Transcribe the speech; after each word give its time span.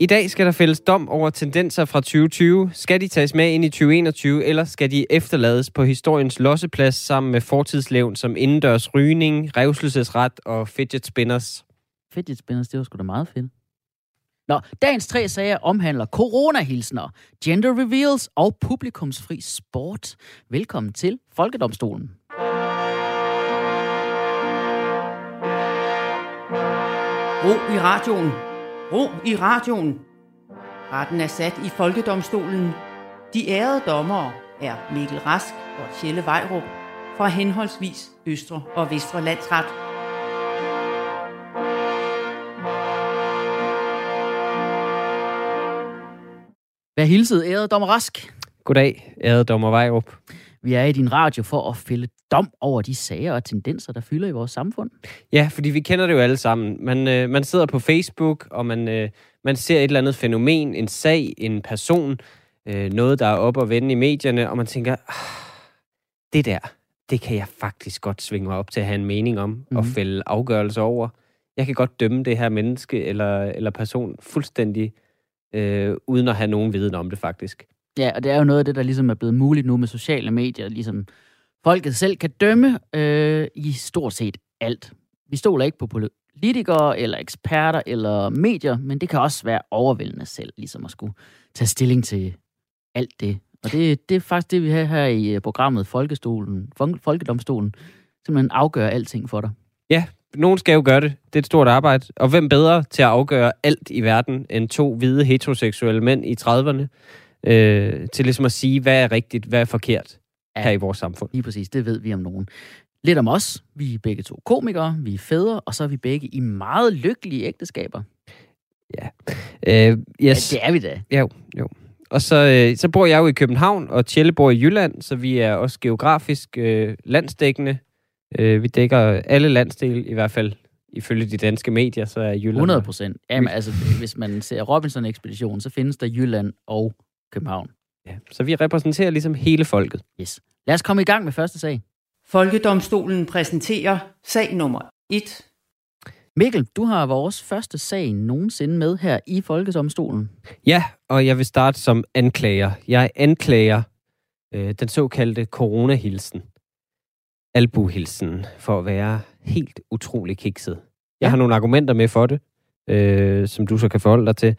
I 0.00 0.06
dag 0.06 0.30
skal 0.30 0.46
der 0.46 0.52
fælles 0.52 0.80
dom 0.80 1.08
over 1.08 1.30
tendenser 1.30 1.84
fra 1.84 2.00
2020. 2.00 2.70
Skal 2.72 3.00
de 3.00 3.08
tages 3.08 3.34
med 3.34 3.52
ind 3.52 3.64
i 3.64 3.68
2021, 3.68 4.44
eller 4.44 4.64
skal 4.64 4.90
de 4.90 5.06
efterlades 5.10 5.70
på 5.70 5.84
historiens 5.84 6.40
losseplads 6.40 6.94
sammen 6.94 7.32
med 7.32 7.40
fortidslevn 7.40 8.16
som 8.16 8.36
indendørs 8.36 8.94
rygning, 8.94 9.56
revselsesret 9.56 10.32
og 10.44 10.68
fidget 10.68 11.06
spinners? 11.06 11.64
Fidget 12.12 12.38
spinners, 12.38 12.68
det 12.68 12.78
var 12.78 12.84
sgu 12.84 12.96
da 12.98 13.02
meget 13.02 13.28
fedt. 13.28 13.46
Nå, 14.48 14.60
dagens 14.82 15.06
tre 15.06 15.28
sager 15.28 15.58
omhandler 15.62 16.06
coronahilsner, 16.06 17.08
gender 17.44 17.70
reveals 17.70 18.28
og 18.34 18.56
publikumsfri 18.60 19.40
sport. 19.40 20.16
Velkommen 20.50 20.92
til 20.92 21.18
Folkedomstolen. 21.36 22.10
Ro 27.44 27.74
i 27.74 27.78
radioen. 27.78 28.55
Ro 28.92 29.08
i 29.24 29.36
radioen. 29.36 29.98
Retten 30.92 31.20
er 31.20 31.26
sat 31.26 31.60
i 31.64 31.68
Folkedomstolen. 31.68 32.70
De 33.34 33.48
ærede 33.50 33.82
dommere 33.86 34.32
er 34.60 34.74
Mikkel 34.94 35.18
Rask 35.18 35.54
og 35.78 35.94
Tjelle 36.00 36.24
Vejrup 36.26 36.62
fra 37.16 37.28
henholdsvis 37.28 38.10
Østre 38.26 38.62
og 38.74 38.90
Vestre 38.90 39.22
Landsret. 39.22 39.64
Vær 46.96 47.04
hilset, 47.04 47.44
ærede 47.46 47.68
dommer 47.68 47.88
Rask. 47.88 48.34
Goddag, 48.64 49.14
ærede 49.24 49.44
dommer 49.44 49.70
Vejrup. 49.70 50.16
Vi 50.62 50.74
er 50.74 50.84
i 50.84 50.92
din 50.92 51.12
radio 51.12 51.42
for 51.42 51.70
at 51.70 51.76
fælde 51.76 52.08
dom 52.32 52.50
over 52.60 52.82
de 52.82 52.94
sager 52.94 53.32
og 53.32 53.44
tendenser, 53.44 53.92
der 53.92 54.00
fylder 54.00 54.28
i 54.28 54.30
vores 54.30 54.50
samfund. 54.50 54.90
Ja, 55.32 55.48
fordi 55.52 55.70
vi 55.70 55.80
kender 55.80 56.06
det 56.06 56.14
jo 56.14 56.18
alle 56.18 56.36
sammen. 56.36 56.76
Man, 56.84 57.08
øh, 57.08 57.30
man 57.30 57.44
sidder 57.44 57.66
på 57.66 57.78
Facebook, 57.78 58.48
og 58.50 58.66
man, 58.66 58.88
øh, 58.88 59.10
man 59.44 59.56
ser 59.56 59.76
et 59.78 59.84
eller 59.84 60.00
andet 60.00 60.14
fænomen, 60.14 60.74
en 60.74 60.88
sag, 60.88 61.34
en 61.38 61.62
person, 61.62 62.18
øh, 62.66 62.92
noget, 62.92 63.18
der 63.18 63.26
er 63.26 63.36
op 63.36 63.56
og 63.56 63.68
vende 63.70 63.92
i 63.92 63.94
medierne, 63.94 64.50
og 64.50 64.56
man 64.56 64.66
tænker, 64.66 64.92
ah, 64.92 65.52
det 66.32 66.44
der, 66.44 66.58
det 67.10 67.20
kan 67.20 67.36
jeg 67.36 67.46
faktisk 67.60 68.02
godt 68.02 68.22
svinge 68.22 68.48
mig 68.48 68.56
op 68.56 68.70
til 68.70 68.80
at 68.80 68.86
have 68.86 68.94
en 68.94 69.04
mening 69.04 69.38
om, 69.40 69.50
mm-hmm. 69.50 69.76
og 69.76 69.84
Mhm. 69.84 69.92
fælde 69.92 70.22
afgørelse 70.26 70.80
over. 70.80 71.08
Jeg 71.56 71.66
kan 71.66 71.74
godt 71.74 72.00
dømme 72.00 72.22
det 72.22 72.38
her 72.38 72.48
menneske 72.48 73.04
eller, 73.04 73.42
eller 73.42 73.70
person 73.70 74.16
fuldstændig, 74.20 74.92
øh, 75.54 75.96
uden 76.06 76.28
at 76.28 76.36
have 76.36 76.46
nogen 76.50 76.72
viden 76.72 76.94
om 76.94 77.10
det 77.10 77.18
faktisk. 77.18 77.66
Ja, 77.98 78.10
og 78.14 78.22
det 78.22 78.32
er 78.32 78.36
jo 78.36 78.44
noget 78.44 78.58
af 78.58 78.64
det, 78.64 78.74
der 78.74 78.82
ligesom 78.82 79.10
er 79.10 79.14
blevet 79.14 79.34
muligt 79.34 79.66
nu 79.66 79.76
med 79.76 79.88
sociale 79.88 80.30
medier. 80.30 80.68
Ligesom 80.68 81.06
folket 81.66 81.96
selv 81.96 82.16
kan 82.16 82.30
dømme 82.30 82.78
øh, 82.94 83.48
i 83.54 83.72
stort 83.72 84.12
set 84.12 84.36
alt. 84.60 84.92
Vi 85.30 85.36
stoler 85.36 85.64
ikke 85.64 85.78
på 85.78 85.86
politikere 85.86 86.98
eller 86.98 87.18
eksperter 87.18 87.82
eller 87.86 88.28
medier, 88.28 88.78
men 88.78 88.98
det 88.98 89.08
kan 89.08 89.20
også 89.20 89.44
være 89.44 89.60
overvældende 89.70 90.26
selv, 90.26 90.52
ligesom 90.56 90.84
at 90.84 90.90
skulle 90.90 91.12
tage 91.54 91.68
stilling 91.68 92.04
til 92.04 92.34
alt 92.94 93.20
det. 93.20 93.38
Og 93.64 93.72
det, 93.72 94.08
det 94.08 94.14
er 94.14 94.20
faktisk 94.20 94.50
det, 94.50 94.62
vi 94.62 94.70
har 94.70 94.84
her 94.84 95.04
i 95.04 95.28
øh, 95.28 95.40
programmet 95.40 95.86
Folkestolen, 95.86 96.72
Folkedomstolen. 97.02 97.74
Simpelthen 98.26 98.50
afgøre 98.50 98.90
alting 98.90 99.30
for 99.30 99.40
dig. 99.40 99.50
Nogen 100.34 100.58
skal 100.58 100.72
jo 100.72 100.82
gøre 100.84 101.00
det. 101.00 101.12
Det 101.26 101.36
er 101.36 101.38
et 101.38 101.46
stort 101.46 101.68
arbejde. 101.68 102.06
Og 102.16 102.28
hvem 102.28 102.48
bedre 102.48 102.82
til 102.90 103.02
at 103.02 103.08
afgøre 103.08 103.52
alt 103.62 103.90
i 103.90 104.00
verden 104.00 104.46
end 104.50 104.68
to 104.68 104.94
hvide 104.94 105.24
heteroseksuelle 105.24 106.00
mænd 106.00 106.26
i 106.26 106.36
30'erne? 106.40 106.86
Øh, 107.50 108.06
til 108.12 108.24
ligesom 108.24 108.44
at 108.44 108.52
sige, 108.52 108.80
hvad 108.80 109.02
er 109.02 109.12
rigtigt, 109.12 109.44
hvad 109.44 109.60
er 109.60 109.64
forkert 109.64 110.18
Ja. 110.56 110.62
her 110.62 110.70
i 110.70 110.76
vores 110.76 110.98
samfund. 110.98 111.30
Lige 111.32 111.42
præcis, 111.42 111.68
det 111.68 111.86
ved 111.86 112.00
vi 112.00 112.14
om 112.14 112.20
nogen. 112.20 112.48
Lidt 113.04 113.18
om 113.18 113.28
os. 113.28 113.64
Vi 113.74 113.94
er 113.94 113.98
begge 113.98 114.22
to 114.22 114.40
komikere, 114.44 114.96
vi 114.98 115.14
er 115.14 115.18
fædre, 115.18 115.60
og 115.60 115.74
så 115.74 115.84
er 115.84 115.88
vi 115.88 115.96
begge 115.96 116.26
i 116.26 116.40
meget 116.40 116.92
lykkelige 116.92 117.44
ægteskaber. 117.44 118.02
Øh, 119.66 119.98
yes. 120.22 120.52
Ja, 120.52 120.56
det 120.56 120.58
er 120.62 120.72
vi 120.72 120.78
da. 120.78 121.00
Jo, 121.10 121.28
jo. 121.58 121.68
Og 122.10 122.22
så, 122.22 122.36
øh, 122.36 122.76
så 122.76 122.88
bor 122.88 123.06
jeg 123.06 123.18
jo 123.18 123.26
i 123.26 123.32
København, 123.32 123.88
og 123.90 124.06
Tjelle 124.06 124.32
bor 124.32 124.50
i 124.50 124.62
Jylland, 124.62 125.02
så 125.02 125.16
vi 125.16 125.38
er 125.38 125.54
også 125.54 125.80
geografisk 125.80 126.58
øh, 126.58 126.96
landsdækkende. 127.04 127.78
Øh, 128.38 128.62
vi 128.62 128.68
dækker 128.68 128.98
alle 129.24 129.48
landsdele, 129.48 130.04
i 130.04 130.14
hvert 130.14 130.30
fald 130.30 130.52
ifølge 130.92 131.26
de 131.26 131.36
danske 131.36 131.70
medier, 131.70 132.04
så 132.04 132.20
er 132.20 132.32
Jylland... 132.32 132.56
100 132.56 132.82
procent. 132.82 133.16
Jamen, 133.30 133.48
altså, 133.48 133.70
hvis 133.98 134.16
man 134.16 134.42
ser 134.42 134.62
Robinson-ekspeditionen, 134.62 135.60
så 135.60 135.70
findes 135.70 135.96
der 135.96 136.06
Jylland 136.06 136.52
og 136.66 136.92
København. 137.32 137.70
Ja, 138.06 138.16
så 138.30 138.42
vi 138.44 138.54
repræsenterer 138.54 139.10
ligesom 139.10 139.34
hele 139.34 139.64
folket. 139.64 140.02
Yes. 140.20 140.40
Lad 140.66 140.74
os 140.74 140.82
komme 140.82 141.02
i 141.02 141.04
gang 141.04 141.24
med 141.24 141.32
første 141.32 141.58
sag. 141.58 141.80
Folkedomstolen 142.26 143.26
præsenterer 143.26 143.98
sag 144.24 144.54
nummer 144.54 144.80
1. 145.10 145.22
Mikkel, 146.36 146.64
du 146.76 146.84
har 146.84 147.06
vores 147.06 147.42
første 147.42 147.78
sag 147.78 148.12
nogensinde 148.12 148.78
med 148.78 148.96
her 148.98 149.20
i 149.26 149.40
Folkedomstolen. 149.40 150.30
Ja, 150.66 150.84
og 151.08 151.26
jeg 151.26 151.38
vil 151.38 151.46
starte 151.46 151.80
som 151.80 152.04
anklager. 152.14 152.70
Jeg 152.88 153.10
anklager 153.16 153.82
øh, 154.54 154.72
den 154.72 154.88
såkaldte 154.88 155.44
coronahilsen. 155.44 156.42
Albuhilsen, 157.54 158.46
for 158.58 158.78
at 158.78 158.84
være 158.86 159.20
helt 159.40 159.80
utrolig 159.90 160.38
kikset. 160.38 160.72
Jeg 161.20 161.26
Ja. 161.26 161.30
har 161.30 161.36
nogle 161.36 161.54
argumenter 161.54 161.94
med 161.94 162.08
for 162.08 162.26
det, 162.26 162.40
øh, 162.88 163.48
som 163.48 163.66
du 163.66 163.78
så 163.78 163.88
kan 163.88 164.00
forholde 164.00 164.26
dig 164.26 164.36
til. 164.36 164.56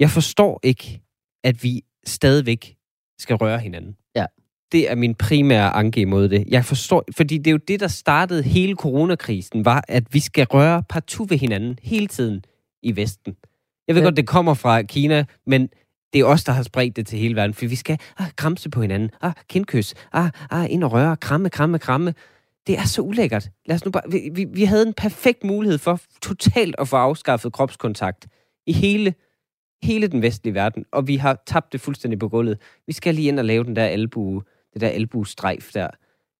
Jeg 0.00 0.10
forstår 0.10 0.60
ikke, 0.62 1.00
at 1.44 1.62
vi 1.62 1.82
stadigvæk 2.06 2.74
skal 3.18 3.36
røre 3.36 3.58
hinanden. 3.58 3.96
Ja. 4.16 4.26
Det 4.72 4.90
er 4.90 4.94
min 4.94 5.14
primære 5.14 5.70
anke 5.70 6.00
imod 6.00 6.28
det. 6.28 6.44
Jeg 6.48 6.64
forstår, 6.64 7.04
fordi 7.16 7.38
det 7.38 7.46
er 7.46 7.50
jo 7.52 7.60
det, 7.68 7.80
der 7.80 7.88
startede 7.88 8.42
hele 8.42 8.74
coronakrisen, 8.74 9.64
var, 9.64 9.84
at 9.88 10.14
vi 10.14 10.20
skal 10.20 10.46
røre 10.46 10.82
partout 10.88 11.30
ved 11.30 11.38
hinanden 11.38 11.78
hele 11.82 12.06
tiden 12.06 12.44
i 12.82 12.96
Vesten. 12.96 13.36
Jeg 13.88 13.94
ved 13.94 14.02
Ja. 14.02 14.06
godt, 14.06 14.16
det 14.16 14.26
kommer 14.26 14.54
fra 14.54 14.82
Kina, 14.82 15.24
men 15.46 15.68
det 16.12 16.20
er 16.20 16.24
os, 16.24 16.44
der 16.44 16.52
har 16.52 16.62
spredt 16.62 16.96
det 16.96 17.06
til 17.06 17.18
hele 17.18 17.36
verden, 17.36 17.54
for 17.54 17.66
vi 17.66 17.76
skal 17.76 17.98
ah, 18.18 18.26
kramse 18.36 18.70
på 18.70 18.80
hinanden, 18.82 19.10
ah, 19.20 19.32
kindkys, 19.48 19.94
ah, 20.12 20.30
ah, 20.50 20.72
ind 20.72 20.84
og 20.84 20.92
røre, 20.92 21.16
kramme, 21.16 21.50
kramme, 21.50 21.78
kramme. 21.78 22.14
Det 22.66 22.78
er 22.78 22.84
så 22.84 23.02
ulækkert. 23.02 23.48
Lad 23.66 23.76
os 23.76 23.84
nu 23.84 23.90
bare, 23.90 24.02
vi, 24.10 24.30
vi, 24.32 24.44
vi 24.52 24.64
havde 24.64 24.86
en 24.86 24.94
perfekt 24.94 25.44
mulighed 25.44 25.78
for 25.78 26.00
totalt 26.22 26.74
at 26.78 26.88
få 26.88 26.96
afskaffet 26.96 27.52
kropskontakt 27.52 28.26
i 28.66 28.72
hele, 28.72 29.14
hele 29.82 30.08
den 30.08 30.22
vestlige 30.22 30.54
verden, 30.54 30.84
og 30.92 31.08
vi 31.08 31.16
har 31.16 31.42
tabt 31.46 31.72
det 31.72 31.80
fuldstændig 31.80 32.18
på 32.18 32.28
gulvet. 32.28 32.58
Vi 32.86 32.92
skal 32.92 33.14
lige 33.14 33.28
ind 33.28 33.38
og 33.38 33.44
lave 33.44 33.64
den 33.64 33.76
der 33.76 33.84
albue, 33.84 34.42
det 34.72 34.80
der 34.80 34.88
albuestrejf 34.88 35.70
der. 35.74 35.88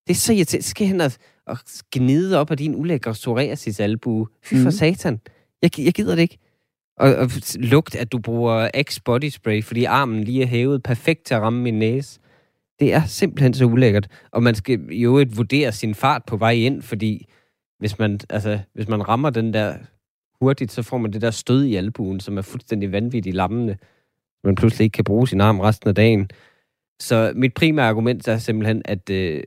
Det 0.07 0.13
er 0.13 0.17
så 0.17 0.33
irriterende. 0.33 0.65
Skal 0.67 0.87
hen 0.87 1.01
og, 1.01 1.11
og 1.45 1.57
gnide 1.91 2.37
op 2.39 2.51
af 2.51 2.57
din 2.57 2.75
ulækre 2.75 3.13
psoriasis 3.13 3.79
albue. 3.79 4.27
Fy 4.43 4.53
for 4.53 4.61
Mhm. 4.61 4.71
satan. 4.71 5.19
Jeg, 5.61 5.79
jeg 5.79 5.93
gider 5.93 6.15
det 6.15 6.21
ikke. 6.21 6.37
Og, 6.97 7.15
og 7.15 7.29
lugt, 7.55 7.95
at 7.95 8.11
du 8.11 8.19
bruger 8.19 8.69
X 8.81 8.99
body 9.05 9.29
spray, 9.29 9.63
fordi 9.63 9.83
armen 9.83 10.23
lige 10.23 10.41
er 10.43 10.47
hævet 10.47 10.83
perfekt 10.83 11.25
til 11.25 11.33
at 11.33 11.41
ramme 11.41 11.61
min 11.61 11.79
næse. 11.79 12.19
Det 12.79 12.93
er 12.93 13.05
simpelthen 13.05 13.53
så 13.53 13.65
ulækkert. 13.65 14.07
Og 14.31 14.43
man 14.43 14.55
skal 14.55 14.79
jo 14.91 15.17
et 15.17 15.37
vurdere 15.37 15.71
sin 15.71 15.95
fart 15.95 16.21
på 16.27 16.37
vej 16.37 16.51
ind, 16.51 16.81
fordi 16.81 17.25
hvis 17.79 17.99
man, 17.99 18.19
altså, 18.29 18.59
hvis 18.73 18.87
man 18.87 19.07
rammer 19.09 19.29
den 19.29 19.53
der 19.53 19.75
hurtigt, 20.41 20.71
så 20.71 20.83
får 20.83 20.97
man 20.97 21.13
det 21.13 21.21
der 21.21 21.31
stød 21.31 21.63
i 21.63 21.75
albuen, 21.75 22.19
som 22.19 22.37
er 22.37 22.41
fuldstændig 22.41 22.91
vanvittigt 22.91 23.35
lammende. 23.35 23.77
Man 24.43 24.55
pludselig 24.55 24.83
ikke 24.83 24.95
kan 24.95 25.03
bruge 25.03 25.27
sin 25.27 25.41
arm 25.41 25.59
resten 25.59 25.89
af 25.89 25.95
dagen. 25.95 26.29
Så 27.01 27.33
mit 27.35 27.53
primære 27.53 27.87
argument 27.87 28.27
er 28.27 28.37
simpelthen, 28.37 28.81
at 28.85 29.09
øh, 29.09 29.43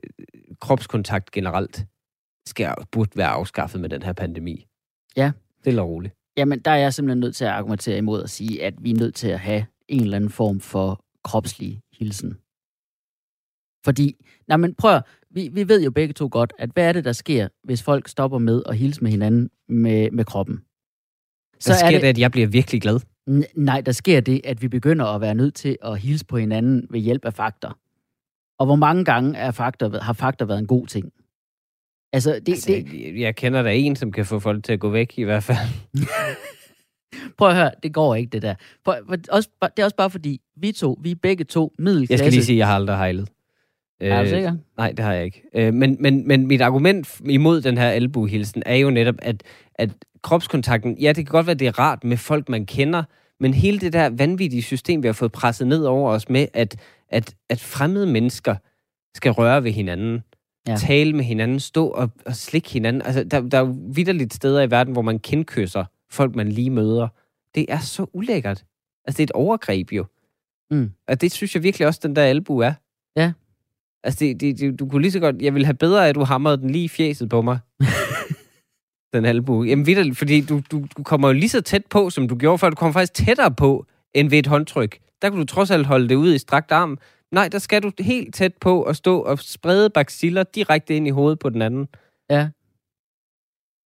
kropskontakt 0.61 1.31
generelt 1.31 1.85
skal, 2.47 2.73
burde 2.91 3.11
være 3.15 3.27
afskaffet 3.27 3.81
med 3.81 3.89
den 3.89 4.03
her 4.03 4.13
pandemi. 4.13 4.67
Ja. 5.17 5.31
Det 5.65 5.77
er 5.77 5.81
roligt. 5.81 6.13
Jamen, 6.37 6.59
der 6.59 6.71
er 6.71 6.77
jeg 6.77 6.93
simpelthen 6.93 7.19
nødt 7.19 7.35
til 7.35 7.45
at 7.45 7.51
argumentere 7.51 7.97
imod 7.97 8.23
at 8.23 8.29
sige, 8.29 8.63
at 8.63 8.73
vi 8.81 8.91
er 8.91 8.95
nødt 8.95 9.15
til 9.15 9.27
at 9.27 9.39
have 9.39 9.65
en 9.87 10.01
eller 10.01 10.15
anden 10.15 10.29
form 10.29 10.59
for 10.59 11.05
kropslig 11.23 11.81
hilsen. 11.99 12.37
Fordi, 13.85 14.25
nej, 14.47 14.57
men 14.57 14.75
prøv 14.75 14.99
vi, 15.29 15.49
vi 15.53 15.67
ved 15.67 15.83
jo 15.83 15.91
begge 15.91 16.13
to 16.13 16.29
godt, 16.31 16.53
at 16.59 16.69
hvad 16.69 16.87
er 16.87 16.93
det, 16.93 17.05
der 17.05 17.11
sker, 17.11 17.47
hvis 17.63 17.83
folk 17.83 18.07
stopper 18.07 18.37
med 18.37 18.63
at 18.65 18.77
hilse 18.77 19.03
med 19.03 19.11
hinanden 19.11 19.49
med, 19.69 20.11
med 20.11 20.25
kroppen? 20.25 20.63
Så 21.63 21.73
sker 21.79 21.89
det... 21.91 22.01
det, 22.01 22.07
at 22.07 22.17
jeg 22.19 22.31
bliver 22.31 22.47
virkelig 22.47 22.81
glad. 22.81 22.99
Nej, 23.55 23.81
der 23.81 23.91
sker 23.91 24.19
det, 24.19 24.41
at 24.43 24.61
vi 24.61 24.67
begynder 24.67 25.05
at 25.05 25.21
være 25.21 25.35
nødt 25.35 25.53
til 25.55 25.77
at 25.85 25.99
hilse 25.99 26.25
på 26.25 26.37
hinanden 26.37 26.87
ved 26.89 26.99
hjælp 26.99 27.25
af 27.25 27.33
fakter. 27.33 27.79
Og 28.59 28.65
hvor 28.65 28.75
mange 28.75 29.05
gange 29.05 29.37
er 29.37 29.51
fakter, 29.51 30.01
har 30.01 30.13
fakter 30.13 30.45
været 30.45 30.59
en 30.59 30.67
god 30.67 30.87
ting? 30.87 31.11
Altså, 32.13 32.33
det, 32.45 32.49
Altså, 32.53 32.71
det, 32.71 33.05
jeg, 33.05 33.19
jeg 33.19 33.35
kender 33.35 33.61
der 33.61 33.69
en, 33.69 33.95
som 33.95 34.11
kan 34.11 34.25
få 34.25 34.39
folk 34.39 34.63
til 34.63 34.73
at 34.73 34.79
gå 34.79 34.89
væk, 34.89 35.13
i 35.17 35.23
hvert 35.23 35.43
fald. 35.43 35.57
prøv 37.37 37.49
at 37.49 37.55
høre, 37.55 37.71
det 37.83 37.93
går 37.93 38.15
ikke, 38.15 38.29
det 38.29 38.41
der. 38.41 38.55
For, 38.85 38.97
for, 39.07 39.17
også, 39.31 39.49
det 39.61 39.79
er 39.79 39.83
også 39.83 39.95
bare 39.95 40.09
fordi, 40.09 40.41
vi 40.57 40.71
to, 40.71 40.99
vi 41.01 41.11
er 41.11 41.15
begge 41.15 41.43
to 41.43 41.73
Jeg 41.77 41.83
middelklasse. 41.83 42.23
skal 42.25 42.33
lige 42.33 42.43
sige, 42.43 42.55
at 42.55 42.57
jeg 42.57 42.67
har 42.67 42.75
aldrig 42.75 42.97
hejlet. 42.97 43.29
Er 44.01 44.17
du 44.17 44.23
Øh, 44.23 44.29
sikker? 44.29 44.55
Nej, 44.77 44.91
det 44.91 44.99
har 44.99 45.13
jeg 45.13 45.25
ikke. 45.25 45.43
Øh, 45.55 45.73
men, 45.73 45.97
men, 45.99 46.27
men 46.27 46.47
mit 46.47 46.61
argument 46.61 47.21
imod 47.29 47.61
den 47.61 47.77
her 47.77 47.87
albuehilsen 47.89 48.63
er 48.65 48.75
jo 48.75 48.89
netop, 48.89 49.15
at, 49.19 49.43
at 49.75 49.89
kropskontakten, 50.23 50.97
ja, 50.97 51.07
det 51.07 51.15
kan 51.15 51.31
godt 51.31 51.45
være, 51.47 51.55
det 51.55 51.67
er 51.67 51.79
rart 51.79 52.03
med 52.03 52.17
folk, 52.17 52.49
man 52.49 52.65
kender, 52.65 53.03
men 53.39 53.53
hele 53.53 53.79
det 53.79 53.93
der 53.93 54.09
vanvittige 54.09 54.61
system, 54.61 55.03
vi 55.03 55.07
har 55.07 55.13
fået 55.13 55.31
presset 55.31 55.67
ned 55.67 55.83
over 55.85 56.11
os 56.11 56.29
med, 56.29 56.47
at, 56.53 56.75
at, 57.09 57.35
at 57.49 57.59
fremmede 57.59 58.07
mennesker 58.07 58.55
skal 59.15 59.31
røre 59.31 59.63
ved 59.63 59.71
hinanden, 59.71 60.23
Ja. 60.67 60.75
tale 60.75 61.13
med 61.13 61.23
hinanden, 61.23 61.59
stå 61.59 61.87
og, 61.87 62.09
og 62.25 62.35
slikke 62.35 62.69
hinanden. 62.69 63.01
Altså, 63.01 63.23
der, 63.23 63.41
der 63.41 63.57
er 63.57 63.61
jo 63.65 63.75
vidderligt 63.93 64.33
steder 64.33 64.61
i 64.61 64.71
verden, 64.71 64.93
hvor 64.93 65.01
man 65.01 65.19
kindkysser 65.19 65.85
folk, 66.11 66.35
man 66.35 66.49
lige 66.49 66.69
møder. 66.69 67.07
Det 67.55 67.65
er 67.69 67.79
så 67.79 68.05
ulækkert. 68.13 68.65
Altså, 69.05 69.17
det 69.17 69.19
er 69.19 69.23
et 69.23 69.31
overgreb 69.31 69.91
jo. 69.91 70.05
Mm. 70.71 70.91
Og 71.07 71.21
det 71.21 71.31
synes 71.31 71.55
jeg 71.55 71.63
virkelig 71.63 71.87
også, 71.87 71.99
den 72.03 72.15
der 72.15 72.23
albu 72.23 72.57
er. 72.57 72.73
Ja. 73.15 73.33
Altså, 74.03 74.19
det, 74.19 74.41
det, 74.41 74.59
det, 74.59 74.79
du 74.79 74.89
kunne 74.89 75.01
lige 75.01 75.11
så 75.11 75.19
godt... 75.19 75.41
Jeg 75.41 75.53
vil 75.55 75.65
have 75.65 75.73
bedre, 75.73 76.09
at 76.09 76.15
du 76.15 76.23
hamrede 76.23 76.57
den 76.57 76.69
lige 76.69 76.85
i 76.85 76.87
fjeset 76.87 77.29
på 77.29 77.41
mig 77.41 77.59
den 79.13 79.25
albue. 79.25 79.67
Jamen, 79.67 79.85
vidderligt, 79.85 80.17
fordi 80.17 80.41
du, 80.41 80.61
du, 80.71 80.85
du 80.97 81.03
kommer 81.03 81.27
jo 81.27 81.33
lige 81.33 81.49
så 81.49 81.61
tæt 81.61 81.85
på, 81.89 82.09
som 82.09 82.27
du 82.27 82.35
gjorde 82.35 82.57
før. 82.57 82.69
Du 82.69 82.75
kommer 82.75 82.93
faktisk 82.93 83.13
tættere 83.13 83.51
på, 83.51 83.85
end 84.13 84.29
ved 84.29 84.39
et 84.39 84.47
håndtryk. 84.47 84.99
Der 85.21 85.29
kunne 85.29 85.39
du 85.39 85.45
trods 85.45 85.71
alt 85.71 85.85
holde 85.85 86.09
det 86.09 86.15
ud 86.15 86.33
i 86.33 86.37
strakt 86.37 86.71
arm. 86.71 86.97
Nej, 87.31 87.47
der 87.47 87.59
skal 87.59 87.83
du 87.83 87.91
helt 87.99 88.35
tæt 88.35 88.53
på 88.61 88.83
og 88.83 88.95
stå 88.95 89.19
og 89.19 89.39
sprede 89.39 89.89
baciller 89.89 90.43
direkte 90.43 90.95
ind 90.95 91.07
i 91.07 91.09
hovedet 91.09 91.39
på 91.39 91.49
den 91.49 91.61
anden. 91.61 91.87
Ja. 92.29 92.49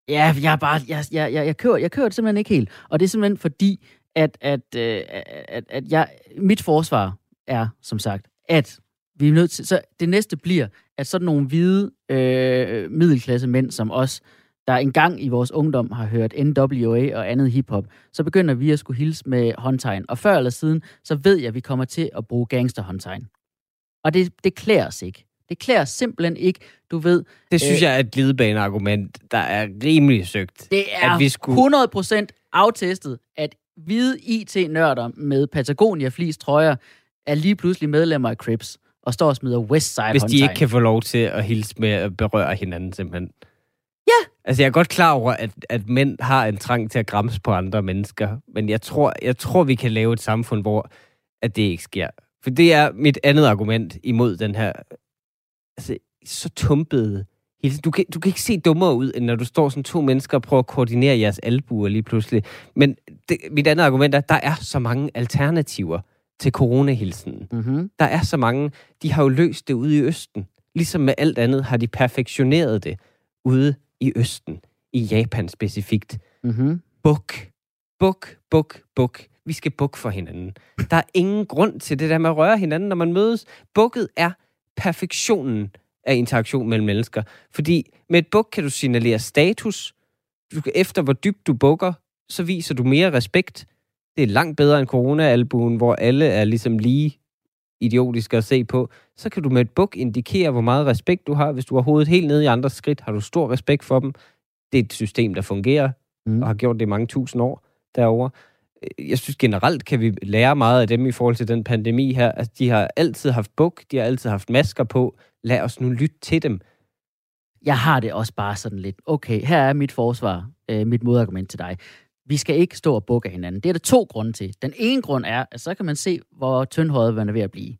Ja, 0.08 0.34
jeg 0.42 0.52
er 0.52 0.56
bare, 0.56 0.80
jeg, 0.88 1.04
jeg, 1.12 1.32
jeg, 1.32 1.46
jeg, 1.46 1.56
kører, 1.56 1.76
jeg 1.76 1.90
kører 1.90 2.06
det 2.06 2.14
simpelthen 2.14 2.36
ikke 2.36 2.50
helt. 2.50 2.70
Og 2.88 3.00
det 3.00 3.06
er 3.06 3.08
simpelthen 3.08 3.38
fordi, 3.38 3.86
at, 4.14 4.38
at, 4.40 4.60
øh, 4.76 5.02
at, 5.48 5.64
at 5.68 5.84
jeg, 5.88 6.08
mit 6.38 6.62
forsvar 6.62 7.16
er, 7.46 7.68
som 7.82 7.98
sagt, 7.98 8.26
at 8.48 8.78
vi 9.16 9.28
er 9.28 9.32
nødt 9.32 9.50
til, 9.50 9.66
så 9.66 9.80
det 10.00 10.08
næste 10.08 10.36
bliver, 10.36 10.66
at 10.98 11.06
sådan 11.06 11.24
nogle 11.24 11.46
hvide 11.46 11.90
øh, 12.08 12.90
middelklasse 12.90 13.46
mænd 13.46 13.70
som 13.70 13.90
os, 13.90 14.20
der 14.68 14.76
engang 14.76 15.22
i 15.24 15.28
vores 15.28 15.50
ungdom 15.52 15.90
har 15.92 16.06
hørt 16.06 16.32
NWA 16.44 17.16
og 17.18 17.30
andet 17.30 17.50
hiphop, 17.50 17.84
så 18.12 18.24
begynder 18.24 18.54
vi 18.54 18.70
at 18.70 18.78
skulle 18.78 18.98
hilse 18.98 19.22
med 19.28 19.52
håndtegn. 19.58 20.04
Og 20.08 20.18
før 20.18 20.36
eller 20.36 20.50
siden, 20.50 20.82
så 21.04 21.14
ved 21.14 21.36
jeg, 21.36 21.48
at 21.48 21.54
vi 21.54 21.60
kommer 21.60 21.84
til 21.84 22.10
at 22.16 22.26
bruge 22.28 22.46
gangsterhåndtegn. 22.46 23.26
Og 24.04 24.14
det, 24.14 24.32
det 24.44 24.54
klæder 24.54 24.86
os 24.86 25.02
ikke. 25.02 25.24
Det 25.48 25.58
klæder 25.58 25.84
simpelthen 25.84 26.36
ikke, 26.36 26.60
du 26.90 26.98
ved. 26.98 27.24
Det 27.50 27.60
synes 27.60 27.78
Øh. 27.78 27.82
jeg 27.82 27.94
er 27.94 27.98
et 27.98 28.10
glidebaneargument, 28.10 29.18
der 29.30 29.38
er 29.38 29.68
rimelig 29.84 30.26
søgt. 30.28 30.68
Det 30.70 30.84
er 31.02 31.10
At 31.14 31.20
vi 31.20 31.28
skulle- 31.28 31.56
100% 31.56 32.26
aftestet, 32.52 33.18
at 33.36 33.54
hvide 33.76 34.18
IT-nørder 34.20 35.10
med 35.16 35.46
Patagonia 35.46 36.08
flis 36.08 36.38
trøjer 36.38 36.76
er 37.26 37.34
lige 37.34 37.56
pludselig 37.56 37.88
medlemmer 37.90 38.28
af 38.30 38.36
Crips 38.36 38.78
og 39.02 39.14
står 39.14 39.28
og 39.28 39.36
smider 39.36 39.58
Westside 39.58 40.10
Hvis 40.10 40.22
de 40.22 40.24
håndtegn. 40.24 40.42
ikke 40.42 40.54
kan 40.54 40.68
få 40.68 40.78
lov 40.78 41.02
til 41.02 41.18
at 41.18 41.44
hilse 41.44 41.74
med 41.78 41.88
at 41.88 42.16
berøre 42.16 42.54
hinanden, 42.54 42.92
simpelthen. 42.92 43.30
Ja. 44.08 44.30
Altså, 44.44 44.62
jeg 44.62 44.68
er 44.68 44.72
godt 44.72 44.88
klar 44.88 45.12
over, 45.12 45.32
at, 45.32 45.50
at 45.68 45.88
mænd 45.88 46.16
har 46.20 46.46
en 46.46 46.56
trang 46.56 46.90
til 46.90 46.98
at 46.98 47.06
græmse 47.06 47.40
på 47.40 47.52
andre 47.52 47.82
mennesker, 47.82 48.36
men 48.54 48.68
jeg 48.68 48.82
tror, 48.82 49.12
jeg 49.22 49.38
tror, 49.38 49.64
vi 49.64 49.74
kan 49.74 49.92
lave 49.92 50.12
et 50.12 50.20
samfund, 50.20 50.62
hvor 50.62 50.90
at 51.42 51.56
det 51.56 51.62
ikke 51.62 51.82
sker. 51.82 52.08
For 52.42 52.50
det 52.50 52.74
er 52.74 52.90
mit 52.94 53.18
andet 53.24 53.46
argument 53.46 53.96
imod 54.02 54.36
den 54.36 54.54
her 54.54 54.72
altså, 55.76 55.96
så 56.24 56.48
tumpede. 56.48 57.24
Du 57.84 57.90
kan, 57.90 58.04
du 58.14 58.20
kan 58.20 58.30
ikke 58.30 58.42
se 58.42 58.60
dummere 58.60 58.94
ud, 58.94 59.12
end 59.14 59.24
når 59.24 59.36
du 59.36 59.44
står 59.44 59.68
sådan 59.68 59.84
to 59.84 60.00
mennesker 60.00 60.36
og 60.38 60.42
prøver 60.42 60.58
at 60.58 60.66
koordinere 60.66 61.18
jeres 61.18 61.38
albuer 61.38 61.88
lige 61.88 62.02
pludselig. 62.02 62.44
Men 62.76 62.96
det, 63.28 63.38
mit 63.50 63.66
andet 63.66 63.84
argument 63.84 64.14
er, 64.14 64.18
at 64.18 64.28
der 64.28 64.40
er 64.42 64.54
så 64.54 64.78
mange 64.78 65.10
alternativer 65.14 66.00
til 66.40 66.52
coronahilsenen. 66.52 67.48
Mm-hmm. 67.52 67.90
Der 67.98 68.04
er 68.04 68.22
så 68.22 68.36
mange, 68.36 68.70
de 69.02 69.12
har 69.12 69.22
jo 69.22 69.28
løst 69.28 69.68
det 69.68 69.74
ude 69.74 69.96
i 69.98 70.00
Østen. 70.00 70.46
Ligesom 70.74 71.00
med 71.00 71.14
alt 71.18 71.38
andet 71.38 71.64
har 71.64 71.76
de 71.76 71.86
perfektioneret 71.86 72.84
det 72.84 73.00
ude 73.44 73.74
i 74.00 74.12
Østen. 74.16 74.60
I 74.92 75.00
Japan 75.00 75.48
specifikt. 75.48 76.18
Mm-hmm. 76.44 76.80
Buk. 77.02 77.34
Buk, 77.98 78.36
buk, 78.50 78.80
buk. 78.96 79.20
Vi 79.46 79.52
skal 79.52 79.70
buk 79.70 79.96
for 79.96 80.10
hinanden. 80.10 80.56
Der 80.90 80.96
er 80.96 81.02
ingen 81.14 81.46
grund 81.46 81.80
til 81.80 81.98
det 81.98 82.10
der 82.10 82.18
med 82.18 82.30
at 82.30 82.36
røre 82.36 82.58
hinanden, 82.58 82.88
når 82.88 82.96
man 82.96 83.12
mødes. 83.12 83.44
Bukket 83.74 84.08
er 84.16 84.30
perfektionen 84.76 85.70
af 86.04 86.14
interaktion 86.14 86.68
mellem 86.68 86.86
mennesker. 86.86 87.22
Fordi 87.50 87.90
med 88.08 88.18
et 88.18 88.26
buk 88.30 88.48
kan 88.52 88.62
du 88.64 88.70
signalere 88.70 89.18
status. 89.18 89.94
Du, 90.54 90.60
kan- 90.60 90.72
efter 90.74 91.02
hvor 91.02 91.12
dybt 91.12 91.46
du 91.46 91.54
bukker, 91.54 91.92
så 92.28 92.42
viser 92.42 92.74
du 92.74 92.84
mere 92.84 93.12
respekt. 93.12 93.66
Det 94.16 94.22
er 94.22 94.26
langt 94.28 94.56
bedre 94.56 94.78
end 94.78 94.88
corona-albuen, 94.88 95.76
hvor 95.76 95.94
alle 95.94 96.26
er 96.26 96.44
ligesom 96.44 96.78
lige 96.78 97.17
idiotiske 97.80 98.36
at 98.36 98.44
se 98.44 98.64
på. 98.64 98.88
Så 99.16 99.30
kan 99.30 99.42
du 99.42 99.48
med 99.48 99.60
et 99.60 99.70
buk 99.70 99.96
indikere, 99.96 100.50
hvor 100.50 100.60
meget 100.60 100.86
respekt 100.86 101.26
du 101.26 101.34
har. 101.34 101.52
Hvis 101.52 101.64
du 101.64 101.74
har 101.74 101.82
hovedet 101.82 102.08
helt 102.08 102.26
nede 102.26 102.42
i 102.44 102.46
andres 102.46 102.72
skridt, 102.72 103.00
har 103.00 103.12
du 103.12 103.20
stor 103.20 103.50
respekt 103.50 103.84
for 103.84 104.00
dem. 104.00 104.12
Det 104.72 104.78
er 104.80 104.82
et 104.84 104.92
system, 104.92 105.34
der 105.34 105.42
fungerer 105.42 105.90
Mm. 106.26 106.42
og 106.42 106.48
har 106.48 106.54
gjort 106.54 106.76
det 106.76 106.82
i 106.82 106.88
mange 106.88 107.06
tusind 107.06 107.42
år 107.42 107.64
derovre. 107.94 108.30
Jeg 108.98 109.18
synes 109.18 109.36
generelt, 109.36 109.84
kan 109.84 110.00
vi 110.00 110.14
lære 110.22 110.56
meget 110.56 110.80
af 110.80 110.88
dem 110.88 111.06
i 111.06 111.12
forhold 111.12 111.34
til 111.36 111.48
den 111.48 111.64
pandemi 111.64 112.12
her. 112.12 112.32
Altså, 112.32 112.52
de 112.58 112.68
har 112.68 112.90
altid 112.96 113.30
haft 113.30 113.50
buk, 113.56 113.82
de 113.90 113.96
har 113.96 114.04
altid 114.04 114.30
haft 114.30 114.50
masker 114.50 114.84
på. 114.84 115.16
Lad 115.44 115.60
os 115.60 115.80
nu 115.80 115.88
lytte 115.88 116.16
til 116.22 116.42
dem. 116.42 116.60
Jeg 117.64 117.78
har 117.78 118.00
det 118.00 118.12
også 118.12 118.32
bare 118.34 118.56
sådan 118.56 118.78
lidt, 118.78 118.96
okay, 119.06 119.44
her 119.44 119.58
er 119.58 119.72
mit 119.72 119.92
forsvar, 119.92 120.50
øh, 120.70 120.86
mit 120.86 121.02
modargument 121.02 121.50
til 121.50 121.58
dig. 121.58 121.76
Vi 122.28 122.36
skal 122.36 122.56
ikke 122.56 122.76
stå 122.76 122.94
og 122.94 123.04
bukke 123.04 123.26
af 123.28 123.32
hinanden. 123.32 123.60
Det 123.60 123.68
er 123.68 123.72
der 123.72 123.78
to 123.78 124.06
grunde 124.10 124.32
til. 124.32 124.54
Den 124.62 124.72
ene 124.76 125.02
grund 125.02 125.24
er, 125.26 125.44
at 125.52 125.60
så 125.60 125.74
kan 125.74 125.86
man 125.86 125.96
se, 125.96 126.20
hvor 126.36 126.64
tyndhøjet 126.64 127.14
man 127.14 127.28
er 127.28 127.32
ved 127.32 127.40
at 127.40 127.50
blive. 127.50 127.76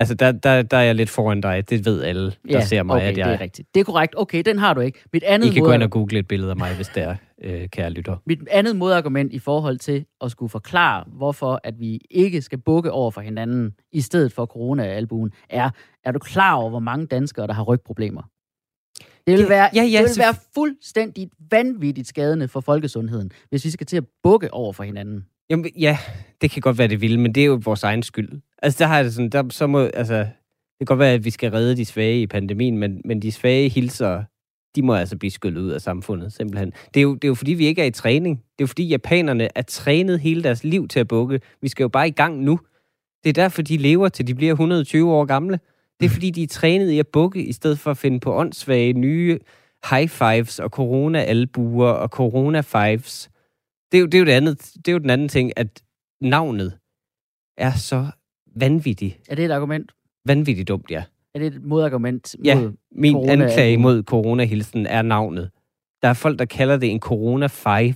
Altså, 0.00 0.14
der, 0.14 0.32
der, 0.32 0.62
der 0.62 0.76
er 0.76 0.82
jeg 0.82 0.94
lidt 0.94 1.10
foran 1.10 1.40
dig. 1.40 1.70
Det 1.70 1.84
ved 1.86 2.02
alle, 2.02 2.32
der 2.50 2.60
ser 2.60 2.82
mig, 2.82 2.96
okay, 2.96 3.06
at 3.06 3.18
jeg... 3.18 3.26
det 3.26 3.34
er 3.34 3.40
rigtigt. 3.40 3.74
Det 3.74 3.80
er 3.80 3.84
korrekt. 3.84 4.14
Okay, 4.16 4.42
den 4.46 4.58
har 4.58 4.74
du 4.74 4.80
ikke. 4.80 4.98
Mit 5.12 5.22
andet, 5.22 5.46
I 5.46 5.50
kan 5.50 5.62
gå 5.62 5.68
modarg- 5.68 5.74
ind 5.74 5.82
og 5.82 5.90
google 5.90 6.18
et 6.18 6.28
billede 6.28 6.50
af 6.50 6.56
mig, 6.56 6.76
hvis 6.76 6.88
det 6.88 7.02
er, 7.02 7.16
øh, 7.42 7.68
kære 7.68 7.90
lytter. 7.90 8.16
mit 8.26 8.48
andet 8.50 8.76
modargument 8.76 9.32
i 9.32 9.38
forhold 9.38 9.78
til 9.78 10.04
at 10.20 10.30
skulle 10.30 10.50
forklare, 10.50 11.04
hvorfor 11.06 11.60
at 11.64 11.80
vi 11.80 12.00
ikke 12.10 12.42
skal 12.42 12.58
bukke 12.58 12.92
over 12.92 13.10
for 13.10 13.20
hinanden 13.20 13.72
i 13.92 14.00
stedet 14.00 14.32
for 14.32 14.46
corona-albuen, 14.46 15.30
er, 15.50 15.70
er 16.04 16.12
du 16.12 16.18
klar 16.18 16.54
over, 16.54 16.70
hvor 16.70 16.78
mange 16.78 17.06
danskere, 17.06 17.46
der 17.46 17.52
har 17.52 17.62
rygproblemer? 17.62 18.22
Det 19.30 19.38
vil, 19.38 19.48
være, 19.48 19.70
ja, 19.74 19.82
ja, 19.82 19.98
det 19.98 20.02
vil 20.04 20.14
så- 20.14 20.20
være 20.22 20.34
fuldstændig 20.54 21.30
vanvittigt 21.50 22.08
skadende 22.08 22.48
for 22.48 22.60
folkesundheden, 22.60 23.32
hvis 23.50 23.64
vi 23.64 23.70
skal 23.70 23.86
til 23.86 23.96
at 23.96 24.04
bukke 24.22 24.54
over 24.54 24.72
for 24.72 24.84
hinanden. 24.84 25.24
Jamen, 25.50 25.66
ja, 25.78 25.98
det 26.40 26.50
kan 26.50 26.60
godt 26.62 26.78
være, 26.78 26.88
det 26.88 27.00
vil, 27.00 27.18
men 27.18 27.34
det 27.34 27.40
er 27.40 27.46
jo 27.46 27.60
vores 27.64 27.82
egen 27.82 28.02
skyld. 28.02 28.40
Altså, 28.62 28.78
der 28.78 28.86
har 28.86 28.96
jeg 28.96 29.04
det 29.04 29.14
sådan, 29.14 29.30
der, 29.30 29.44
så 29.50 29.66
må, 29.66 29.80
altså, 29.80 30.14
det 30.18 30.28
kan 30.80 30.84
godt 30.86 30.98
være, 30.98 31.12
at 31.12 31.24
vi 31.24 31.30
skal 31.30 31.50
redde 31.50 31.76
de 31.76 31.84
svage 31.84 32.22
i 32.22 32.26
pandemien, 32.26 32.78
men, 32.78 33.00
men 33.04 33.22
de 33.22 33.32
svage 33.32 33.68
hilser, 33.68 34.24
de 34.76 34.82
må 34.82 34.94
altså 34.94 35.16
blive 35.16 35.30
skyllet 35.30 35.60
ud 35.60 35.70
af 35.70 35.80
samfundet, 35.80 36.32
simpelthen. 36.32 36.72
Det 36.94 37.00
er, 37.00 37.02
jo, 37.02 37.14
det 37.14 37.24
er 37.24 37.28
jo 37.28 37.34
fordi, 37.34 37.52
vi 37.54 37.66
ikke 37.66 37.82
er 37.82 37.86
i 37.86 37.90
træning. 37.90 38.36
Det 38.36 38.44
er 38.58 38.62
jo 38.62 38.66
fordi, 38.66 38.88
japanerne 38.88 39.48
er 39.54 39.62
trænet 39.62 40.20
hele 40.20 40.42
deres 40.42 40.64
liv 40.64 40.88
til 40.88 41.00
at 41.00 41.08
bukke. 41.08 41.40
Vi 41.62 41.68
skal 41.68 41.82
jo 41.84 41.88
bare 41.88 42.08
i 42.08 42.10
gang 42.10 42.42
nu. 42.42 42.60
Det 43.24 43.28
er 43.28 43.32
derfor, 43.32 43.62
de 43.62 43.76
lever 43.76 44.08
til 44.08 44.26
de 44.26 44.34
bliver 44.34 44.52
120 44.52 45.12
år 45.12 45.24
gamle. 45.24 45.60
Det 46.00 46.06
er 46.06 46.10
fordi, 46.10 46.30
de 46.30 46.42
er 46.42 46.46
trænet 46.46 46.90
i 46.90 46.98
at 46.98 47.08
bukke, 47.08 47.44
i 47.44 47.52
stedet 47.52 47.78
for 47.78 47.90
at 47.90 47.98
finde 47.98 48.20
på 48.20 48.34
åndssvage 48.34 48.92
nye 48.92 49.38
high 49.90 50.08
fives 50.08 50.58
og 50.58 50.70
corona-albuer 50.70 51.88
og 51.90 52.08
corona-fives. 52.08 53.28
Det 53.92 53.98
er, 53.98 54.00
jo, 54.00 54.06
det, 54.06 54.14
er 54.14 54.18
jo 54.18 54.24
det, 54.24 54.32
andet, 54.32 54.72
det 54.76 54.88
er 54.88 54.92
jo 54.92 54.98
den 54.98 55.10
anden 55.10 55.28
ting, 55.28 55.52
at 55.56 55.82
navnet 56.20 56.78
er 57.58 57.72
så 57.72 58.06
vanvittigt, 58.56 59.20
Er 59.28 59.34
det 59.34 59.44
et 59.44 59.50
argument? 59.50 59.92
vanvittigt 60.26 60.68
dumt, 60.68 60.90
ja. 60.90 61.04
Er 61.34 61.38
det 61.38 61.54
et 61.54 61.62
modargument 61.64 62.36
Ja. 62.44 62.54
mod... 62.60 62.72
Min 62.92 63.12
Corona 63.14 63.32
anklage 63.32 63.76
mod 63.76 64.02
coronahilsen 64.02 64.86
er 64.86 65.02
navnet. 65.02 65.50
Der 66.02 66.08
er 66.08 66.12
folk, 66.14 66.38
der 66.38 66.44
kalder 66.44 66.76
det 66.76 66.90
en 66.90 67.00
Corona 67.00 67.46
5, 67.46 67.94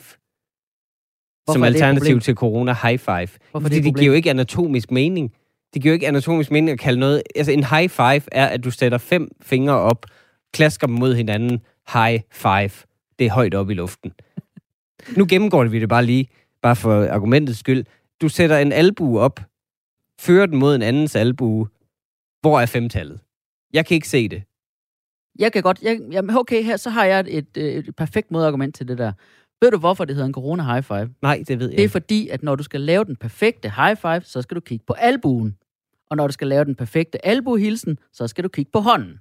som 1.49 1.63
er 1.63 1.67
det 1.67 1.77
et 1.77 1.83
alternativ 1.83 2.21
til 2.21 2.35
Corona 2.35 2.75
High 2.83 2.99
Five. 2.99 3.29
Hvorfor 3.51 3.61
Fordi 3.65 3.75
det 3.75 3.81
et 3.81 3.85
det 3.85 3.95
giver 3.95 4.07
jo 4.07 4.13
ikke 4.13 4.31
anatomisk 4.31 4.91
mening. 4.91 5.33
Det 5.75 5.83
giver 5.83 5.93
jo 5.93 5.95
ikke 5.95 6.09
anatomisk 6.09 6.51
mening 6.51 6.71
at 6.71 6.79
kalde 6.79 7.01
noget... 7.01 7.23
Altså 7.37 7.53
en 7.53 7.65
high 7.65 7.89
five 7.91 8.23
er, 8.33 8.47
at 8.47 8.65
du 8.65 8.71
sætter 8.71 8.99
fem 8.99 9.29
fingre 9.43 9.75
op, 9.75 10.07
klasker 10.53 10.87
dem 10.87 10.97
mod 10.97 11.15
hinanden. 11.15 11.61
High 11.93 12.21
five. 12.33 12.71
Det 13.19 13.27
er 13.27 13.31
højt 13.31 13.55
op 13.55 13.71
i 13.71 13.75
luften. 13.75 14.13
Nu 15.17 15.27
gennemgår 15.29 15.65
vi 15.65 15.81
det 15.81 15.89
bare 15.89 16.05
lige, 16.05 16.27
bare 16.63 16.77
for 16.77 17.07
argumentets 17.07 17.59
skyld. 17.59 17.85
Du 18.21 18.29
sætter 18.29 18.59
en 18.59 18.73
albue 18.73 19.21
op, 19.21 19.41
fører 20.21 20.47
den 20.47 20.59
mod 20.59 20.75
en 20.75 20.83
andens 20.83 21.17
albue. 21.17 21.69
Hvor 22.41 22.61
er 22.61 22.67
femtallet? 22.67 23.21
Jeg 23.73 23.87
kan 23.87 23.95
ikke 23.95 24.09
se 24.09 24.29
det. 24.29 24.43
Jeg 25.39 25.53
kan 25.53 25.63
godt... 25.63 25.83
Jeg, 25.83 26.01
jamen, 26.11 26.37
okay, 26.37 26.63
her 26.63 26.77
så 26.77 26.91
har 26.91 27.05
jeg 27.05 27.21
et, 27.21 27.29
et, 27.29 27.79
et 27.79 27.97
perfekt 27.97 28.31
modargument 28.31 28.75
til 28.75 28.89
det 28.89 28.99
der. 28.99 29.13
Ved 29.61 29.71
du, 29.71 29.79
hvorfor 29.79 30.05
det 30.05 30.15
hedder 30.15 30.27
en 30.27 30.35
corona 30.35 30.63
high 30.63 30.83
five? 30.83 31.15
Nej, 31.23 31.43
det 31.49 31.59
ved 31.59 31.67
jeg 31.67 31.73
Det 31.73 31.79
er 31.79 31.83
ikke. 31.83 31.93
fordi, 31.93 32.29
at 32.29 32.43
når 32.43 32.55
du 32.57 32.63
skal 32.63 32.81
lave 32.81 33.05
den 33.05 33.17
perfekte 33.17 33.71
high 33.71 33.97
five, 33.97 34.21
så 34.25 34.43
skal 34.43 34.55
du 34.55 34.61
kigge 34.61 34.85
på 34.87 34.93
albuen. 34.93 35.57
Og 36.13 36.17
når 36.17 36.27
du 36.27 36.33
skal 36.33 36.49
lave 36.49 36.65
den 36.65 36.75
perfekte 36.75 37.27
albuehilsen, 37.27 37.99
så 38.13 38.27
skal 38.27 38.45
du 38.45 38.49
kigge 38.49 38.71
på 38.73 38.81
hånden, 38.81 39.19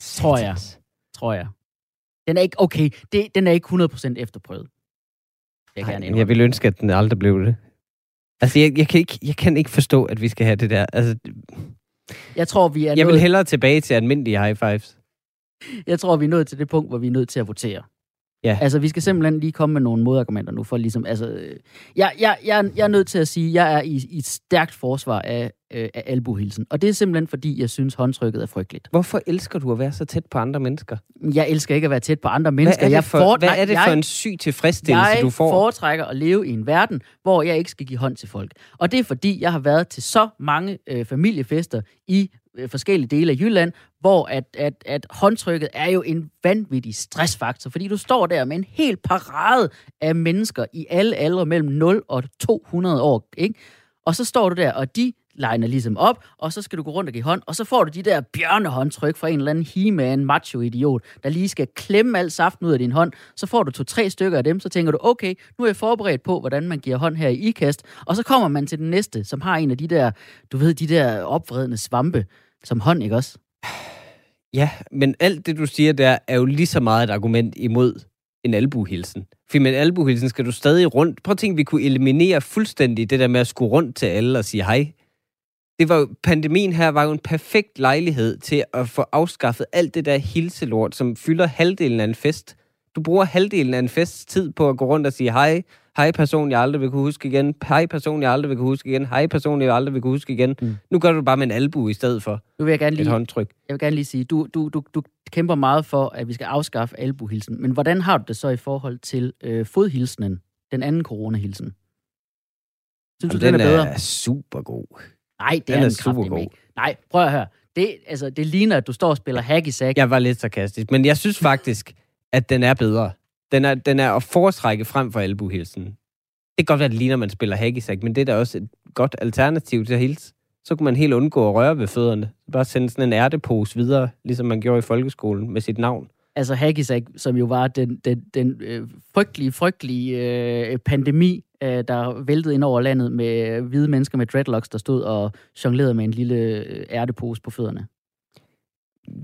tror 0.00 0.38
jeg. 0.38 0.56
tror 1.14 1.32
jeg. 1.32 1.48
Den 2.28 2.36
er 2.36 2.40
ikke, 2.40 2.60
okay, 2.60 2.90
det, 3.12 3.34
den 3.34 3.46
er 3.46 3.52
ikke 3.52 3.68
100% 3.68 4.14
efterprøvet. 4.16 4.68
Jeg 5.76 5.84
kan 5.84 6.02
Ej, 6.02 6.18
jeg 6.18 6.28
vil 6.28 6.40
ønske, 6.40 6.68
at 6.68 6.80
den 6.80 6.90
aldrig 6.90 7.18
blev 7.18 7.40
det. 7.40 7.56
Altså, 8.40 8.58
jeg, 8.58 8.78
jeg, 8.78 8.88
kan 8.88 8.98
ikke, 8.98 9.18
jeg 9.22 9.36
kan 9.36 9.56
ikke 9.56 9.70
forstå, 9.70 10.04
at 10.04 10.20
vi 10.20 10.28
skal 10.28 10.46
have 10.46 10.56
det 10.56 10.70
der. 10.70 10.86
Altså, 10.92 11.18
Jeg 12.36 12.48
tror, 12.48 12.68
vi 12.68 12.86
er 12.86 12.94
jeg 12.96 13.06
vil 13.06 13.12
nået, 13.12 13.20
hellere 13.20 13.44
tilbage 13.44 13.80
til 13.80 13.94
almindelige 13.94 14.38
high 14.42 14.56
fives. 14.56 14.98
jeg 15.86 16.00
tror, 16.00 16.16
vi 16.16 16.24
er 16.24 16.28
nået 16.28 16.46
til 16.46 16.58
det 16.58 16.68
punkt, 16.68 16.90
hvor 16.90 16.98
vi 16.98 17.06
er 17.06 17.10
nødt 17.10 17.28
til 17.28 17.40
at 17.40 17.48
votere. 17.48 17.82
Ja. 18.44 18.58
Altså, 18.60 18.78
vi 18.78 18.88
skal 18.88 19.02
simpelthen 19.02 19.40
lige 19.40 19.52
komme 19.52 19.72
med 19.72 19.80
nogle 19.80 20.02
modargumenter 20.04 20.52
nu, 20.52 20.62
for 20.64 20.76
ligesom, 20.76 21.04
altså, 21.06 21.26
øh, 21.28 21.56
jeg, 21.96 22.12
jeg, 22.20 22.36
jeg, 22.44 22.70
jeg 22.76 22.84
er 22.84 22.88
nødt 22.88 23.06
til 23.06 23.18
at 23.18 23.28
sige, 23.28 23.48
at 23.48 23.54
jeg 23.54 23.74
er 23.74 23.82
i, 23.82 24.00
i 24.10 24.18
et 24.18 24.26
stærkt 24.26 24.74
forsvar 24.74 25.20
af, 25.20 25.50
øh, 25.72 25.88
af 25.94 26.02
albuhilsen. 26.06 26.66
Og 26.70 26.82
det 26.82 26.88
er 26.88 26.92
simpelthen, 26.94 27.26
fordi 27.28 27.60
jeg 27.60 27.70
synes, 27.70 27.94
håndtrykket 27.94 28.42
er 28.42 28.46
frygteligt. 28.46 28.88
Hvorfor 28.90 29.20
elsker 29.26 29.58
du 29.58 29.72
at 29.72 29.78
være 29.78 29.92
så 29.92 30.04
tæt 30.04 30.26
på 30.30 30.38
andre 30.38 30.60
mennesker? 30.60 30.96
Jeg 31.34 31.48
elsker 31.50 31.74
ikke 31.74 31.84
at 31.84 31.90
være 31.90 32.00
tæt 32.00 32.20
på 32.20 32.28
andre 32.28 32.52
mennesker. 32.52 32.80
hvad 32.82 32.88
er 32.90 32.94
jeg 32.94 33.02
det 33.02 33.10
for, 33.10 33.18
fort- 33.18 33.40
hvad 33.40 33.48
nej, 33.48 33.60
er 33.60 33.64
det 33.64 33.72
jeg, 33.72 33.82
for 33.86 33.92
en 33.92 34.02
syg 34.02 34.36
tilfredsstillelse, 34.40 35.06
jeg 35.06 35.22
du 35.22 35.30
får? 35.30 35.50
foretrækker 35.50 36.04
at 36.04 36.16
leve 36.16 36.46
i 36.46 36.50
en 36.50 36.66
verden, 36.66 37.00
hvor 37.22 37.42
jeg 37.42 37.58
ikke 37.58 37.70
skal 37.70 37.86
give 37.86 37.98
hånd 37.98 38.16
til 38.16 38.28
folk. 38.28 38.50
Og 38.78 38.92
det 38.92 39.00
er 39.00 39.04
fordi, 39.04 39.40
jeg 39.40 39.52
har 39.52 39.58
været 39.58 39.88
til 39.88 40.02
så 40.02 40.28
mange 40.40 40.78
øh, 40.86 41.04
familiefester 41.04 41.80
i 42.08 42.30
Øh, 42.58 42.68
forskellige 42.68 43.08
dele 43.08 43.32
af 43.32 43.36
Jylland, 43.36 43.72
hvor 44.00 44.26
at, 44.26 44.44
at, 44.58 44.74
at 44.86 45.06
håndtrykket 45.10 45.68
er 45.72 45.90
jo 45.90 46.02
en 46.02 46.30
vanvittig 46.44 46.94
stressfaktor, 46.94 47.70
fordi 47.70 47.88
du 47.88 47.96
står 47.96 48.26
der 48.26 48.44
med 48.44 48.56
en 48.56 48.64
hel 48.68 48.96
parade 48.96 49.70
af 50.00 50.14
mennesker 50.14 50.64
i 50.72 50.86
alle 50.90 51.16
aldre 51.16 51.46
mellem 51.46 51.68
0 51.68 52.02
og 52.08 52.22
200 52.40 53.02
år, 53.02 53.28
ikke? 53.36 53.54
Og 54.06 54.14
så 54.14 54.24
står 54.24 54.48
du 54.48 54.54
der, 54.54 54.72
og 54.72 54.96
de 54.96 55.12
legner 55.38 55.66
ligesom 55.66 55.96
op, 55.96 56.24
og 56.38 56.52
så 56.52 56.62
skal 56.62 56.78
du 56.78 56.82
gå 56.82 56.90
rundt 56.90 57.08
og 57.08 57.12
give 57.12 57.24
hånd, 57.24 57.42
og 57.46 57.54
så 57.56 57.64
får 57.64 57.84
du 57.84 57.90
de 57.90 58.02
der 58.02 58.20
bjørnehåndtryk 58.20 59.16
fra 59.16 59.28
en 59.28 59.38
eller 59.38 59.50
anden 59.50 59.64
he-man 59.74 60.24
macho-idiot, 60.24 61.02
der 61.22 61.28
lige 61.28 61.48
skal 61.48 61.66
klemme 61.74 62.18
al 62.18 62.30
saften 62.30 62.66
ud 62.66 62.72
af 62.72 62.78
din 62.78 62.92
hånd. 62.92 63.12
Så 63.36 63.46
får 63.46 63.62
du 63.62 63.70
to-tre 63.70 64.10
stykker 64.10 64.38
af 64.38 64.44
dem, 64.44 64.60
så 64.60 64.68
tænker 64.68 64.92
du, 64.92 64.98
okay, 65.00 65.34
nu 65.58 65.64
er 65.64 65.68
jeg 65.68 65.76
forberedt 65.76 66.22
på, 66.22 66.40
hvordan 66.40 66.68
man 66.68 66.78
giver 66.78 66.96
hånd 66.96 67.16
her 67.16 67.28
i 67.28 67.36
ikast. 67.36 67.82
Og 68.06 68.16
så 68.16 68.22
kommer 68.22 68.48
man 68.48 68.66
til 68.66 68.78
den 68.78 68.90
næste, 68.90 69.24
som 69.24 69.40
har 69.40 69.56
en 69.56 69.70
af 69.70 69.78
de 69.78 69.88
der, 69.88 70.10
du 70.52 70.56
ved, 70.56 70.74
de 70.74 70.86
der 70.86 71.22
opvredende 71.22 71.76
svampe 71.76 72.24
som 72.64 72.80
hånd, 72.80 73.02
ikke 73.02 73.16
også? 73.16 73.38
Ja, 74.52 74.70
men 74.92 75.14
alt 75.20 75.46
det, 75.46 75.56
du 75.56 75.66
siger 75.66 75.92
der, 75.92 76.18
er 76.28 76.36
jo 76.36 76.44
lige 76.44 76.66
så 76.66 76.80
meget 76.80 77.04
et 77.04 77.12
argument 77.12 77.54
imod 77.56 78.00
en 78.46 78.54
albuhilsen. 78.54 79.26
For 79.50 79.58
med 79.58 79.70
en 79.70 79.76
albuhilsen 79.76 80.28
skal 80.28 80.44
du 80.44 80.52
stadig 80.52 80.94
rundt. 80.94 81.22
Prøv 81.22 81.32
at 81.32 81.38
tænke, 81.38 81.56
vi 81.56 81.64
kunne 81.64 81.82
eliminere 81.82 82.40
fuldstændig 82.40 83.10
det 83.10 83.20
der 83.20 83.28
med 83.28 83.40
at 83.40 83.46
skulle 83.46 83.70
rundt 83.70 83.96
til 83.96 84.06
alle 84.06 84.38
og 84.38 84.44
sige 84.44 84.64
hej. 84.64 84.92
Det 85.78 85.88
var 85.88 85.96
jo, 85.96 86.08
pandemien 86.22 86.72
her 86.72 86.88
var 86.88 87.04
jo 87.04 87.12
en 87.12 87.18
perfekt 87.18 87.78
lejlighed 87.78 88.38
til 88.38 88.64
at 88.74 88.88
få 88.88 89.04
afskaffet 89.12 89.66
alt 89.72 89.94
det 89.94 90.04
der 90.04 90.16
hilselort, 90.16 90.94
som 90.94 91.16
fylder 91.16 91.46
halvdelen 91.46 92.00
af 92.00 92.04
en 92.04 92.14
fest. 92.14 92.56
Du 92.96 93.02
bruger 93.02 93.24
halvdelen 93.24 93.74
af 93.74 93.78
en 93.78 93.88
fest 93.88 94.28
tid 94.28 94.52
på 94.52 94.68
at 94.68 94.76
gå 94.76 94.84
rundt 94.86 95.06
og 95.06 95.12
sige 95.12 95.32
hej, 95.32 95.62
hej 95.96 96.10
person, 96.12 96.50
jeg 96.50 96.60
aldrig 96.60 96.80
vil 96.80 96.90
kunne 96.90 97.00
huske 97.02 97.28
igen, 97.28 97.54
hej 97.68 97.86
person, 97.86 98.22
jeg 98.22 98.32
aldrig 98.32 98.48
vil 98.48 98.56
kunne 98.56 98.66
huske 98.66 98.88
igen, 98.88 99.06
hej 99.06 99.26
person, 99.26 99.62
jeg 99.62 99.74
aldrig 99.74 99.94
vil 99.94 100.02
kunne 100.02 100.12
huske 100.12 100.32
igen. 100.32 100.56
Mm. 100.62 100.76
Nu 100.90 100.98
gør 100.98 101.12
du 101.12 101.22
bare 101.22 101.36
med 101.36 101.46
en 101.46 101.50
albu 101.50 101.88
i 101.88 101.92
stedet 101.92 102.22
for 102.22 102.42
Nu 102.58 102.64
vil 102.64 102.72
jeg 102.72 102.78
gerne 102.78 102.94
et 102.94 102.98
lige, 102.98 103.10
håndtryk. 103.10 103.50
jeg 103.68 103.74
vil 103.74 103.80
gerne 103.80 103.94
lige 103.94 104.04
sige, 104.04 104.24
du, 104.24 104.46
du, 104.54 104.68
du, 104.68 104.82
du 104.94 105.02
kæmper 105.30 105.54
meget 105.54 105.86
for, 105.86 106.08
at 106.08 106.28
vi 106.28 106.32
skal 106.32 106.44
afskaffe 106.44 107.00
albuhilsen. 107.00 107.62
Men 107.62 107.70
hvordan 107.70 108.00
har 108.00 108.18
du 108.18 108.24
det 108.28 108.36
så 108.36 108.48
i 108.48 108.56
forhold 108.56 108.98
til 108.98 109.32
øh, 109.42 109.66
fodhilsenen, 109.66 110.40
den 110.72 110.82
anden 110.82 111.02
coronahilsen? 111.02 111.74
Synes 113.20 113.32
du, 113.32 113.46
den, 113.46 113.52
den 113.54 113.60
er 113.60 113.66
bedre? 113.66 113.88
er 113.88 113.98
super 113.98 114.62
god. 114.62 115.00
Nej, 115.40 115.50
det 115.50 115.68
Den 115.68 115.74
er 115.78 115.84
er 115.84 115.88
super 115.90 116.28
god. 116.28 116.46
Nej, 116.76 116.96
prøv 117.10 117.22
at 117.24 117.30
høre. 117.30 117.46
Det, 117.76 117.96
altså, 118.06 118.30
det 118.30 118.46
ligner, 118.46 118.76
at 118.76 118.86
du 118.86 118.92
står 118.92 119.08
og 119.08 119.16
spiller 119.16 119.40
hacky 119.40 119.68
sack. 119.68 119.98
Jeg 119.98 120.10
var 120.10 120.18
lidt 120.18 120.40
sarkastisk, 120.40 120.90
men 120.90 121.04
jeg 121.04 121.16
synes 121.16 121.38
faktisk, 121.38 121.92
at 122.32 122.48
den 122.50 122.62
er 122.62 122.74
bedre. 122.74 123.10
Den 123.52 123.64
er, 123.64 123.74
den 123.74 124.00
er 124.00 124.12
at 124.12 124.22
foretrække 124.22 124.84
frem 124.84 125.12
for 125.12 125.20
albuhilsen. 125.20 125.84
Det 126.58 126.66
kan 126.66 126.72
godt 126.72 126.78
være, 126.78 126.84
at 126.84 126.90
det 126.90 126.98
ligner, 126.98 127.14
at 127.14 127.18
man 127.18 127.30
spiller 127.30 127.56
hacky 127.56 127.80
men 128.02 128.14
det 128.14 128.20
er 128.20 128.24
da 128.24 128.36
også 128.36 128.58
et 128.58 128.68
godt 128.94 129.16
alternativ 129.18 129.84
til 129.84 129.94
at 129.94 130.00
hilse. 130.00 130.32
Så 130.64 130.76
kunne 130.76 130.84
man 130.84 130.96
helt 130.96 131.12
undgå 131.12 131.48
at 131.48 131.54
røre 131.54 131.78
ved 131.78 131.86
fødderne. 131.86 132.30
Bare 132.52 132.64
sende 132.64 132.90
sådan 132.90 133.08
en 133.08 133.12
ærtepose 133.12 133.76
videre, 133.76 134.08
ligesom 134.24 134.46
man 134.46 134.60
gjorde 134.60 134.78
i 134.78 134.82
folkeskolen 134.82 135.52
med 135.52 135.60
sit 135.60 135.78
navn. 135.78 136.08
Altså 136.36 136.54
hacky 136.54 136.82
som 137.16 137.36
jo 137.36 137.44
var 137.44 137.68
den, 137.68 137.96
den, 137.96 138.20
den 138.34 138.60
øh, 138.60 138.88
frygtelige, 139.14 139.52
frygtelige 139.52 140.18
øh, 140.70 140.78
pandemi, 140.78 141.44
øh, 141.62 141.84
der 141.88 142.24
væltede 142.24 142.54
ind 142.54 142.64
over 142.64 142.80
landet 142.80 143.12
med 143.12 143.48
øh, 143.48 143.64
hvide 143.64 143.88
mennesker 143.88 144.18
med 144.18 144.26
dreadlocks, 144.26 144.68
der 144.68 144.78
stod 144.78 145.02
og 145.02 145.32
jonglerede 145.64 145.94
med 145.94 146.04
en 146.04 146.10
lille 146.10 146.34
øh, 146.34 146.86
ærtepose 146.90 147.42
på 147.42 147.50
fødderne. 147.50 147.86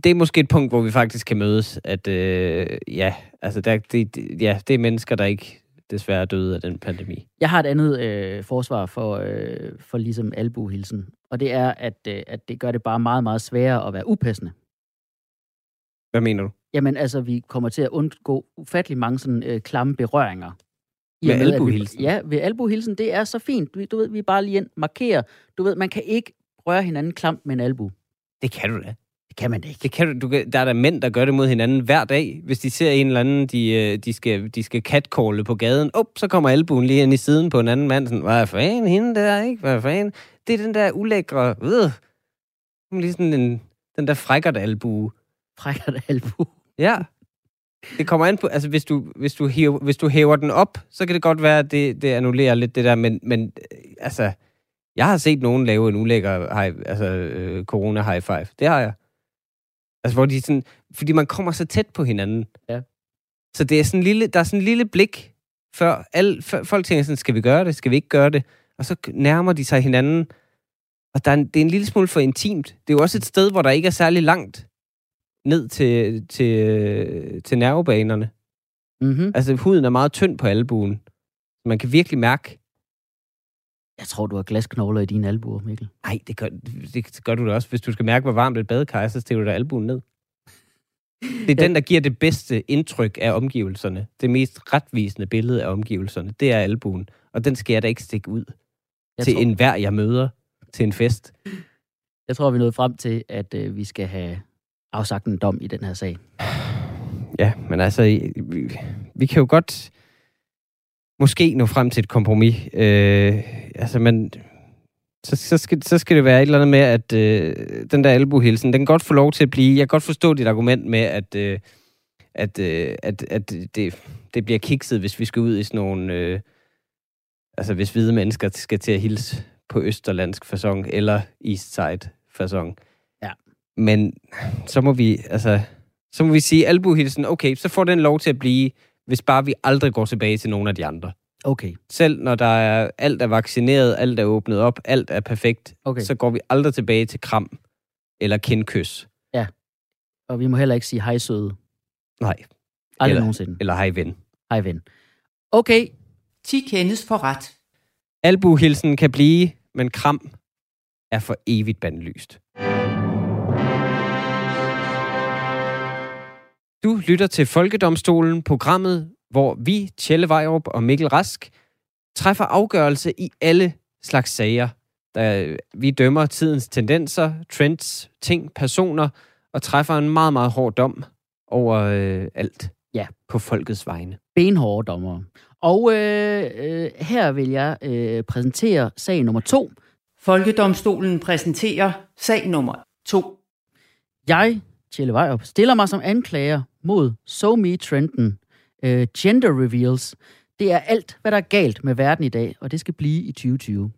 Det 0.04 0.10
er 0.10 0.14
måske 0.14 0.40
et 0.40 0.48
punkt, 0.48 0.70
hvor 0.72 0.80
vi 0.82 0.90
faktisk 0.90 1.26
kan 1.26 1.36
mødes, 1.36 1.80
at 1.84 2.08
øh, 2.08 2.66
ja, 2.88 3.14
altså 3.42 3.60
der, 3.60 3.78
det, 3.78 4.14
det- 4.14 4.42
ja, 4.42 4.60
det 4.68 4.74
er 4.74 4.78
mennesker, 4.78 5.16
der 5.16 5.24
ikke 5.24 5.62
desværre 5.90 6.24
døde 6.24 6.54
af 6.54 6.60
den 6.60 6.78
pandemi. 6.78 7.26
Jeg 7.40 7.50
har 7.50 7.60
et 7.60 7.66
andet 7.66 8.00
øh, 8.00 8.44
forsvar 8.44 8.86
for, 8.86 9.16
øh, 9.16 9.72
for 9.78 9.98
ligesom 9.98 10.32
albuhilsen, 10.36 11.08
og 11.30 11.40
det 11.40 11.52
er, 11.52 11.68
at, 11.70 11.98
øh, 12.08 12.22
at 12.26 12.48
det 12.48 12.60
gør 12.60 12.72
det 12.72 12.82
bare 12.82 12.98
meget, 13.00 13.22
meget 13.22 13.40
sværere 13.40 13.86
at 13.86 13.92
være 13.92 14.06
upassende. 14.08 14.50
Hvad 16.10 16.20
mener 16.20 16.42
du? 16.42 16.50
Jamen 16.74 16.96
altså, 16.96 17.20
vi 17.20 17.42
kommer 17.48 17.68
til 17.68 17.82
at 17.82 17.88
undgå 17.88 18.44
ufattelig 18.56 18.98
mange 18.98 19.18
sådan 19.18 19.42
øh, 19.42 19.60
klamme 19.60 19.96
berøringer. 19.96 20.50
I 21.22 21.26
vi- 21.26 21.32
albuhilsen? 21.32 22.00
Ja, 22.00 22.20
ved 22.24 22.38
albuhilsen, 22.40 22.94
det 22.94 23.14
er 23.14 23.24
så 23.24 23.38
fint. 23.38 23.74
Du, 23.74 23.84
du 23.84 23.96
ved, 23.96 24.08
vi 24.08 24.22
bare 24.22 24.44
lige 24.44 24.56
ind, 24.56 24.66
markerer. 24.76 25.22
Du 25.58 25.62
ved, 25.62 25.76
man 25.76 25.88
kan 25.88 26.02
ikke 26.02 26.32
røre 26.66 26.82
hinanden 26.82 27.12
klamt 27.14 27.46
med 27.46 27.54
en 27.54 27.60
albu. 27.60 27.90
Det 28.42 28.50
kan 28.52 28.70
du 28.70 28.80
da. 28.82 28.94
Det 29.32 29.36
kan 29.36 29.50
man 29.50 29.60
da 29.60 29.68
ikke. 29.68 29.80
Det 29.82 29.92
kan 29.92 30.20
du, 30.20 30.28
du 30.28 30.42
der 30.52 30.58
er 30.58 30.64
der 30.64 30.72
mænd, 30.72 31.02
der 31.02 31.10
gør 31.10 31.24
det 31.24 31.34
mod 31.34 31.48
hinanden 31.48 31.80
hver 31.80 32.04
dag. 32.04 32.40
Hvis 32.44 32.58
de 32.58 32.70
ser 32.70 32.90
en 32.90 33.06
eller 33.06 33.20
anden, 33.20 33.46
de, 33.46 33.72
øh, 33.72 33.98
de 33.98 34.12
skal, 34.12 34.48
de 34.48 34.62
skal 34.62 34.82
catcalle 34.82 35.44
på 35.44 35.54
gaden. 35.54 35.90
Op, 35.94 36.06
så 36.16 36.28
kommer 36.28 36.48
albuen 36.48 36.86
lige 36.86 37.02
ind 37.02 37.14
i 37.14 37.16
siden 37.16 37.50
på 37.50 37.60
en 37.60 37.68
anden 37.68 37.88
mand. 37.88 38.06
Sådan, 38.06 38.22
hvad 38.22 38.46
fanden 38.46 38.86
hende 38.86 39.14
der, 39.14 39.42
ikke? 39.42 39.60
Hvad 39.60 39.82
fanden? 39.82 40.12
Det 40.46 40.52
er 40.54 40.64
den 40.64 40.74
der 40.74 40.92
ulækre... 40.92 41.54
Øh. 41.62 41.90
Lige 43.00 43.12
sådan 43.12 43.34
en, 43.34 43.62
den 43.96 44.06
der 44.06 44.14
frækkert 44.14 44.56
albue. 44.56 45.10
Frækker 45.58 46.00
albu. 46.08 46.46
Ja. 46.78 46.96
Det 47.98 48.06
kommer 48.06 48.26
an 48.26 48.38
på, 48.38 48.46
altså 48.46 48.68
hvis 48.68 48.84
du, 48.84 49.04
hvis 49.16 49.34
du, 49.34 49.48
hæver, 49.48 49.78
hvis 49.78 49.96
du 49.96 50.08
hæver 50.08 50.36
den 50.36 50.50
op, 50.50 50.78
så 50.90 51.06
kan 51.06 51.14
det 51.14 51.22
godt 51.22 51.42
være, 51.42 51.58
at 51.58 51.70
det, 51.70 52.02
det 52.02 52.08
annullerer 52.08 52.54
lidt 52.54 52.74
det 52.74 52.84
der, 52.84 52.94
men, 52.94 53.20
men 53.22 53.52
øh, 53.72 53.78
altså, 54.00 54.32
jeg 54.96 55.06
har 55.06 55.16
set 55.16 55.42
nogen 55.42 55.66
lave 55.66 55.88
en 55.88 55.96
ulækker 55.96 56.60
high, 56.60 56.74
altså, 56.86 57.04
øh, 57.04 57.64
corona 57.64 58.02
high 58.02 58.22
five. 58.22 58.46
Det 58.58 58.68
har 58.68 58.80
jeg. 58.80 58.92
Altså, 60.04 60.14
hvor 60.16 60.26
de 60.26 60.40
sådan, 60.40 60.62
fordi 60.94 61.12
man 61.12 61.26
kommer 61.26 61.52
så 61.52 61.64
tæt 61.64 61.86
på 61.94 62.04
hinanden. 62.04 62.44
Ja. 62.68 62.80
Så 63.56 63.64
det 63.64 63.80
er 63.80 63.84
sådan 63.84 64.00
en 64.00 64.04
lille, 64.04 64.26
der 64.26 64.40
er 64.40 64.44
sådan 64.44 64.58
en 64.58 64.64
lille 64.64 64.84
blik, 64.84 65.34
før, 65.74 66.04
alle, 66.12 66.42
før 66.42 66.62
folk 66.62 66.86
tænker 66.86 67.02
sådan, 67.02 67.16
skal 67.16 67.34
vi 67.34 67.40
gøre 67.40 67.64
det, 67.64 67.76
skal 67.76 67.90
vi 67.90 67.96
ikke 67.96 68.08
gøre 68.08 68.30
det? 68.30 68.44
Og 68.78 68.84
så 68.84 68.96
nærmer 69.08 69.52
de 69.52 69.64
sig 69.64 69.82
hinanden, 69.82 70.26
og 71.14 71.24
der 71.24 71.30
er 71.30 71.34
en, 71.34 71.46
det 71.46 71.56
er 71.56 71.64
en 71.64 71.70
lille 71.70 71.86
smule 71.86 72.08
for 72.08 72.20
intimt. 72.20 72.66
Det 72.66 72.92
er 72.92 72.96
jo 72.96 73.02
også 73.02 73.18
et 73.18 73.24
sted, 73.24 73.50
hvor 73.50 73.62
der 73.62 73.70
ikke 73.70 73.86
er 73.86 73.90
særlig 73.90 74.22
langt 74.22 74.68
ned 75.44 75.68
til, 75.68 76.26
til, 76.26 77.42
til 77.42 77.58
nervebanerne. 77.58 78.30
Mm-hmm. 79.00 79.32
Altså, 79.34 79.54
huden 79.54 79.84
er 79.84 79.90
meget 79.90 80.12
tynd 80.12 80.38
på 80.38 80.46
albuen. 80.46 81.00
Man 81.64 81.78
kan 81.78 81.92
virkelig 81.92 82.18
mærke, 82.18 82.58
Jeg 84.02 84.08
tror, 84.08 84.26
du 84.26 84.36
har 84.36 84.42
glasknogler 84.42 85.00
i 85.00 85.04
dine 85.06 85.28
albuer, 85.28 85.60
Mikkel. 85.60 85.88
nej, 86.06 86.18
det 86.26 86.36
gør, 86.36 86.48
det 86.94 87.24
gør 87.24 87.34
du 87.34 87.46
da 87.46 87.54
også. 87.54 87.68
Hvis 87.68 87.80
du 87.80 87.92
skal 87.92 88.04
mærke, 88.04 88.22
hvor 88.24 88.32
varmt 88.32 88.58
et 88.58 88.66
badekar 88.66 89.00
er, 89.00 89.08
så 89.08 89.20
stikker 89.20 89.44
du 89.44 89.50
da 89.50 89.54
albuen 89.54 89.86
ned. 89.86 90.00
Det 91.22 91.50
er 91.50 91.54
den, 91.54 91.74
der 91.74 91.80
giver 91.80 92.00
det 92.00 92.18
bedste 92.18 92.70
indtryk 92.70 93.18
af 93.20 93.32
omgivelserne. 93.32 94.06
Det 94.20 94.30
mest 94.30 94.72
retvisende 94.74 95.26
billede 95.26 95.62
af 95.62 95.68
omgivelserne, 95.72 96.34
det 96.40 96.52
er 96.52 96.58
albuen. 96.58 97.08
Og 97.32 97.44
den 97.44 97.56
skal 97.56 97.72
jeg 97.72 97.82
da 97.82 97.88
ikke 97.88 98.02
stikke 98.02 98.28
ud 98.30 98.44
Jeg 99.18 99.24
til 99.24 99.34
tror, 99.34 99.42
enhver, 99.42 99.74
jeg 99.74 99.94
møder 99.94 100.28
til 100.72 100.84
en 100.84 100.92
fest. 100.92 101.32
jeg 102.28 102.36
tror, 102.36 102.50
vi 102.50 102.56
er 102.56 102.58
nået 102.58 102.74
frem 102.74 102.96
til, 102.96 103.24
at 103.28 103.54
øh, 103.54 103.76
vi 103.76 103.84
skal 103.84 104.06
have 104.06 104.40
afsagt 104.92 105.26
en 105.26 105.38
dom 105.38 105.58
i 105.60 105.66
den 105.66 105.84
her 105.84 105.94
sag. 105.94 106.16
Ja, 107.38 107.52
men 107.70 107.80
altså, 107.80 108.02
vi, 108.36 108.70
vi 109.14 109.26
kan 109.26 109.40
jo 109.40 109.46
godt 109.48 109.90
måske 111.22 111.54
nå 111.54 111.66
frem 111.66 111.90
til 111.90 112.00
et 112.02 112.08
kompromis. 112.08 112.56
Øh, 112.74 113.42
altså, 113.74 113.98
men 113.98 114.32
så, 115.24 115.36
så, 115.36 115.58
skal, 115.58 115.82
så 115.82 115.98
skal 115.98 116.16
det 116.16 116.24
være 116.24 116.38
et 116.38 116.46
eller 116.46 116.58
andet 116.58 116.68
med, 116.68 116.78
at 116.78 117.12
øh, 117.12 117.56
den 117.90 118.04
der 118.04 118.10
albuhilsen, 118.10 118.72
den 118.72 118.80
kan 118.80 118.86
godt 118.86 119.02
få 119.02 119.14
lov 119.14 119.32
til 119.32 119.44
at 119.44 119.50
blive... 119.50 119.78
Jeg 119.78 119.82
kan 119.82 119.94
godt 119.94 120.02
forstå 120.02 120.34
dit 120.34 120.46
argument 120.46 120.86
med, 120.86 120.98
at, 120.98 121.34
øh, 121.34 121.58
at, 122.34 122.58
øh, 122.58 122.94
at, 123.02 123.24
at 123.30 123.50
det, 123.74 124.02
det 124.34 124.44
bliver 124.44 124.58
kikset, 124.58 125.00
hvis 125.00 125.18
vi 125.18 125.24
skal 125.24 125.42
ud 125.42 125.58
i 125.58 125.62
sådan 125.62 125.80
nogle... 125.80 126.14
Øh, 126.14 126.40
altså, 127.58 127.74
hvis 127.74 127.92
hvide 127.92 128.12
mennesker 128.12 128.48
skal 128.52 128.78
til 128.78 128.92
at 128.92 129.00
hilse 129.00 129.44
på 129.68 129.82
østerlandsk 129.82 130.44
fasong 130.44 130.86
eller 130.92 131.20
eastside 131.44 132.10
fasong. 132.36 132.76
Ja. 133.22 133.30
Men 133.76 134.12
så 134.66 134.80
må 134.80 134.92
vi, 134.92 135.18
altså, 135.30 135.60
så 136.12 136.24
må 136.24 136.32
vi 136.32 136.40
sige, 136.40 136.66
albuhilsen, 136.68 137.24
okay, 137.24 137.54
så 137.54 137.68
får 137.68 137.84
den 137.84 138.00
lov 138.00 138.18
til 138.20 138.30
at 138.30 138.38
blive, 138.38 138.70
hvis 139.06 139.22
bare 139.22 139.44
vi 139.44 139.54
aldrig 139.64 139.92
går 139.92 140.04
tilbage 140.04 140.38
til 140.38 140.50
nogle 140.50 140.68
af 140.68 140.74
de 140.74 140.86
andre. 140.86 141.12
Okay, 141.44 141.74
Selv 141.90 142.22
når 142.22 142.34
der 142.34 142.44
er, 142.46 142.90
alt 142.98 143.22
er 143.22 143.26
vaccineret, 143.26 143.96
alt 143.98 144.20
er 144.20 144.24
åbnet 144.24 144.58
op, 144.60 144.78
alt 144.84 145.10
er 145.10 145.20
perfekt, 145.20 145.74
okay. 145.84 146.02
så 146.02 146.14
går 146.14 146.30
vi 146.30 146.40
aldrig 146.50 146.74
tilbage 146.74 147.06
til 147.06 147.20
kram 147.20 147.58
eller 148.20 148.36
kindkys. 148.38 149.08
Og 150.28 150.40
vi 150.40 150.46
må 150.46 150.56
heller 150.56 150.74
ikke 150.74 150.86
sige 150.86 151.02
hej 151.02 151.18
søde. 151.18 151.54
Nej, 152.20 152.36
Aldrig 153.00 153.10
Eller- 153.10 153.20
nogensinde. 153.20 153.56
eller 153.60 153.74
hej 153.74 153.88
ven. 153.90 154.16
Hej 154.50 154.60
ven. 154.60 154.82
Okay, 155.52 155.88
10 156.44 156.60
kendes 156.60 157.06
for 157.06 157.22
ret. 157.22 157.58
Albuhilsen 158.22 158.96
kan 158.96 159.12
blive, 159.12 159.50
men 159.74 159.90
kram 159.90 160.30
er 161.12 161.18
for 161.18 161.36
evigt 161.46 161.80
bandlyst. 161.80 162.40
Du 166.84 167.00
lytter 167.08 167.26
til 167.26 167.46
Folkedomstolen, 167.46 168.42
programmet, 168.42 169.10
hvor 169.30 169.56
vi, 169.60 169.90
Tjelle 169.96 170.28
Vejrup 170.28 170.68
og 170.68 170.82
Mikkel 170.82 171.08
Rask, 171.08 171.50
træffer 172.16 172.44
afgørelse 172.44 173.12
i 173.20 173.30
alle 173.40 173.72
slags 174.04 174.30
sager. 174.30 174.68
Der, 175.14 175.56
vi 175.74 175.90
dømmer 175.90 176.26
tidens 176.26 176.68
tendenser, 176.68 177.32
trends, 177.52 178.10
ting, 178.20 178.52
personer, 178.54 179.08
og 179.52 179.62
træffer 179.62 179.94
en 179.98 180.10
meget, 180.10 180.32
meget 180.32 180.50
hård 180.50 180.74
dom 180.74 181.04
over 181.48 181.78
øh, 181.80 182.28
alt 182.34 182.70
Ja. 182.94 183.06
på 183.28 183.38
folkets 183.38 183.86
vegne. 183.86 184.18
benhårde 184.34 184.86
dommere. 184.86 185.24
Og 185.60 185.92
øh, 185.94 186.50
øh, 186.54 186.90
her 186.96 187.32
vil 187.32 187.48
jeg 187.50 187.76
øh, 187.82 188.22
præsentere 188.22 188.90
sag 188.96 189.22
nummer 189.22 189.40
to. 189.40 189.70
Folkedomstolen 190.18 191.20
præsenterer 191.20 191.92
sag 192.16 192.48
nummer 192.48 192.74
2. 193.06 193.38
Jeg, 194.28 194.60
Tjelle 194.92 195.12
Vejrup, 195.12 195.44
stiller 195.44 195.74
mig 195.74 195.88
som 195.88 196.00
anklager 196.04 196.62
mod 196.84 197.12
SoMe-trenden 197.26 198.38
øh, 198.84 199.06
Gender 199.18 199.62
Reveals. 199.62 200.14
Det 200.58 200.72
er 200.72 200.78
alt, 200.78 201.18
hvad 201.22 201.32
der 201.32 201.38
er 201.38 201.42
galt 201.42 201.84
med 201.84 201.94
verden 201.94 202.24
i 202.24 202.28
dag, 202.28 202.56
og 202.60 202.70
det 202.70 202.80
skal 202.80 202.94
blive 202.94 203.22
i 203.22 203.32
2020. 203.32 203.90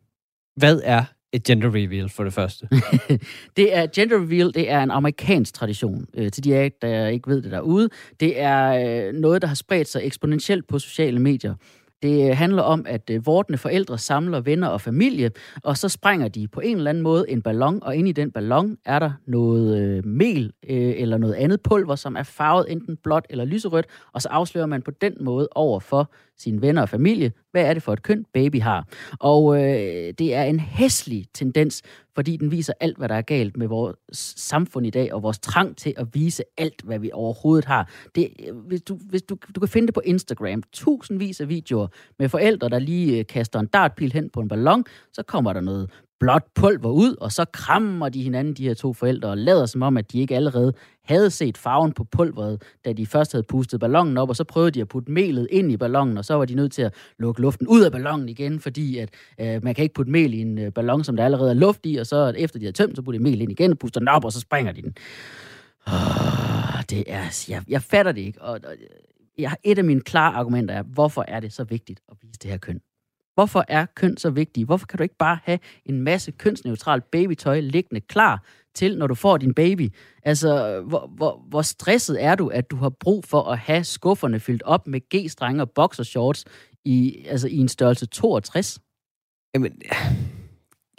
Hvad 0.57 0.81
er 0.85 1.05
et 1.33 1.43
gender 1.43 1.69
reveal 1.69 2.09
for 2.09 2.25
det 2.25 2.33
første? 2.33 2.69
Det 3.57 3.76
er 3.76 3.87
gender 3.95 4.17
reveal, 4.23 4.55
det 4.55 4.71
er 4.71 4.83
en 4.83 4.91
amerikansk 4.91 5.55
tradition. 5.55 6.07
Øh, 6.14 6.31
til 6.31 6.45
de 6.45 6.57
af 6.57 6.73
der 6.83 7.07
ikke 7.07 7.31
ved 7.31 7.43
det 7.43 7.53
derude. 7.53 7.88
Det 8.21 8.41
er 8.41 9.07
øh, 9.09 9.12
noget, 9.12 9.43
der 9.43 9.49
har 9.49 9.55
spredt 9.55 9.88
sig 9.88 10.00
eksponentielt 10.05 10.67
på 10.69 10.79
sociale 10.79 11.19
medier. 11.19 11.55
Det 12.04 12.30
øh, 12.30 12.37
handler 12.37 12.62
om, 12.62 12.87
at 12.88 13.11
øh, 13.11 13.26
vortende 13.26 13.58
forældre 13.58 13.99
samler 13.99 14.40
venner 14.40 14.68
og 14.68 14.80
familie, 14.80 15.30
og 15.62 15.76
så 15.76 15.88
sprænger 15.88 16.28
de 16.28 16.49
på 16.49 16.61
en 16.61 16.76
eller 16.76 16.90
anden 16.90 17.02
måde 17.02 17.30
en 17.30 17.42
ballon, 17.42 17.82
og 17.82 17.96
inde 17.96 18.11
i 18.11 18.12
den 18.12 18.30
ballon 18.30 18.76
er 18.84 18.99
der 18.99 19.12
noget 19.26 19.78
øh, 19.82 20.06
mel 20.06 20.52
øh, 20.68 20.94
eller 20.96 21.18
noget 21.18 21.34
andet 21.34 21.61
pulver, 21.62 21.94
som 21.94 22.16
er 22.16 22.23
farvet 22.23 22.73
enten 22.73 22.96
blåt 22.96 23.26
eller 23.30 23.44
lyserødt, 23.44 23.87
og 24.12 24.23
så 24.23 24.28
afslører 24.28 24.66
man 24.66 24.82
på 24.82 24.90
den 24.90 25.14
måde 25.20 25.49
over 25.54 25.80
for 25.80 26.11
sine 26.38 26.62
venner 26.62 26.83
og 26.83 26.88
familie, 26.88 27.33
hvad 27.50 27.64
er 27.64 27.75
det 27.75 27.83
for 27.83 27.93
et 27.93 28.03
køn, 28.03 28.25
baby 28.33 28.61
har. 28.61 28.88
Og 29.21 29.57
øh, 29.57 30.14
det 30.19 30.35
er 30.35 30.43
en 30.43 30.61
hæslig 30.61 31.26
tendens, 31.35 31.83
fordi 32.14 32.37
den 32.37 32.50
viser 32.50 32.73
alt, 32.81 32.99
hvad 32.99 33.09
der 33.09 33.14
er 33.14 33.23
galt 33.23 33.57
med 33.57 33.67
vores 33.67 34.35
samfund 34.37 34.87
i 34.87 34.91
dag, 34.91 35.12
og 35.12 35.23
vores 35.23 35.38
trang 35.38 35.76
til 35.76 35.95
at 35.97 36.07
vise 36.12 36.43
alt, 36.59 36.83
hvad 36.85 36.99
vi 36.99 37.11
overhovedet 37.12 37.64
har. 37.64 37.91
Det, 38.14 38.29
øh, 38.49 38.57
hvis 38.57 38.83
du, 38.83 38.99
hvis 39.11 39.23
du, 39.23 39.37
du 39.55 39.61
kan 39.61 39.69
finde 39.69 39.87
det 39.87 39.95
på 39.95 40.03
Instagram, 40.05 40.62
tusindvis 40.73 41.41
af 41.41 41.49
videoer 41.49 41.87
med 42.19 42.29
forældre, 42.29 42.69
der 42.69 42.79
lige 42.79 43.19
øh, 43.19 43.26
kaster 43.26 43.61
en 43.61 43.67
dartpil 43.67 44.12
hen 44.12 44.31
på 44.31 44.41
en 44.41 44.49
ballon, 44.49 44.85
så 45.12 45.23
kommer 45.23 45.53
der 45.53 45.61
noget 45.61 45.91
blåt 46.25 46.43
pulver 46.54 46.90
ud, 46.90 47.16
og 47.21 47.33
så 47.33 47.45
krammer 47.52 48.09
de 48.09 48.23
hinanden, 48.23 48.54
de 48.54 48.66
her 48.66 48.75
to 48.75 48.93
forældre, 48.93 49.28
og 49.28 49.38
lader 49.38 49.66
som 49.66 49.83
om, 49.83 49.97
at 49.97 50.12
de 50.12 50.21
ikke 50.21 50.37
allerede 50.37 50.73
havde 51.04 51.31
set 51.31 51.59
farven 51.59 51.93
på 51.93 52.04
pulveret, 52.04 52.62
da 52.85 52.93
de 52.93 53.07
først 53.07 53.33
havde 53.33 53.43
pustet 53.49 53.81
ballonen 53.81 54.19
op, 54.19 54.28
og 54.28 54.37
så 54.37 54.45
prøvede 54.45 54.71
de 54.71 54.81
at 54.81 54.88
putte 54.88 55.12
melet 55.12 55.49
ind 55.50 55.73
i 55.73 55.76
ballonen, 55.76 56.19
og 56.19 56.25
så 56.25 56.35
var 56.35 56.45
de 56.45 56.54
nødt 56.54 56.73
til 56.73 56.83
at 56.83 56.95
lukke 57.19 57.40
luften 57.40 57.66
ud 57.69 57.83
af 57.83 57.93
ballonen 57.93 58.28
igen, 58.28 58.61
fordi 58.61 58.99
at, 58.99 59.11
øh, 59.40 59.64
man 59.64 59.75
kan 59.75 59.83
ikke 59.83 59.95
putte 59.95 60.12
mel 60.12 60.35
i 60.35 60.40
en 60.40 60.59
øh, 60.59 60.73
ballon, 60.73 61.04
som 61.04 61.16
der 61.16 61.25
allerede 61.25 61.50
er 61.50 61.54
luft 61.54 61.81
i, 61.85 61.97
og 61.97 62.07
så 62.07 62.33
efter 62.37 62.59
de 62.59 62.64
har 62.64 62.73
tømt, 62.73 62.97
så 62.97 63.02
putter 63.02 63.19
de 63.19 63.23
mel 63.23 63.40
ind 63.40 63.50
igen, 63.50 63.71
og 63.71 63.78
puster 63.78 64.00
den 64.00 64.09
op, 64.09 64.25
og 64.25 64.33
så 64.33 64.40
springer 64.40 64.73
de 64.73 64.83
den. 64.83 64.95
Oh, 65.87 66.83
det 66.90 67.04
er, 67.07 67.45
jeg, 67.49 67.62
jeg 67.69 67.83
fatter 67.83 68.12
det 68.12 68.21
ikke, 68.21 68.43
og, 68.43 68.61
og 68.64 68.73
øh, 68.73 68.78
jeg, 69.38 69.57
et 69.64 69.78
af 69.78 69.85
mine 69.85 70.00
klare 70.00 70.35
argumenter 70.35 70.75
er, 70.75 70.83
hvorfor 70.83 71.25
er 71.28 71.40
det 71.40 71.52
så 71.52 71.64
vigtigt 71.64 72.00
at 72.11 72.16
vise 72.23 72.38
det 72.43 72.50
her 72.50 72.59
køn? 72.59 72.81
Hvorfor 73.35 73.64
er 73.69 73.87
køn 73.97 74.17
så 74.17 74.31
vigtigt? 74.31 74.67
Hvorfor 74.67 74.87
kan 74.87 74.97
du 74.97 75.03
ikke 75.03 75.17
bare 75.19 75.38
have 75.45 75.59
en 75.85 76.00
masse 76.00 76.31
kønsneutralt 76.31 77.11
babytøj 77.11 77.61
liggende 77.61 78.00
klar 78.00 78.45
til, 78.75 78.99
når 78.99 79.07
du 79.07 79.14
får 79.14 79.37
din 79.37 79.55
baby? 79.55 79.93
Altså, 80.23 80.81
hvor, 80.87 81.11
hvor, 81.17 81.45
hvor 81.49 81.62
stresset 81.62 82.25
er 82.25 82.35
du, 82.35 82.49
at 82.49 82.71
du 82.71 82.76
har 82.76 82.91
brug 82.91 83.25
for 83.25 83.43
at 83.43 83.59
have 83.59 83.85
skufferne 83.85 84.41
fyldt 84.41 84.62
op 84.62 84.87
med 84.87 85.00
G-strenge 85.14 85.62
og 85.62 85.71
boxershorts 85.71 86.45
i, 86.85 87.25
altså 87.29 87.49
i 87.49 87.57
en 87.57 87.69
størrelse 87.69 88.07
62? 88.07 88.81
Jamen, 89.55 89.73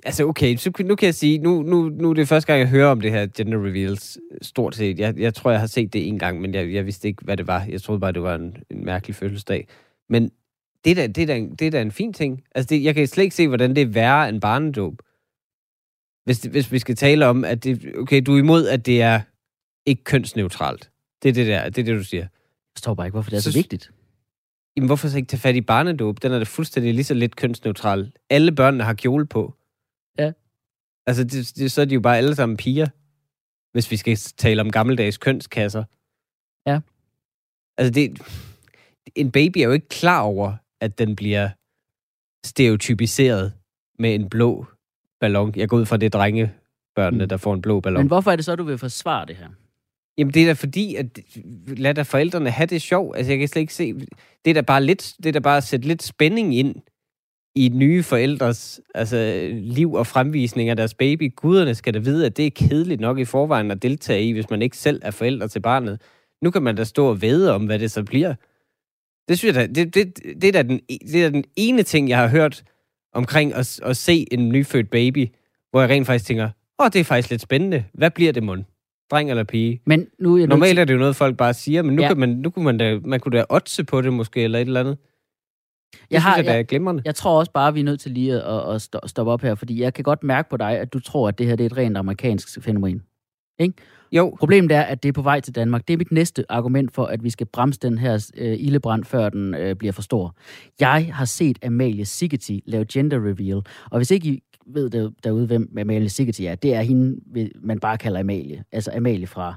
altså 0.06 0.26
okay, 0.26 0.56
så, 0.56 0.72
nu 0.80 0.96
kan 0.96 1.06
jeg 1.06 1.16
sige, 1.16 1.38
nu, 1.38 1.62
nu, 1.62 1.90
nu 1.90 2.10
er 2.10 2.14
det 2.14 2.28
første 2.28 2.48
gang, 2.48 2.60
jeg 2.60 2.70
hører 2.70 2.88
om 2.88 3.02
det 3.02 3.12
her 3.12 3.28
gender 3.38 3.58
reveals, 3.58 4.18
stort 4.42 4.76
set. 4.76 5.00
Jeg, 5.00 5.20
jeg 5.20 5.34
tror, 5.34 5.52
jeg 5.52 5.60
har 5.60 5.68
set 5.68 5.94
det 5.94 6.08
en 6.08 6.20
gang, 6.20 6.42
men 6.42 6.54
jeg, 6.54 6.74
jeg 6.74 6.86
vidste 6.86 7.08
ikke, 7.08 7.24
hvad 7.24 7.38
det 7.38 7.48
var. 7.48 7.66
Jeg 7.70 7.82
troede 7.82 8.00
bare, 8.00 8.12
det 8.12 8.24
var 8.24 8.36
en, 8.36 8.56
en 8.72 8.86
mærkelig 8.86 9.16
fødselsdag. 9.16 9.68
Men 10.10 10.32
det 10.86 10.92
er 10.92 10.96
da, 10.96 11.08
det 11.08 11.22
er 11.22 11.26
da, 11.28 11.38
en, 11.38 11.56
det 11.56 11.68
er 11.68 11.72
da 11.72 11.82
en 11.82 11.92
fin 11.92 12.14
ting. 12.14 12.44
Altså, 12.56 12.68
det, 12.70 12.84
jeg 12.84 12.96
kan 12.96 13.08
slet 13.08 13.24
ikke 13.24 13.36
se, 13.36 13.48
hvordan 13.48 13.76
det 13.76 13.82
er 13.82 13.86
værre 13.88 14.30
end 14.30 14.42
barnedåb. 14.42 15.02
Hvis, 16.26 16.40
det- 16.40 16.52
hvis 16.52 16.72
vi 16.72 16.80
skal 16.80 16.96
tale 16.96 17.26
om, 17.26 17.44
at 17.46 17.64
det, 17.64 17.96
okay, 17.98 18.22
du 18.26 18.34
er 18.34 18.40
imod, 18.40 18.68
at 18.68 18.86
det 18.86 19.02
er 19.02 19.22
ikke 19.86 20.04
kønsneutralt. 20.04 20.92
Det 21.24 21.30
er 21.30 21.34
det 21.34 21.48
der, 21.48 21.70
det 21.70 21.78
er 21.78 21.86
det, 21.86 21.96
du 22.00 22.04
siger. 22.04 22.22
Jeg 22.24 22.30
forstår 22.78 22.94
bare 22.94 23.08
ikke, 23.08 23.14
hvorfor 23.16 23.30
det 23.30 23.38
er 23.38 23.42
så, 23.42 23.52
Så- 23.52 23.58
vigtigt. 23.60 23.92
Jamen, 24.78 24.88
hvorfor 24.88 25.08
så 25.08 25.18
ikke 25.18 25.28
tage 25.28 25.40
fat 25.40 25.56
i 25.56 25.62
barnedåb? 25.62 26.22
Den 26.22 26.32
er 26.32 26.38
da 26.38 26.44
fuldstændig 26.44 26.94
lige 26.94 27.04
så 27.04 27.14
lidt 27.14 27.36
kønsneutral. 27.36 28.12
Alle 28.30 28.52
børnene 28.52 28.84
har 28.84 28.94
kjole 28.94 29.26
på. 29.28 29.54
Ja. 30.20 30.32
Altså, 31.08 31.24
det, 31.24 31.52
det, 31.56 31.72
så 31.72 31.82
er 31.82 31.86
de 31.86 31.94
jo 31.94 32.00
bare 32.02 32.18
alle 32.18 32.36
sammen 32.36 32.58
piger, 32.58 32.88
hvis 33.72 33.92
vi 33.92 33.98
skal 33.98 34.16
tale 34.18 34.62
om 34.62 34.72
gammeldags 34.72 35.18
kønskasser. 35.18 35.84
Ja. 36.70 36.80
Altså, 37.78 37.92
det, 37.92 38.22
en 39.16 39.32
baby 39.32 39.58
er 39.58 39.64
jo 39.64 39.72
ikke 39.72 39.90
klar 39.90 40.22
over, 40.22 40.54
at 40.86 41.00
den 41.00 41.16
bliver 41.16 41.50
stereotypiseret 42.46 43.54
med 44.00 44.16
en 44.16 44.30
blå 44.30 44.66
ballon. 45.20 45.54
Jeg 45.56 45.70
går 45.70 45.78
ud 45.78 45.86
fra 45.86 45.98
det 45.98 46.06
er 46.06 46.10
drengebørnene, 46.10 47.24
Mm. 47.24 47.30
der 47.30 47.38
får 47.38 47.54
en 47.54 47.62
blå 47.62 47.80
ballon. 47.80 48.02
Men 48.02 48.08
hvorfor 48.08 48.32
er 48.32 48.36
det 48.36 48.46
så, 48.46 48.56
du 48.56 48.64
vil 48.64 48.78
forsvare 48.78 49.26
det 49.26 49.36
her? 49.36 49.48
Jamen, 50.18 50.34
det 50.34 50.42
er 50.42 50.46
da 50.46 50.54
fordi, 50.54 50.96
at 50.96 51.20
lad 51.68 51.94
da 51.94 52.02
forældrene 52.02 52.50
have 52.50 52.68
det 52.68 52.82
sjov. 52.82 53.14
Altså, 53.16 53.32
jeg 53.32 53.40
kan 53.40 53.48
slet 53.48 53.62
ikke 53.62 53.74
se... 53.74 53.94
Det 54.46 54.50
er 54.50 54.54
da 54.54 54.62
bare, 54.62 54.84
lidt, 54.84 55.14
det 55.18 55.26
er 55.26 55.32
da 55.34 55.40
bare 55.40 55.58
at 55.58 55.64
sætte 55.64 55.88
lidt 55.88 56.04
spænding 56.04 56.56
ind 56.56 56.76
i 57.56 57.70
nye 57.74 58.04
forældres 58.04 58.82
altså, 58.96 59.50
liv 59.54 59.94
og 59.94 60.08
fremvisning 60.08 60.70
af 60.70 60.76
deres 60.76 60.94
baby. 60.94 61.34
Guderne 61.36 61.76
skal 61.76 61.94
da 61.94 62.00
vide, 62.00 62.26
at 62.26 62.38
det 62.38 62.46
er 62.46 62.52
kedeligt 62.52 63.02
nok 63.02 63.20
i 63.20 63.26
forvejen 63.26 63.72
at 63.72 63.82
deltage 63.82 64.24
i, 64.24 64.32
hvis 64.32 64.50
man 64.50 64.62
ikke 64.62 64.78
selv 64.78 65.00
er 65.04 65.12
forældre 65.12 65.48
til 65.48 65.60
barnet. 65.60 66.02
Nu 66.42 66.52
kan 66.52 66.64
man 66.64 66.76
da 66.76 66.84
stå 66.84 67.08
og 67.08 67.22
vede 67.22 67.54
om, 67.56 67.66
hvad 67.66 67.80
det 67.80 67.92
så 67.92 68.04
bliver. 68.04 68.36
Det 69.28 69.38
synes 69.40 69.56
jeg 69.56 69.68
da, 69.70 69.74
det, 69.74 69.96
det, 69.96 70.20
det, 70.42 70.48
er 70.48 70.52
da 70.52 70.64
den, 70.64 70.80
det 70.90 71.16
er 71.24 71.30
da 71.30 71.34
den 71.38 71.44
ene 71.56 71.84
ting, 71.84 72.10
jeg 72.10 72.18
har 72.18 72.28
hørt 72.28 72.64
omkring 73.14 73.54
at, 73.54 73.80
at 73.84 73.98
se 73.98 74.26
en 74.34 74.50
nyfødt 74.50 74.90
baby, 74.90 75.28
hvor 75.72 75.82
jeg 75.82 75.90
rent 75.90 76.06
faktisk 76.08 76.26
tænker, 76.26 76.50
åh, 76.80 76.88
det 76.94 77.00
er 77.00 77.04
faktisk 77.04 77.30
lidt 77.30 77.42
spændende. 77.42 77.84
Hvad 77.94 78.12
bliver 78.12 78.32
det, 78.32 78.44
mund? 78.44 78.64
Dreng 79.12 79.30
eller 79.30 79.44
pige? 79.44 79.82
Men 79.86 80.08
nu 80.20 80.34
er 80.36 80.40
jeg 80.40 80.48
Normalt 80.48 80.80
er 80.80 80.86
det 80.86 80.94
jo 80.94 81.00
noget, 81.00 81.16
folk 81.16 81.38
bare 81.38 81.54
siger, 81.54 81.82
men 81.82 81.96
nu, 81.96 82.02
Ja. 82.02 82.08
kan 82.08 82.18
man, 82.18 82.30
nu 82.30 82.50
kunne 82.50 82.66
man 82.66 82.78
da, 82.78 83.00
man 83.06 83.20
kunne 83.20 83.38
da 83.38 83.44
oddse 83.50 83.84
på 83.84 84.02
det 84.02 84.14
måske, 84.14 84.42
eller 84.44 84.60
et 84.60 84.68
eller 84.68 84.80
andet. 84.80 84.98
Det 85.94 86.00
jeg, 86.12 86.22
har, 86.24 86.30
synes 86.34 86.38
jeg, 86.38 86.46
der 86.46 86.52
jeg, 86.52 86.60
er 86.60 86.64
glimrende. 86.64 87.02
jeg 87.06 87.16
tror 87.16 87.40
også 87.40 87.52
bare, 87.52 87.74
vi 87.74 87.80
er 87.80 87.84
nødt 87.84 88.00
til 88.00 88.12
lige 88.12 88.34
at, 88.34 88.76
at 88.76 88.82
sto- 88.82 89.08
stoppe 89.08 89.32
op 89.32 89.42
her, 89.42 89.56
fordi 89.56 89.82
jeg 89.82 89.94
kan 89.94 90.04
godt 90.04 90.24
mærke 90.24 90.50
på 90.50 90.58
dig, 90.58 90.80
at 90.80 90.94
du 90.94 91.00
tror, 91.00 91.28
at 91.28 91.38
det 91.38 91.48
her 91.48 91.56
det 91.56 91.64
er 91.64 91.70
et 91.70 91.78
rent 91.78 91.98
amerikansk 91.98 92.64
fænomen. 92.64 93.02
Jo, 94.12 94.36
Problemet 94.40 94.72
er, 94.72 94.82
at 94.82 95.04
det 95.04 95.10
er 95.10 95.14
på 95.14 95.22
vej 95.22 95.40
til 95.40 95.56
Danmark. 95.56 95.88
Det 95.88 95.94
er 95.94 95.98
mit 95.98 96.12
næste 96.12 96.46
argument 96.50 96.94
for, 96.94 97.06
at 97.06 97.24
vi 97.24 97.30
skal 97.30 97.48
bremse 97.48 97.80
den 97.80 97.98
her 97.98 98.32
øh, 98.38 98.58
ildebrand, 98.60 99.04
før 99.04 99.30
den 99.30 99.56
øh, 99.56 99.76
bliver 99.76 99.92
for 99.92 100.02
stor. 100.02 100.36
Jeg 100.80 101.10
har 101.14 101.26
set 101.26 101.66
Amalie 101.66 102.06
Sigeti 102.06 102.64
lave 102.66 102.86
gender 102.86 103.18
reveal, 103.18 103.62
og 103.92 104.00
hvis 104.00 104.12
ikke 104.12 104.30
I 104.30 104.44
ved 104.68 104.90
det 104.90 105.14
derude, 105.24 105.48
hvem 105.48 105.78
Amalie 105.80 106.10
Sigeti 106.10 106.46
er, 106.46 106.56
det 106.56 106.74
er 106.74 106.82
hende, 106.82 107.20
man 107.62 107.80
bare 107.80 107.98
kalder 107.98 108.20
Amalie. 108.20 108.64
Altså 108.72 108.92
Amalie 108.96 109.28
fra 109.28 109.54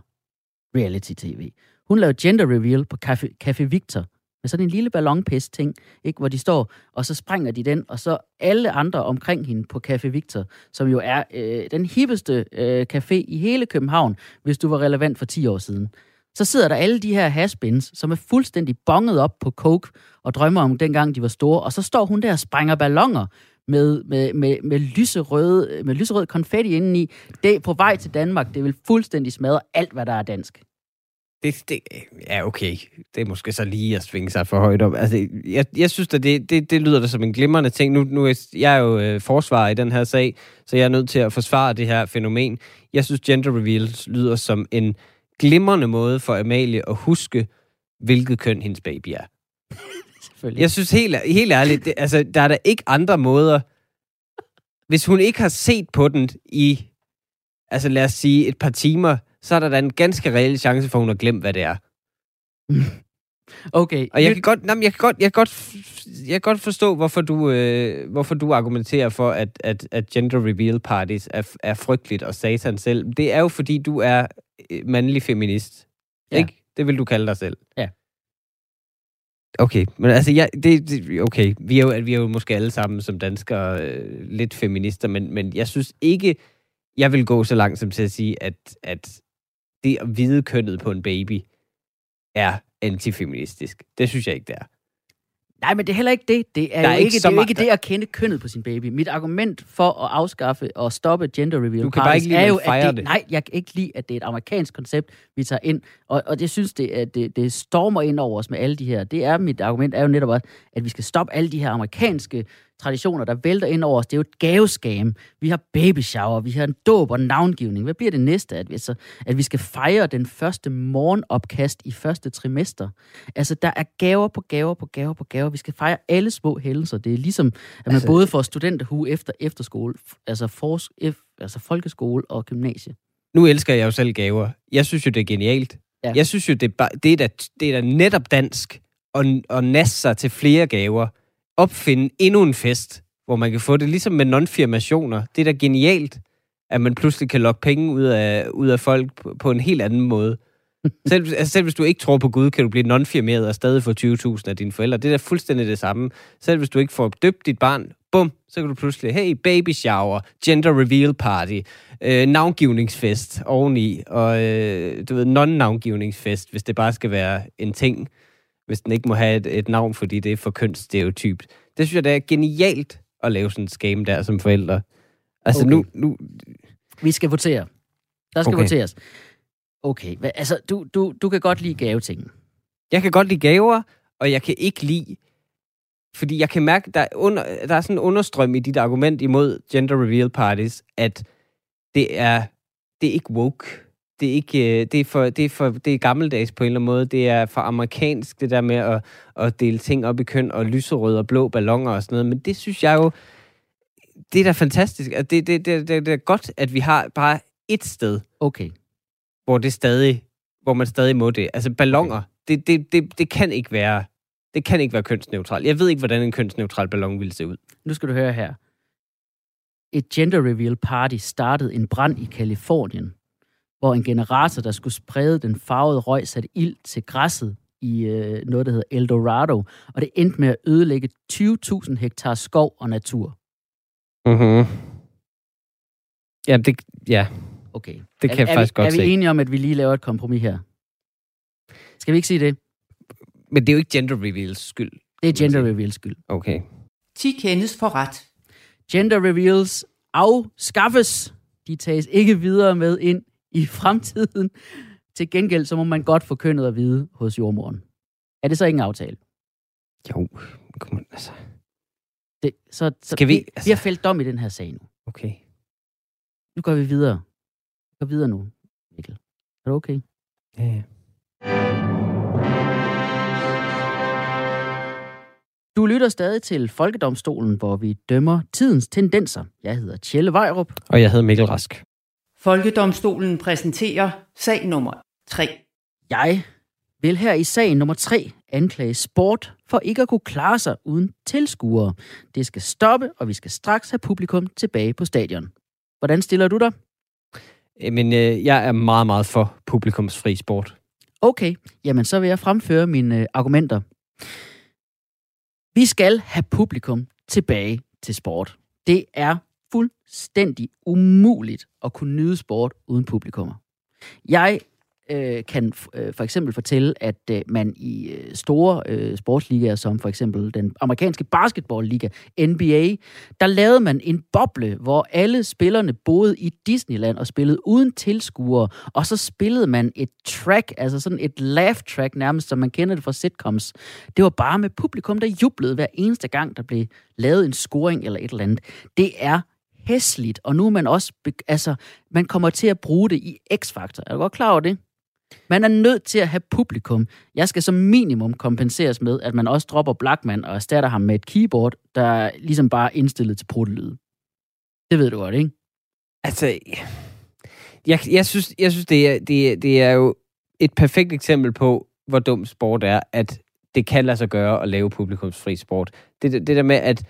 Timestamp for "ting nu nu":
37.70-38.26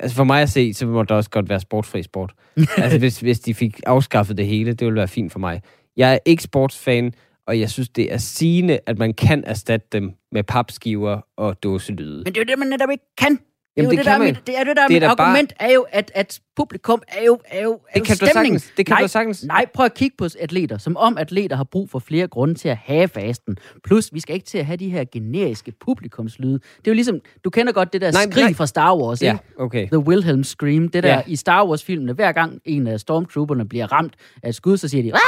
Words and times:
altså 0.00 0.16
for 0.16 0.24
mig 0.24 0.42
at 0.42 0.50
se, 0.50 0.74
så 0.74 0.86
må 0.86 1.02
der 1.02 1.14
også 1.14 1.30
godt 1.30 1.48
være 1.48 1.60
sportsfri 1.60 2.02
sport. 2.02 2.32
altså 2.76 2.98
hvis, 2.98 3.20
hvis 3.20 3.40
de 3.40 3.54
fik 3.54 3.80
afskaffet 3.86 4.36
det 4.36 4.46
hele, 4.46 4.72
det 4.72 4.84
ville 4.84 4.98
være 4.98 5.08
fint 5.08 5.32
for 5.32 5.38
mig. 5.38 5.62
Jeg 5.96 6.14
er 6.14 6.18
ikke 6.24 6.42
sportsfan, 6.42 7.12
og 7.46 7.60
jeg 7.60 7.70
synes, 7.70 7.88
det 7.88 8.12
er 8.12 8.18
sigende, 8.18 8.78
at 8.86 8.98
man 8.98 9.14
kan 9.14 9.44
erstatte 9.46 9.86
dem 9.92 10.12
med 10.32 10.42
papskiver 10.42 11.20
og 11.36 11.62
dåselyde. 11.62 12.16
Men 12.16 12.26
det 12.26 12.36
er 12.36 12.40
jo 12.40 12.50
det, 12.50 12.58
man 12.58 12.68
netop 12.68 12.90
ikke 12.90 13.04
kan. 13.18 13.38
Det 13.76 13.76
Jamen, 13.82 13.86
jo 13.86 13.90
det 13.90 13.98
det, 13.98 14.04
kan 14.06 14.20
der 14.20 14.26
er 14.26 14.32
mit, 14.32 14.46
det 14.46 14.58
er 14.58 14.64
det, 14.64 14.76
der 14.76 14.82
er 14.82 14.86
Det 14.88 14.96
er 14.96 15.00
mit 15.00 15.02
da 15.10 15.14
bare- 15.14 15.26
argument, 15.26 15.52
er 15.60 15.72
jo, 15.72 15.86
at, 15.92 16.10
at 16.14 16.40
publikum 16.56 17.02
er 17.08 17.24
jo, 17.26 17.38
er 17.48 17.62
jo, 17.62 17.72
er 17.72 17.76
Det 17.94 18.00
jo 18.00 18.04
kan 18.04 18.16
du 18.16 18.26
stemning. 18.26 18.60
sagtens. 18.60 18.72
Det 18.76 18.86
kan 18.86 18.94
nej, 18.94 19.02
du 19.02 19.08
sagtens. 19.08 19.44
Nej, 19.44 19.66
prøv 19.74 19.86
at 19.86 19.94
kigge 19.94 20.16
på 20.18 20.26
atleter, 20.40 20.78
som 20.78 20.96
om 20.96 21.18
atleter 21.18 21.56
har 21.56 21.64
brug 21.64 21.90
for 21.90 21.98
flere 21.98 22.26
grunde 22.26 22.54
til 22.54 22.68
at 22.68 22.76
have 22.76 23.08
fasten. 23.08 23.56
Plus, 23.84 24.10
vi 24.12 24.20
skal 24.20 24.34
ikke 24.34 24.46
til 24.46 24.58
at 24.58 24.66
have 24.66 24.76
de 24.76 24.88
her 24.90 25.04
generiske 25.12 25.72
publikumslyde. 25.80 26.52
Det 26.52 26.62
er 26.86 26.90
jo 26.90 26.92
ligesom, 26.94 27.18
du 27.44 27.50
kender 27.50 27.72
godt 27.72 27.92
det 27.92 28.00
der 28.00 28.12
Nej, 28.12 28.22
skrig 28.30 28.44
nej. 28.44 28.54
fra 28.54 28.66
Star 28.66 28.96
Wars, 28.96 29.22
Ja, 29.22 29.32
ikke? 29.32 29.44
okay. 29.58 29.86
The 29.88 29.98
Wilhelm 29.98 30.44
Scream, 30.44 30.88
det 30.88 31.02
der 31.02 31.08
Ja. 31.14 31.22
i 31.26 31.36
Star 31.36 31.66
Wars-filmene, 31.66 32.12
hver 32.12 32.32
gang 32.32 32.60
en 32.64 32.86
af 32.86 33.00
stormtrooperne 33.00 33.68
bliver 33.68 33.92
ramt 33.92 34.14
af 34.42 34.48
et 34.48 34.54
skud, 34.54 34.76
så 34.76 34.88
siger 34.88 35.02
de, 35.02 35.12
Aah! 35.12 35.20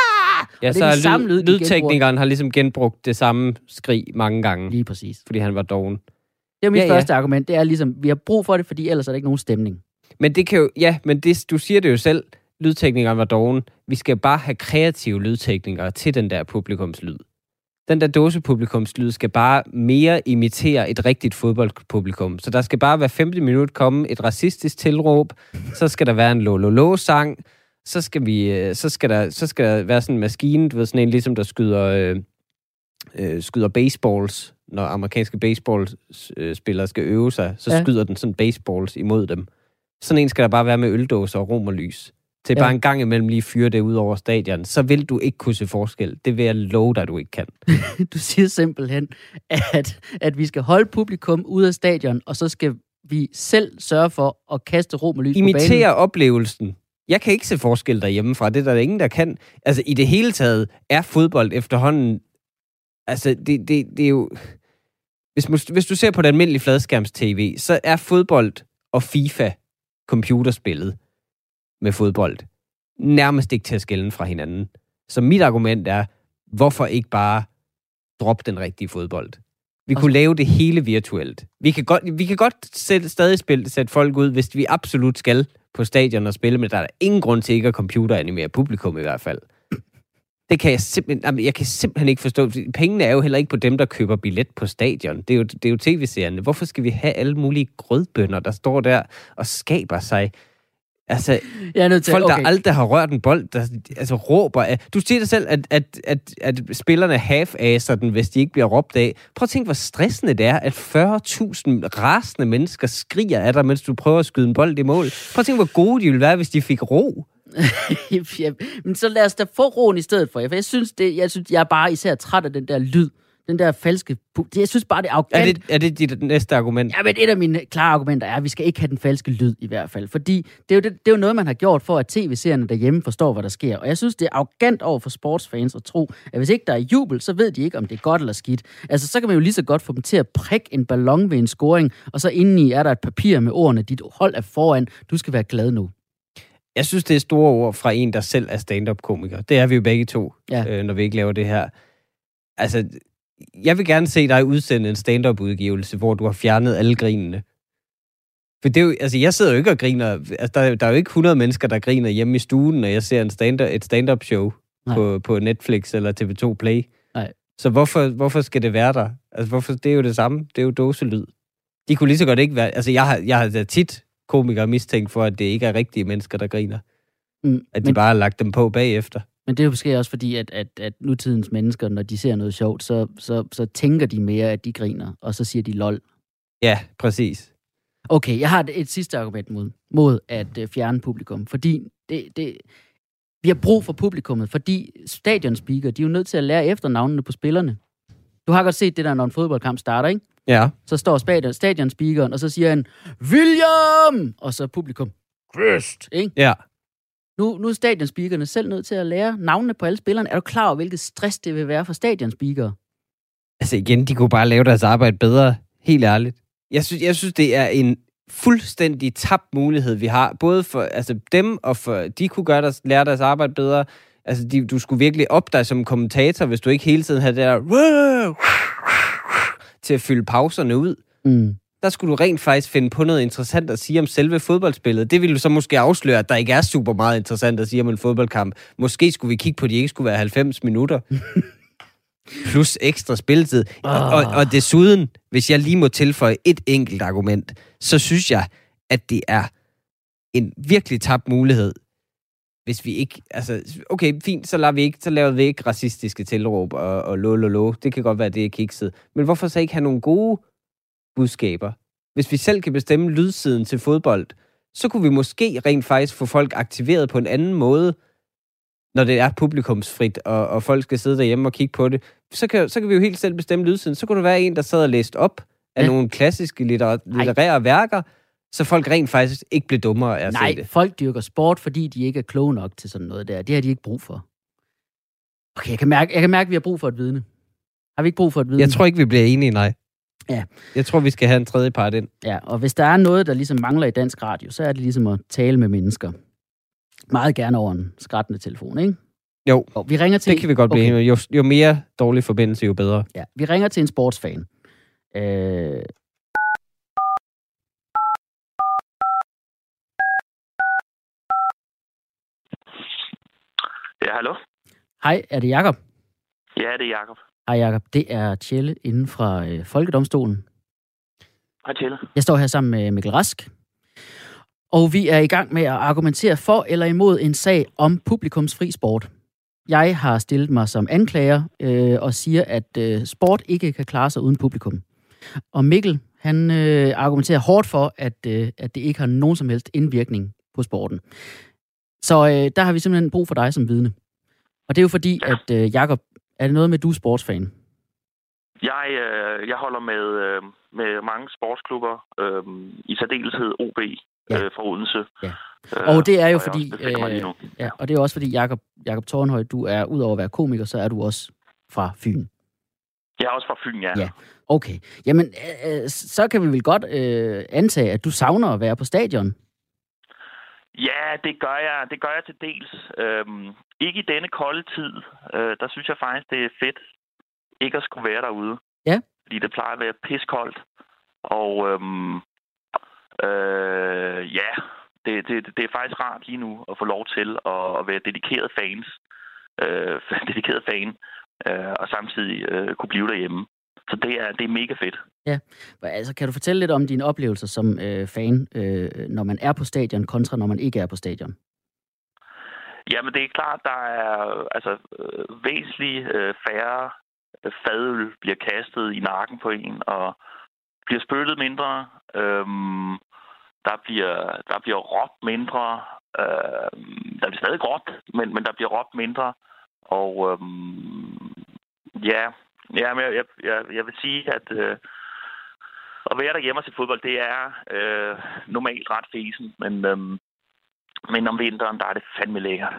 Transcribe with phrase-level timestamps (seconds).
[0.63, 3.55] Ja, Og det så er den samme lyd, lyd, lydteknikeren har ligesom genbrugt det samme
[3.69, 5.17] skrig mange gange, Lige præcis.
[5.27, 5.99] fordi han var doven.
[6.63, 6.99] Det er mit Ja, ja, ja.
[6.99, 9.27] første argument, det er ligesom, vi har brug for det, fordi ellers er der ikke
[9.27, 9.79] nogen stemning.
[10.21, 12.25] Men det kan jo, ja, men det, du siger det jo selv,
[12.61, 13.63] lydteknikeren var doven.
[13.89, 17.17] Vi skal bare have kreative lydteknikere til den der publikumslyd.
[17.89, 22.39] Den der dåsepublikumslyd skal bare mere imitere et rigtigt fodboldpublikum.
[22.39, 25.33] Så der skal bare hver femte minut komme et racistisk tilråb,
[25.75, 27.39] så skal der være en lo-lo-lo-sang,
[27.85, 30.77] så skal, vi, øh, så, skal der, så skal der være sådan en maskine, du
[30.77, 32.17] ved, sådan en ligesom, der skyder, øh,
[33.19, 37.83] øh, skyder baseballs, når amerikanske baseballspillere skal øve sig, så ja.
[37.83, 39.47] Skyder den sådan baseballs imod dem.
[40.03, 42.13] Sådan en skal der bare være med øldåser og romerlys.
[42.45, 42.63] Til Ja.
[42.63, 44.65] bare en gang imellem lige fyre det ud over stadion.
[44.65, 46.19] Så vil du ikke kunne se forskel.
[46.25, 47.47] Det vil jeg love dig, du ikke kan.
[48.15, 49.09] Du siger simpelthen,
[49.51, 54.11] at, at vi skal holde publikum ude af stadion, og så skal vi selv sørge
[54.11, 55.49] for at kaste ro med lys på banen.
[55.49, 56.77] Imitere oplevelsen.
[57.09, 58.51] Jeg kan ikke se forskel derhjemmefra.
[58.51, 59.37] Det er der ingen, der kan.
[59.67, 62.21] Altså, i det hele taget er fodbold efterhånden...
[63.07, 64.31] Altså, det, det, det er jo...
[65.35, 68.53] Hvis, hvis du ser på det almindelige fladskærms-tv, så er fodbold
[68.93, 69.51] og FIFA
[70.09, 70.99] computerspillet
[71.81, 72.39] med fodbold
[72.99, 74.69] nærmest ikke til at skælne fra hinanden.
[75.09, 76.05] Så mit argument er,
[76.47, 77.43] hvorfor ikke bare
[78.21, 79.31] droppe den rigtige fodbold?
[79.87, 81.45] Vi kunne lave det hele virtuelt.
[81.61, 85.19] Vi kan godt, vi kan godt sætte, stadig spille, sætte folk ud, hvis vi absolut
[85.19, 88.99] skal på stadion og spille, men der er ingen grund til ikke at computeranimere publikum
[88.99, 89.39] i hvert fald.
[90.53, 92.51] Det kan jeg simpelthen, jamen, jeg kan simpelthen ikke forstå.
[92.75, 95.17] Pengene er jo heller ikke på dem, der køber billet på stadion.
[95.17, 96.41] Det er jo, det er jo tv-serierne.
[96.41, 99.03] Hvorfor skal vi have alle mulige grødbønder, der står der
[99.37, 100.33] og skaber sig?
[101.09, 101.41] Altså,
[101.75, 102.39] Jeg er nødt til, folk, okay.
[102.39, 104.79] der aldrig har rørt en bold, der altså, råber af.
[104.95, 108.67] Du siger dig selv, at, at, at, at spillerne half-aser den, hvis de ikke bliver
[108.67, 109.15] råbt af.
[109.35, 110.79] Prøv at tænke, hvor stressende det er, at 40.000
[111.99, 115.07] rasende mennesker skriger af dig, mens du prøver at skyde en bold i mål.
[115.35, 117.27] Prøv at tænke, hvor gode de ville være, hvis de fik ro.
[118.39, 118.53] ja,
[118.85, 120.41] men så lad os da få roen i stedet for.
[120.49, 123.09] For jeg synes, det, jeg, synes, jeg er bare især træt af den der lyd.
[123.49, 124.17] Den der falske...
[124.57, 125.49] Jeg synes bare, det er arrogant.
[125.49, 126.93] Er det, er det dit næste argument?
[126.97, 129.31] Ja, men et af mine klare argumenter er, at vi skal ikke have den falske
[129.31, 130.09] lyd i hvert fald.
[130.09, 132.67] Fordi det er, jo det, det er jo noget, man har gjort for, at tv-seerne
[132.67, 133.77] derhjemme forstår, hvad der sker.
[133.77, 136.73] Og jeg synes, det er arrogant over for sportsfans at tro, at hvis ikke der
[136.73, 138.63] er jubel, så ved de ikke, om det er godt eller skidt.
[138.91, 141.31] Altså, så kan man jo lige så godt få dem til at prikke en ballon
[141.31, 144.41] ved en scoring, og så indeni er der et papir med ordene, dit hold er
[144.41, 145.91] foran, du skal være glad nu.
[146.77, 149.41] Jeg synes, det er store ord fra en, der selv er stand-up-komiker.
[149.43, 150.65] Det er vi jo begge to, Ja.
[150.69, 151.69] øh, når vi ikke laver det her.
[152.59, 152.89] Altså,
[153.65, 157.43] jeg vil gerne se dig udsende en stand-up-udgivelse, hvor du har fjernet alle grinene.
[158.63, 160.13] For det er jo, altså, jeg sidder jo ikke og griner.
[160.13, 162.89] Altså, der, er- der er jo ikke 100 mennesker, der griner hjemme i stuen, når
[162.89, 164.53] jeg ser en stand et stand-up-show
[164.87, 166.83] på, på Netflix eller TV2 Play.
[167.15, 167.33] Nej.
[167.59, 169.11] Så hvorfor, hvorfor skal det være der?
[169.33, 170.39] Altså, hvorfor, det er jo det samme.
[170.39, 171.25] Det er jo dåselyd.
[171.89, 172.71] De kunne lige så godt ikke være...
[172.71, 176.39] Altså, jeg har, jeg har tit komikere mistænkt for, at det ikke er rigtige mennesker,
[176.39, 176.79] der griner.
[177.45, 179.21] Mm, At de men, bare har lagt dem på bagefter.
[179.47, 182.37] men det er jo måske også fordi, at, at, at nutidens mennesker, når de ser
[182.37, 185.73] noget sjovt, så, så, så tænker de mere, at de griner, og så siger de
[185.73, 186.01] lol.
[186.63, 187.53] Ja, præcis.
[188.09, 192.57] Okay, jeg har et, sidste argument mod, mod at øh, fjerne publikum, fordi det, det,
[193.43, 197.23] vi har brug for publikummet, fordi stadionspeaker, de er jo nødt til at lære efternavnene
[197.23, 197.77] på spillerne.
[198.47, 200.21] Du har godt set det der, når en fodboldkamp starter, ikke?
[200.47, 200.69] Ja.
[200.87, 202.87] Så står stadion, stadionspeakeren, og så siger han,
[203.23, 204.35] William!
[204.41, 205.11] Og så publikum,
[205.55, 206.09] Christ!
[206.13, 206.33] Ikke?
[206.37, 206.53] Ja.
[207.39, 210.29] Nu, nu er stadionspeakerne selv nødt til at lære navnene på alle spillerne.
[210.29, 212.73] Er du klar over, hvilket stress det vil være for stadionspeakere?
[213.61, 215.55] Altså igen, de kunne bare lave deres arbejde bedre.
[215.81, 216.37] Helt ærligt.
[216.71, 217.97] Jeg synes, jeg synes det er en
[218.31, 220.37] fuldstændig tabt mulighed, vi har.
[220.41, 222.03] Både for altså, dem og for...
[222.19, 223.85] De kunne gøre deres, lære deres arbejde bedre.
[224.25, 227.37] Altså, de, du skulle virkelig op dig som kommentator, hvis du ikke hele tiden havde
[227.37, 227.59] det der...
[229.83, 230.95] til at fylde pauserne ud.
[231.25, 231.57] Mm.
[231.83, 235.11] Der skulle du rent faktisk finde på noget interessant at sige om selve fodboldspillet.
[235.11, 237.89] Det ville så måske afsløre, at der ikke er super meget interessant at sige om
[237.89, 238.55] en fodboldkamp.
[238.79, 241.01] Måske skulle vi kigge på, at de ikke skulle være 90 minutter.
[242.51, 243.65] Plus ekstra spilletid.
[243.83, 248.47] Og, og, og desuden, hvis jeg lige må tilføje et enkelt argument, så synes jeg,
[248.91, 249.45] at det er
[250.35, 251.73] en virkelig tabt mulighed,
[252.65, 256.25] hvis vi ikke, altså, okay, fint, så, lader vi ikke, så laver vi ikke racistiske
[256.25, 257.73] tilråb og, og lo, lo, lo.
[257.83, 258.95] Det kan godt være, det er kikset.
[259.15, 260.41] Men hvorfor så ikke have nogle gode
[261.17, 261.73] budskaber?
[262.15, 264.27] Hvis vi selv kan bestemme lydsiden til fodbold,
[264.75, 267.95] så kunne vi måske rent faktisk få folk aktiveret på en anden måde,
[268.95, 272.03] når det er publikumsfrit, og, og folk skal sidde derhjemme og kigge på det.
[272.33, 273.95] Så kan, så kan vi jo helt selv bestemme lydsiden.
[273.95, 275.41] Så kunne der være en, der sad og læste op
[275.77, 275.87] af Ja.
[275.87, 278.03] nogle klassiske litterære, litterære værker,
[278.53, 280.69] så folk rent faktisk ikke blev dummere af at Nej, se det.
[280.69, 283.43] folk dyrker sport, fordi de ikke er kloge nok til sådan noget der.
[283.43, 284.27] Det har de ikke brug for.
[285.57, 287.23] Okay, jeg kan mærke, jeg kan mærke at vi har brug for et vidne.
[287.97, 288.61] Har vi ikke brug for et vidne?
[288.61, 289.75] Jeg tror ikke, vi bliver enige, nej.
[290.29, 290.45] Ja.
[290.75, 292.09] Jeg tror, vi skal have en tredje part ind.
[292.25, 294.83] Ja, og hvis der er noget, der ligesom mangler i dansk radio, så er det
[294.83, 296.13] ligesom at tale med mennesker.
[297.13, 298.95] Meget gerne over en skrættende telefon, ikke?
[299.49, 300.33] Jo, Og vi ringer til...
[300.33, 300.93] det kan vi godt blive okay.
[300.93, 301.07] enige.
[301.07, 303.05] Jo, jo mere dårlig forbindelse, jo bedre.
[303.15, 304.45] Ja, vi ringer til en sportsfan.
[305.17, 305.83] Øh,
[314.05, 314.35] Ja, hallo?
[315.05, 315.77] hej, er det Jakob?
[316.57, 317.17] Ja, det er Jakob.
[317.49, 320.45] Hej Jakob, det er Tjelle inden fra øh, Folkedomstolen.
[321.67, 321.99] Hej Tjelle.
[322.15, 323.49] Jeg står her sammen med Mikkel Rask.
[324.73, 328.71] Og vi er i gang med at argumentere for eller imod en sag om publikumsfri
[328.71, 329.11] sport.
[329.69, 334.11] Jeg har stillet mig som anklager øh, og siger, at øh, sport ikke kan klare
[334.11, 334.83] sig uden publikum.
[335.53, 339.49] Og Mikkel, han øh, argumenterer hårdt for, at, øh, at det ikke har nogen som
[339.49, 341.01] helst indvirkning på sporten.
[342.03, 343.93] Så øh, der har vi simpelthen brug for dig som vidne.
[344.69, 346.01] Og det er jo fordi, at øh, Jakob,
[346.39, 347.53] er det noget med, at du er sportsfan?
[348.63, 352.43] Jeg, øh, jeg holder med, øh, med mange sportsklubber, øh,
[352.85, 353.79] i særdeleshed OB
[354.31, 354.45] Ja.
[354.45, 355.05] øh, fra Odense.
[355.23, 355.33] Ja.
[355.77, 357.35] Øh, Og det er jo jeg fordi, også nu.
[357.59, 360.65] Ja, og det er også fordi, Jakob, Jakob Tornhøj, du er, udover at være komiker,
[360.65, 361.31] så er du også
[361.73, 362.25] fra Fyn.
[363.21, 363.93] Jeg er også fra Fyn, ja.
[363.97, 364.09] Ja.
[364.49, 364.79] Okay.
[365.07, 368.77] Jamen, øh, øh, så kan vi vel godt øh, antage, at du savner at være
[368.77, 369.35] på stadion.
[370.79, 371.87] Ja, det gør jeg.
[371.91, 372.91] Det gør jeg til dels.
[372.99, 373.49] Øhm,
[373.81, 374.93] ikke i denne kolde tid.
[375.35, 376.79] Øh, der synes jeg faktisk, det er fedt
[377.61, 378.59] ikke at skulle være derude.
[378.87, 379.01] Ja.
[379.23, 380.63] Fordi det plejer at være piskoldt.
[381.23, 382.17] Og øhm,
[383.27, 384.51] øh, ja,
[385.05, 388.01] det, det, det er faktisk rart lige nu at få lov til at, at være
[388.05, 388.87] dedikeret fans.
[389.63, 390.97] Øh, dedikeret fan.
[391.47, 393.47] Øh, og samtidig øh, kunne blive derhjemme.
[393.91, 394.99] Så det er, det er mega fedt.
[395.83, 399.53] Altså, kan du fortælle lidt om dine oplevelser som øh, fan, øh, når man er
[399.53, 401.37] på stadion, kontra når man ikke er på stadion?
[402.93, 406.91] Jamen, det er klart, der er altså, øh, væsentligt øh, færre
[407.45, 410.17] øh, fadøl bliver kastet i nakken på en, og
[410.87, 411.87] bliver spyttet mindre.
[412.15, 412.93] Øhm,
[413.65, 414.17] der, bliver,
[414.51, 415.81] der bliver råbt mindre.
[416.19, 416.71] Øh,
[417.21, 419.33] der bliver stadig råbt, men, men der bliver råbt mindre.
[419.83, 421.33] Og øhm,
[421.95, 422.25] ja,
[422.81, 424.77] ja men jeg, jeg, jeg, jeg vil sige, at øh,
[426.11, 427.41] at være derhjemme og se fodbold, det er
[427.77, 430.19] øh, normalt ret fesen, men, øhm,
[431.13, 432.75] men om vinteren, der er det fandme lækkert.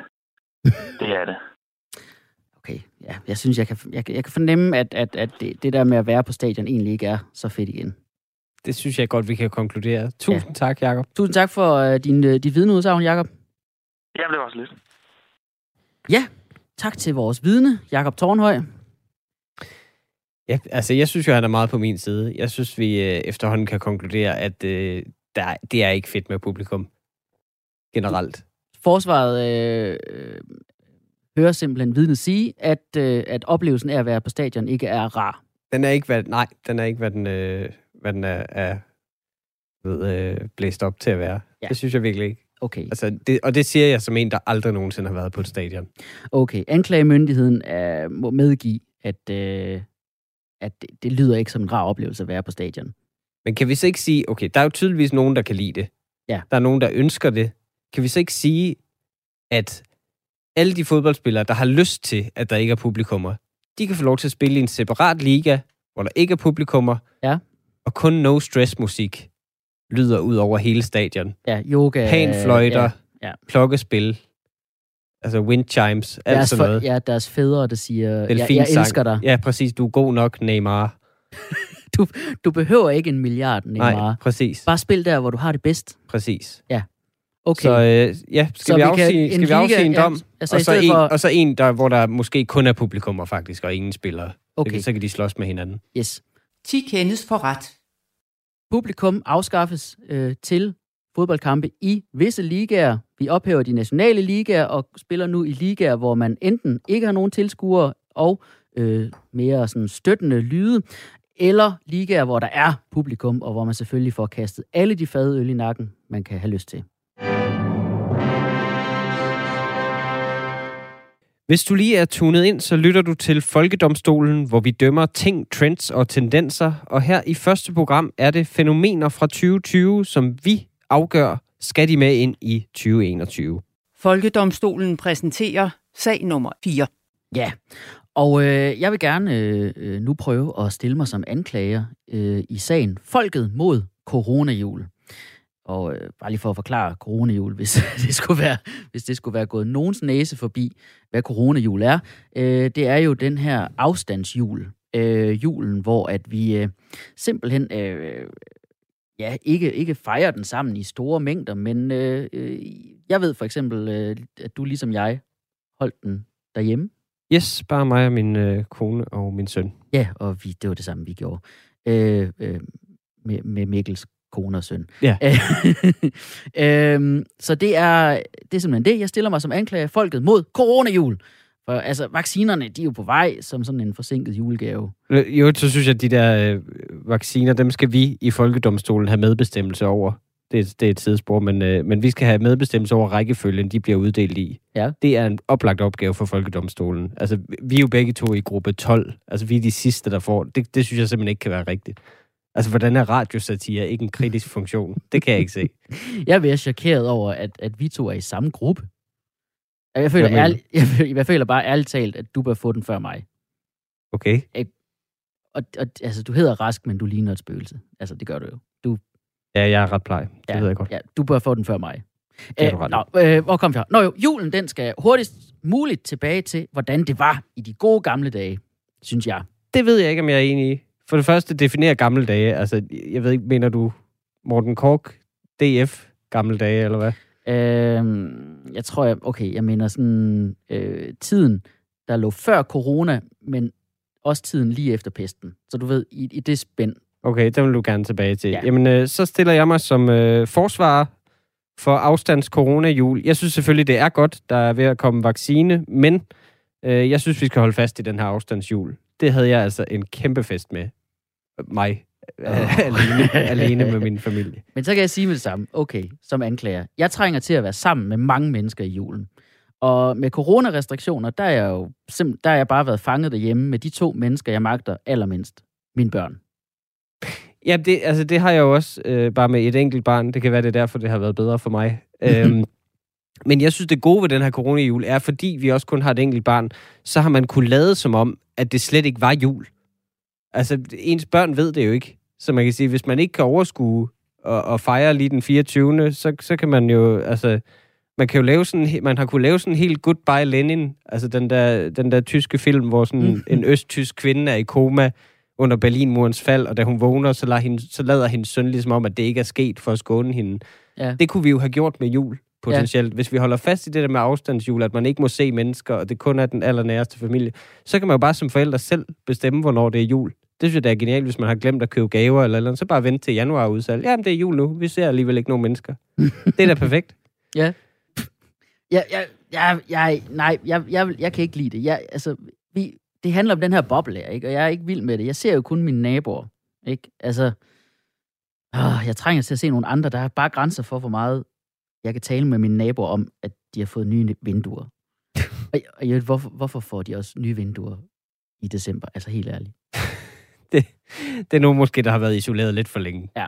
[0.99, 1.38] Det er det.
[2.58, 5.63] Okay, ja, jeg synes, jeg kan, jeg, kan- jeg kan fornemme, at, at, at det,
[5.63, 7.95] det der med at være på stadion egentlig ikke er så fedt igen.
[8.65, 10.12] Det synes jeg godt, vi kan konkludere.
[10.19, 10.53] Tusind ja.
[10.53, 11.06] tak, Jacob.
[11.17, 13.27] Tusind tak for øh, din, øh, dit vidneudsagn, Jakob.
[14.19, 14.73] Jamen, det var også lidt.
[16.77, 18.58] Tak til vores vidne, Jakob Tornhøj.
[20.49, 22.34] Ja, altså, jeg synes jo, han er meget på min side.
[22.36, 25.03] Jeg synes, vi øh, efterhånden kan konkludere, at øh,
[25.36, 26.88] der, det er ikke fedt med publikum.
[27.93, 28.45] Generelt.
[28.84, 30.39] Forsvaret øh, øh,
[31.38, 35.17] hører simpelthen vidnet sige, at, øh, at oplevelsen af at være på stadion ikke er
[35.17, 35.43] rar.
[35.71, 37.69] Den er ikke, hvad, nej, den er ikke, hvad den, øh,
[38.01, 38.77] hvad den er, er
[39.88, 41.32] ved, øh, blæst op til at være.
[41.34, 41.39] Ja.
[41.62, 41.67] Ja.
[41.67, 42.45] Det synes jeg virkelig ikke.
[42.62, 45.41] Okay, Altså, det, og det siger jeg som en, der aldrig nogensinde har været på
[45.41, 45.88] et stadion.
[46.32, 46.63] okay.
[46.67, 49.82] Anklagemyndigheden er, må medgive, at, øh,
[50.63, 52.93] at det, det lyder ikke som en rar oplevelse at være på stadion.
[53.45, 55.73] Men kan vi så ikke sige, okay, der er jo tydeligvis nogen, der kan lide
[55.73, 55.88] det.
[56.30, 56.41] Ja.
[56.52, 57.52] Der er nogen, der ønsker det.
[57.93, 58.76] Kan vi så ikke sige,
[59.52, 59.84] at
[60.56, 63.36] alle de fodboldspillere, der har lyst til, at der ikke er publikummer,
[63.78, 65.58] de kan få lov til at spille i en separat liga,
[65.93, 67.38] hvor der ikke er publikummer, Ja.
[67.86, 69.30] og kun no-stress-musik
[69.91, 71.34] lyder ud over hele stadion.
[71.47, 72.10] Ja, yoga...
[72.10, 72.82] Panfløjter,
[73.21, 74.19] ja, ja, klokkespil,
[75.23, 76.83] altså wind chimes, alt Deres, sådan for, noget.
[76.83, 79.19] ja, deres fædre, der siger, jeg, jeg elsker dig.
[79.23, 79.73] Ja, præcis.
[79.73, 80.97] Du er god nok, Neymar.
[82.45, 83.91] Du behøver ikke en milliard, Neymar.
[83.91, 84.63] Nej, præcis.
[84.65, 85.97] Bare spil der, hvor du har det bedst.
[86.09, 86.63] Præcis.
[87.45, 87.62] Okay.
[87.63, 90.01] Så øh, ja, skal Så vi, vi kan- afsige, en skal vi afsige en ja,
[90.01, 90.19] dom?
[90.41, 93.26] altså og, så en, for- og så en, der, hvor der måske kun er publikummer
[93.26, 94.32] faktisk, og ingen spillere.
[94.57, 94.78] okay.
[94.78, 95.80] Så, så kan de slås med hinanden.
[95.97, 96.24] Yes.
[96.65, 97.71] 10 kendes for ret.
[98.71, 100.74] Publikum afskaffes øh, til
[101.16, 102.97] fodboldkampe i visse ligaer.
[103.20, 107.11] Vi ophæver de nationale ligaer og spiller nu i ligaer, hvor man enten ikke har
[107.11, 108.41] nogen tilskuere og
[108.78, 110.82] øh, mere sådan støttende lyde,
[111.38, 115.49] eller ligaer, hvor der er publikum, og hvor man selvfølgelig får kastet alle de fadøl
[115.49, 116.84] i nakken, man kan have lyst til.
[121.47, 125.51] Hvis du lige er tunet ind, så lytter du til Folkedomstolen, hvor vi dømmer ting,
[125.51, 126.74] trends og tendenser.
[126.86, 131.97] Og her i første program er det fænomener fra 2020, som vi afgør, skal de
[131.97, 133.61] med ind i 2021.
[133.95, 136.87] Folkedomstolen præsenterer sag nummer 4.
[137.35, 137.51] Ja,
[138.15, 142.43] og øh, jeg vil gerne øh, øh, nu prøve at stille mig som anklager øh,
[142.49, 144.85] i sagen Folket mod coronajul.
[145.65, 147.73] Og øh, bare lige for at forklare coronajul, hvis
[148.07, 148.57] det skulle være,
[148.91, 150.77] hvis det skulle være gået nogens næse forbi,
[151.09, 151.99] hvad coronajul er.
[152.35, 154.67] Øh, det er jo den her afstandsjul.
[154.95, 156.69] Øh, julen, hvor at vi øh,
[157.15, 158.27] simpelthen øh,
[159.20, 162.59] ja, ikke, ikke fejrer den sammen i store mængder, men øh, øh,
[163.09, 165.20] jeg ved for eksempel, øh, at du ligesom jeg
[165.80, 166.89] holdt den derhjemme.
[167.34, 169.74] Yes, bare mig og min øh, kone og min søn.
[169.93, 171.41] Ja, og vi, det var det samme, vi gjorde.
[171.88, 172.59] Øh, øh,
[173.26, 174.89] med, med Mikkels kone og søn.
[175.01, 175.18] Ja.
[176.95, 178.99] øhm, så det er, det er simpelthen det.
[178.99, 181.18] Jeg stiller mig som anklager folket mod coronajul.
[181.66, 184.91] For altså, vaccinerne, de er jo på vej som sådan en forsinket julegave.
[185.09, 186.59] Øh, Jo, så synes jeg, at de der øh,
[187.09, 190.11] vacciner, dem skal vi i Folkedomstolen have medbestemmelse over.
[190.51, 193.70] Det, er- det er et sidespor, men, øh, men vi skal have medbestemmelse over rækkefølgen,
[193.70, 194.59] de bliver uddelt i.
[194.76, 194.91] Ja.
[195.01, 197.11] Det er en oplagt opgave for Folkedomstolen.
[197.18, 199.14] Altså, vi er jo begge to i gruppe 12.
[199.28, 200.43] Altså, vi er de sidste, der får.
[200.43, 201.99] Det, det synes jeg simpelthen ikke kan være rigtigt.
[202.55, 204.97] Altså, hvordan er radiosatire ikke en kritisk funktion?
[205.11, 205.70] Det kan jeg ikke se.
[206.28, 208.82] Jeg er chokeret over, at, at vi to er i samme gruppe.
[209.95, 212.83] Jeg føler, mener ærlig, jeg, jeg føler bare ærligt talt, at du bør få den
[212.83, 213.25] før mig.
[214.11, 214.41] Okay?
[215.53, 217.79] Og, og altså, du hedder Rask, men du ligner et spøgelse.
[217.99, 218.59] Altså, det gør du jo.
[219.55, 220.27] Ja, jeg er ret pleg.
[220.47, 220.91] Det Ja, ved jeg godt.
[220.91, 222.03] Ja, du bør få den før mig.
[222.47, 223.85] Det har du ret nå, øh, hvor kom fra?
[223.91, 225.33] Nå jo, julen den skal hurtigst
[225.63, 228.59] muligt tilbage til, hvordan det var i de gode gamle dage,
[229.01, 229.43] synes jeg.
[229.73, 230.81] Det ved jeg ikke, om jeg er enig i.
[231.09, 232.55] For det første, definerer gamle dage.
[232.55, 232.81] Altså,
[233.11, 233.91] jeg ved ikke, mener du
[234.45, 235.19] Morten Kork,
[235.59, 237.11] DF, gamle dage, eller hvad?
[237.47, 238.31] Øh,
[238.73, 241.65] jeg tror, jeg, okay, jeg mener sådan øh, tiden,
[242.07, 243.71] der lå før corona, men
[244.23, 245.55] også tiden lige efter pesten.
[245.69, 246.95] Så du ved, i, i det spænd.
[247.23, 248.49] Okay, den vil du gerne tilbage til.
[248.49, 248.61] Ja.
[248.63, 251.05] Jamen, øh, så stiller jeg mig som øh, forsvarer
[251.79, 253.21] for afstands corona-jul.
[253.25, 256.21] Jeg synes selvfølgelig, det er godt, der er ved at komme vaccine, men
[256.85, 258.95] øh, jeg synes, vi skal holde fast i den her afstandsjul.
[259.19, 260.89] Det havde jeg altså en kæmpe fest med.
[261.67, 262.03] Mig.
[262.45, 264.61] Alene, alene med min familie.
[264.76, 265.67] Men så kan jeg sige med det samme.
[265.74, 266.86] Okay, som anklager.
[266.97, 269.28] Jeg trænger til at være sammen med mange mennesker i julen.
[269.82, 273.63] Og med coronarestriktioner, der er jeg jo sim- der er jeg bare været fanget derhjemme
[273.69, 275.63] med de to mennesker, jeg magter allermindst.
[275.95, 276.36] Mine børn.
[277.65, 280.32] Ja, det, altså, det har jeg jo også øh, bare med et enkelt barn.
[280.32, 282.01] Det kan være, det er derfor, det har været bedre for mig.
[282.24, 282.63] øhm,
[283.45, 286.11] men jeg synes, det gode ved den her coronajul er, fordi vi også kun har
[286.11, 286.69] et enkelt barn,
[287.03, 289.65] så har man kunne lade som om, at det slet ikke var jul.
[290.54, 292.18] Altså, ens børn ved det jo ikke.
[292.39, 294.08] Så man kan sige, hvis man ikke kan overskue
[294.43, 296.12] og, og fejre lige den 24.
[296.12, 297.60] Så, så kan man jo, altså,
[298.18, 301.28] man kan jo lave sådan, man har kunne lave sådan en helt Goodbye Lenin, altså
[301.28, 305.12] den der, den der tyske film, hvor sådan en østtysk kvinde er i koma
[305.58, 308.91] under Berlinmurens fald, og da hun vågner, så lader, hende, så lader hendes søn ligesom
[308.91, 310.60] om, at det ikke er sket for at skåne hende.
[310.97, 311.16] Ja.
[311.20, 313.14] Det kunne vi jo have gjort med jul, potentielt.
[313.14, 313.16] Ja.
[313.16, 315.95] Hvis vi holder fast i det der med afstandsjul, at man ikke må se mennesker,
[315.95, 317.51] og det kun er den allernæreste familie,
[317.86, 320.34] så kan man jo bare som forældre selv bestemme, hvornår det er jul.
[320.62, 322.70] Det synes jeg, det er genialt, hvis man har glemt at købe gaver eller eller
[322.70, 324.04] andet, så bare vente til januar udsalg.
[324.04, 324.74] Jamen, det er jul nu.
[324.74, 325.95] Vi ser alligevel ikke nogen mennesker.
[326.45, 327.16] det er da perfekt.
[327.56, 327.74] Ja.
[328.91, 331.84] Jeg, jeg, jeg, jeg, nej, jeg, jeg, jeg kan ikke lide det.
[331.84, 332.36] Jeg, altså,
[332.74, 334.47] vi, det handler om den her boble her, ikke?
[334.47, 335.26] og jeg er ikke vild med det.
[335.26, 336.45] Jeg ser jo kun mine naboer.
[336.88, 337.12] Ikke?
[337.20, 337.51] Altså,
[338.76, 340.10] åh, jeg trænger til at se nogle andre.
[340.10, 341.43] Der er bare grænser for, hvor meget
[342.04, 344.86] jeg kan tale med mine naboer om, at de har fået nye vinduer.
[345.74, 347.97] og, og jeg hvorfor, hvorfor får de også nye vinduer
[348.62, 349.08] i december?
[349.14, 349.72] Altså helt ærligt.
[350.74, 350.86] det,
[351.51, 353.30] det er nogen måske, der har været isoleret lidt for længe.
[353.38, 353.45] Ja.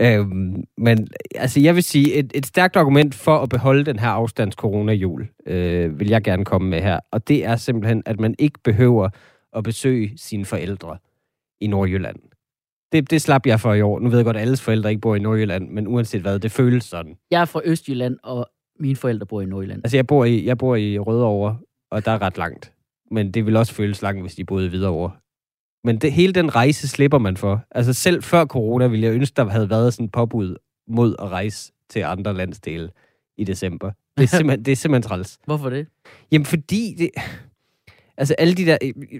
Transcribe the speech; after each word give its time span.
Øhm, 0.00 0.64
men 0.78 1.08
altså, 1.34 1.60
jeg 1.60 1.74
vil 1.74 1.82
sige, 1.82 2.14
et, 2.14 2.32
et 2.34 2.46
stærkt 2.46 2.76
argument 2.76 3.14
for 3.14 3.38
at 3.38 3.48
beholde 3.48 3.84
den 3.84 3.98
her 3.98 4.08
afstands 4.08 4.54
corona-jul, 4.54 5.28
øh, 5.46 6.00
vil 6.00 6.08
jeg 6.08 6.22
gerne 6.22 6.44
komme 6.44 6.68
med 6.70 6.80
her. 6.80 7.00
Og 7.10 7.28
det 7.28 7.44
er 7.44 7.56
simpelthen, 7.56 8.02
at 8.06 8.20
man 8.20 8.34
ikke 8.38 8.58
behøver 8.64 9.08
at 9.56 9.64
besøge 9.64 10.12
sine 10.16 10.44
forældre 10.44 10.98
i 11.60 11.66
Nordjylland. 11.66 12.16
Det, 12.92 13.10
det 13.10 13.22
slap 13.22 13.46
jeg 13.46 13.60
for 13.60 13.74
i 13.74 13.80
år. 13.80 14.00
Nu 14.00 14.08
ved 14.08 14.18
jeg 14.18 14.24
godt, 14.24 14.36
at 14.36 14.42
alles 14.42 14.62
forældre 14.62 14.90
ikke 14.90 15.00
bor 15.00 15.14
i 15.14 15.18
Nordjylland, 15.18 15.68
men 15.68 15.86
uanset 15.86 16.22
hvad, 16.22 16.38
det 16.38 16.52
føles 16.52 16.84
sådan. 16.84 17.16
Jeg 17.30 17.40
er 17.40 17.44
fra 17.44 17.60
Østjylland, 17.64 18.16
og 18.22 18.46
mine 18.80 18.96
forældre 18.96 19.26
bor 19.26 19.40
i 19.40 19.46
Nordjylland. 19.46 19.80
Altså, 19.84 19.96
jeg 19.96 20.06
bor 20.06 20.24
i, 20.24 20.46
jeg 20.46 20.58
bor 20.58 20.76
i 20.76 20.98
Rødovre, 20.98 21.58
og 21.90 22.04
der 22.04 22.12
er 22.12 22.22
ret 22.22 22.38
langt. 22.38 22.72
Men 23.10 23.32
det 23.32 23.46
vil 23.46 23.56
også 23.56 23.74
føles 23.74 24.02
langt, 24.02 24.22
hvis 24.22 24.34
de 24.34 24.44
boede 24.44 24.66
i 24.66 24.68
Hvidovre. 24.68 25.10
Men 25.84 25.96
det, 25.98 26.12
hele 26.12 26.32
den 26.32 26.54
rejse 26.54 26.88
slipper 26.88 27.18
man 27.18 27.36
for. 27.36 27.64
Altså 27.70 27.92
selv 27.92 28.22
før 28.22 28.44
corona 28.44 28.86
ville 28.86 29.06
jeg 29.06 29.14
ønske, 29.14 29.34
der 29.36 29.48
havde 29.48 29.70
været 29.70 29.94
sådan 29.94 30.06
et 30.06 30.12
påbud 30.12 30.56
mod 30.88 31.16
at 31.18 31.28
rejse 31.28 31.72
til 31.88 32.00
andre 32.00 32.34
landsdele 32.34 32.90
i 33.36 33.44
december. 33.44 33.90
Det 34.16 34.22
er 34.24 34.28
simpelthen, 34.36 34.64
det 34.64 34.72
er 34.72 34.76
simpelthen 34.76 35.08
træls. 35.08 35.38
Hvorfor 35.44 35.70
det? 35.70 35.86
Jamen 36.32 36.46
fordi 36.46 36.94
det... 36.98 37.10
Altså 38.16 38.34
alle 38.38 38.54
de 38.54 38.66
der... 38.66 38.78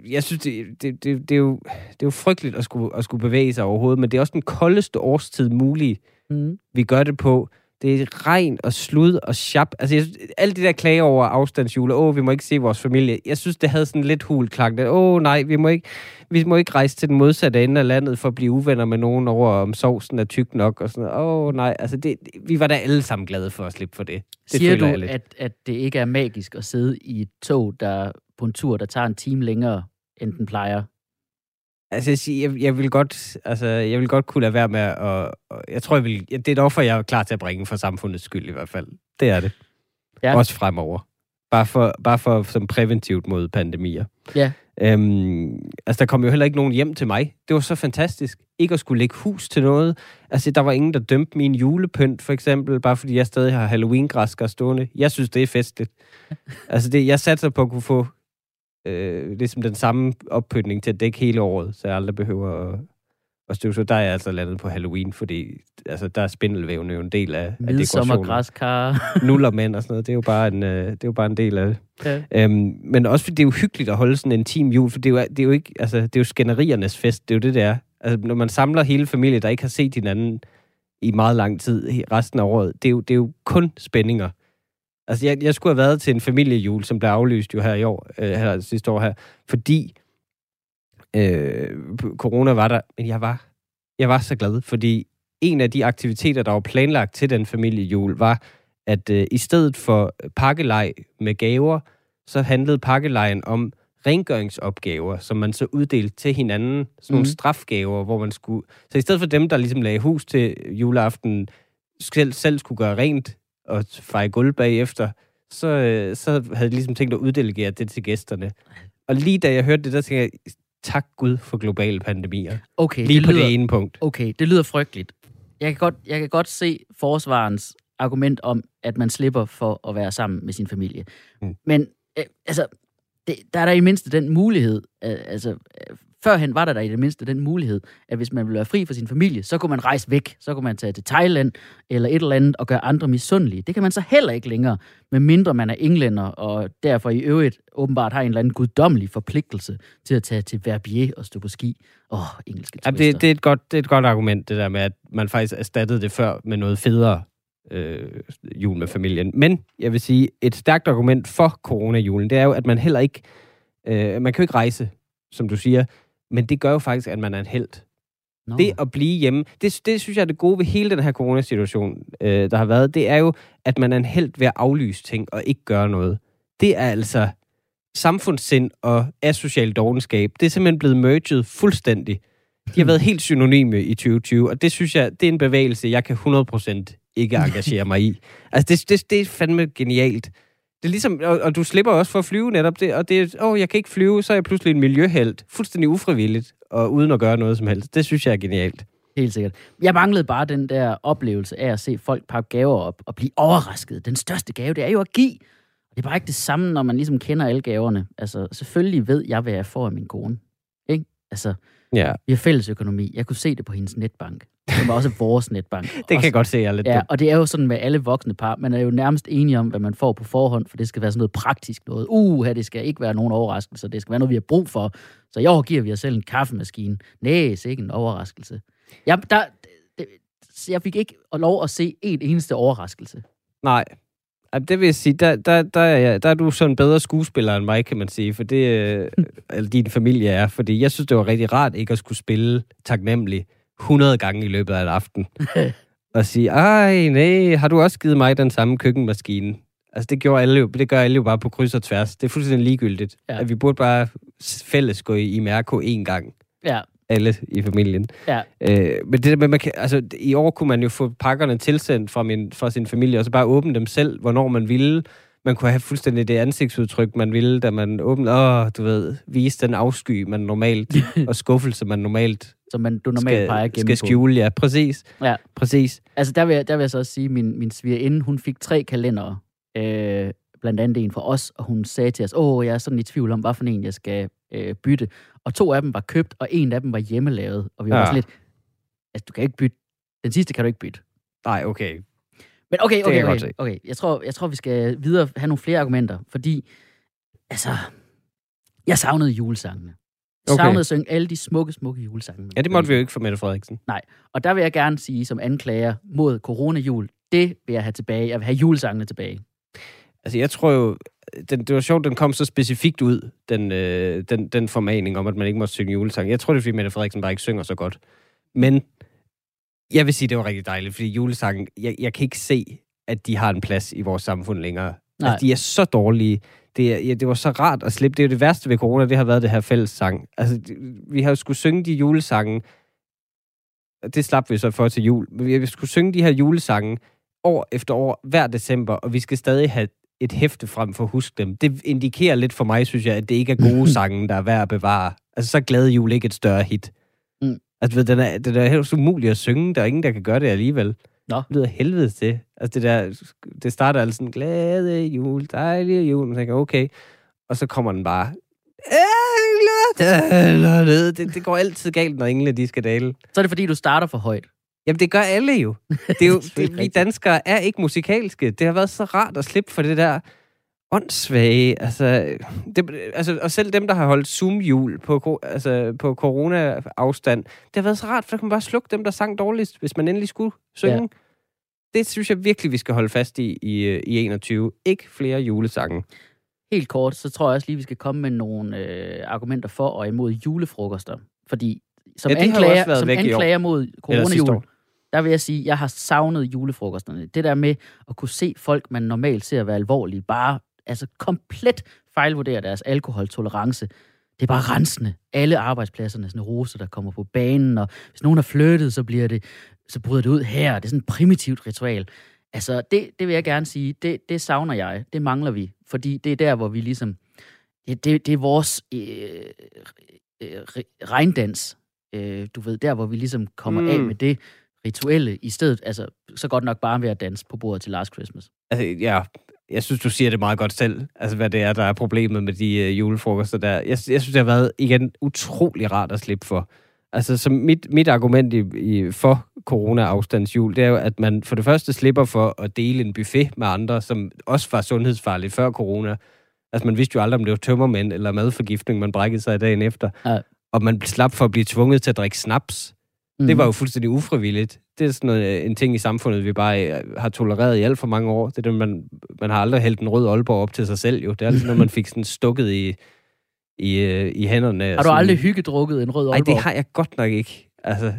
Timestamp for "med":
18.84-18.98, 34.68-34.80, 101.20-101.34, 130.46-130.52, 154.68-154.80, 156.44-156.56, 158.78-158.86, 217.66-217.78, 259.36-259.48, 388.20-388.30, 397.54-397.74, 424.00-424.14, 432.44-432.52, 443.58-443.66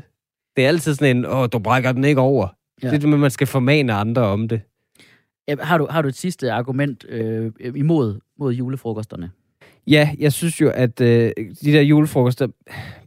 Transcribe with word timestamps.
det 0.55 0.63
er 0.63 0.67
altid 0.67 0.95
sådan 0.95 1.17
en, 1.17 1.25
åh, 1.25 1.47
du 1.53 1.59
brækker 1.59 1.91
den 1.91 2.03
ikke 2.03 2.21
over. 2.21 2.47
Ja. 2.83 2.87
Det 2.87 2.95
er 2.95 2.99
det 2.99 3.19
man 3.19 3.31
skal 3.31 3.47
formane 3.47 3.93
andre 3.93 4.21
om 4.21 4.47
det. 4.47 4.61
Ja, 5.47 5.55
Har 5.59 5.77
du, 5.77 5.87
har 5.89 6.01
du 6.01 6.07
et 6.07 6.15
sidste 6.15 6.51
argument 6.51 7.05
øh, 7.09 7.51
imod 7.75 8.19
mod 8.39 8.53
julefrokosterne? 8.53 9.31
Ja, 9.87 10.09
jeg 10.19 10.33
synes 10.33 10.61
jo, 10.61 10.69
at 10.69 11.01
øh, 11.01 11.31
de 11.37 11.71
der 11.71 11.81
julefrokoster... 11.81 12.47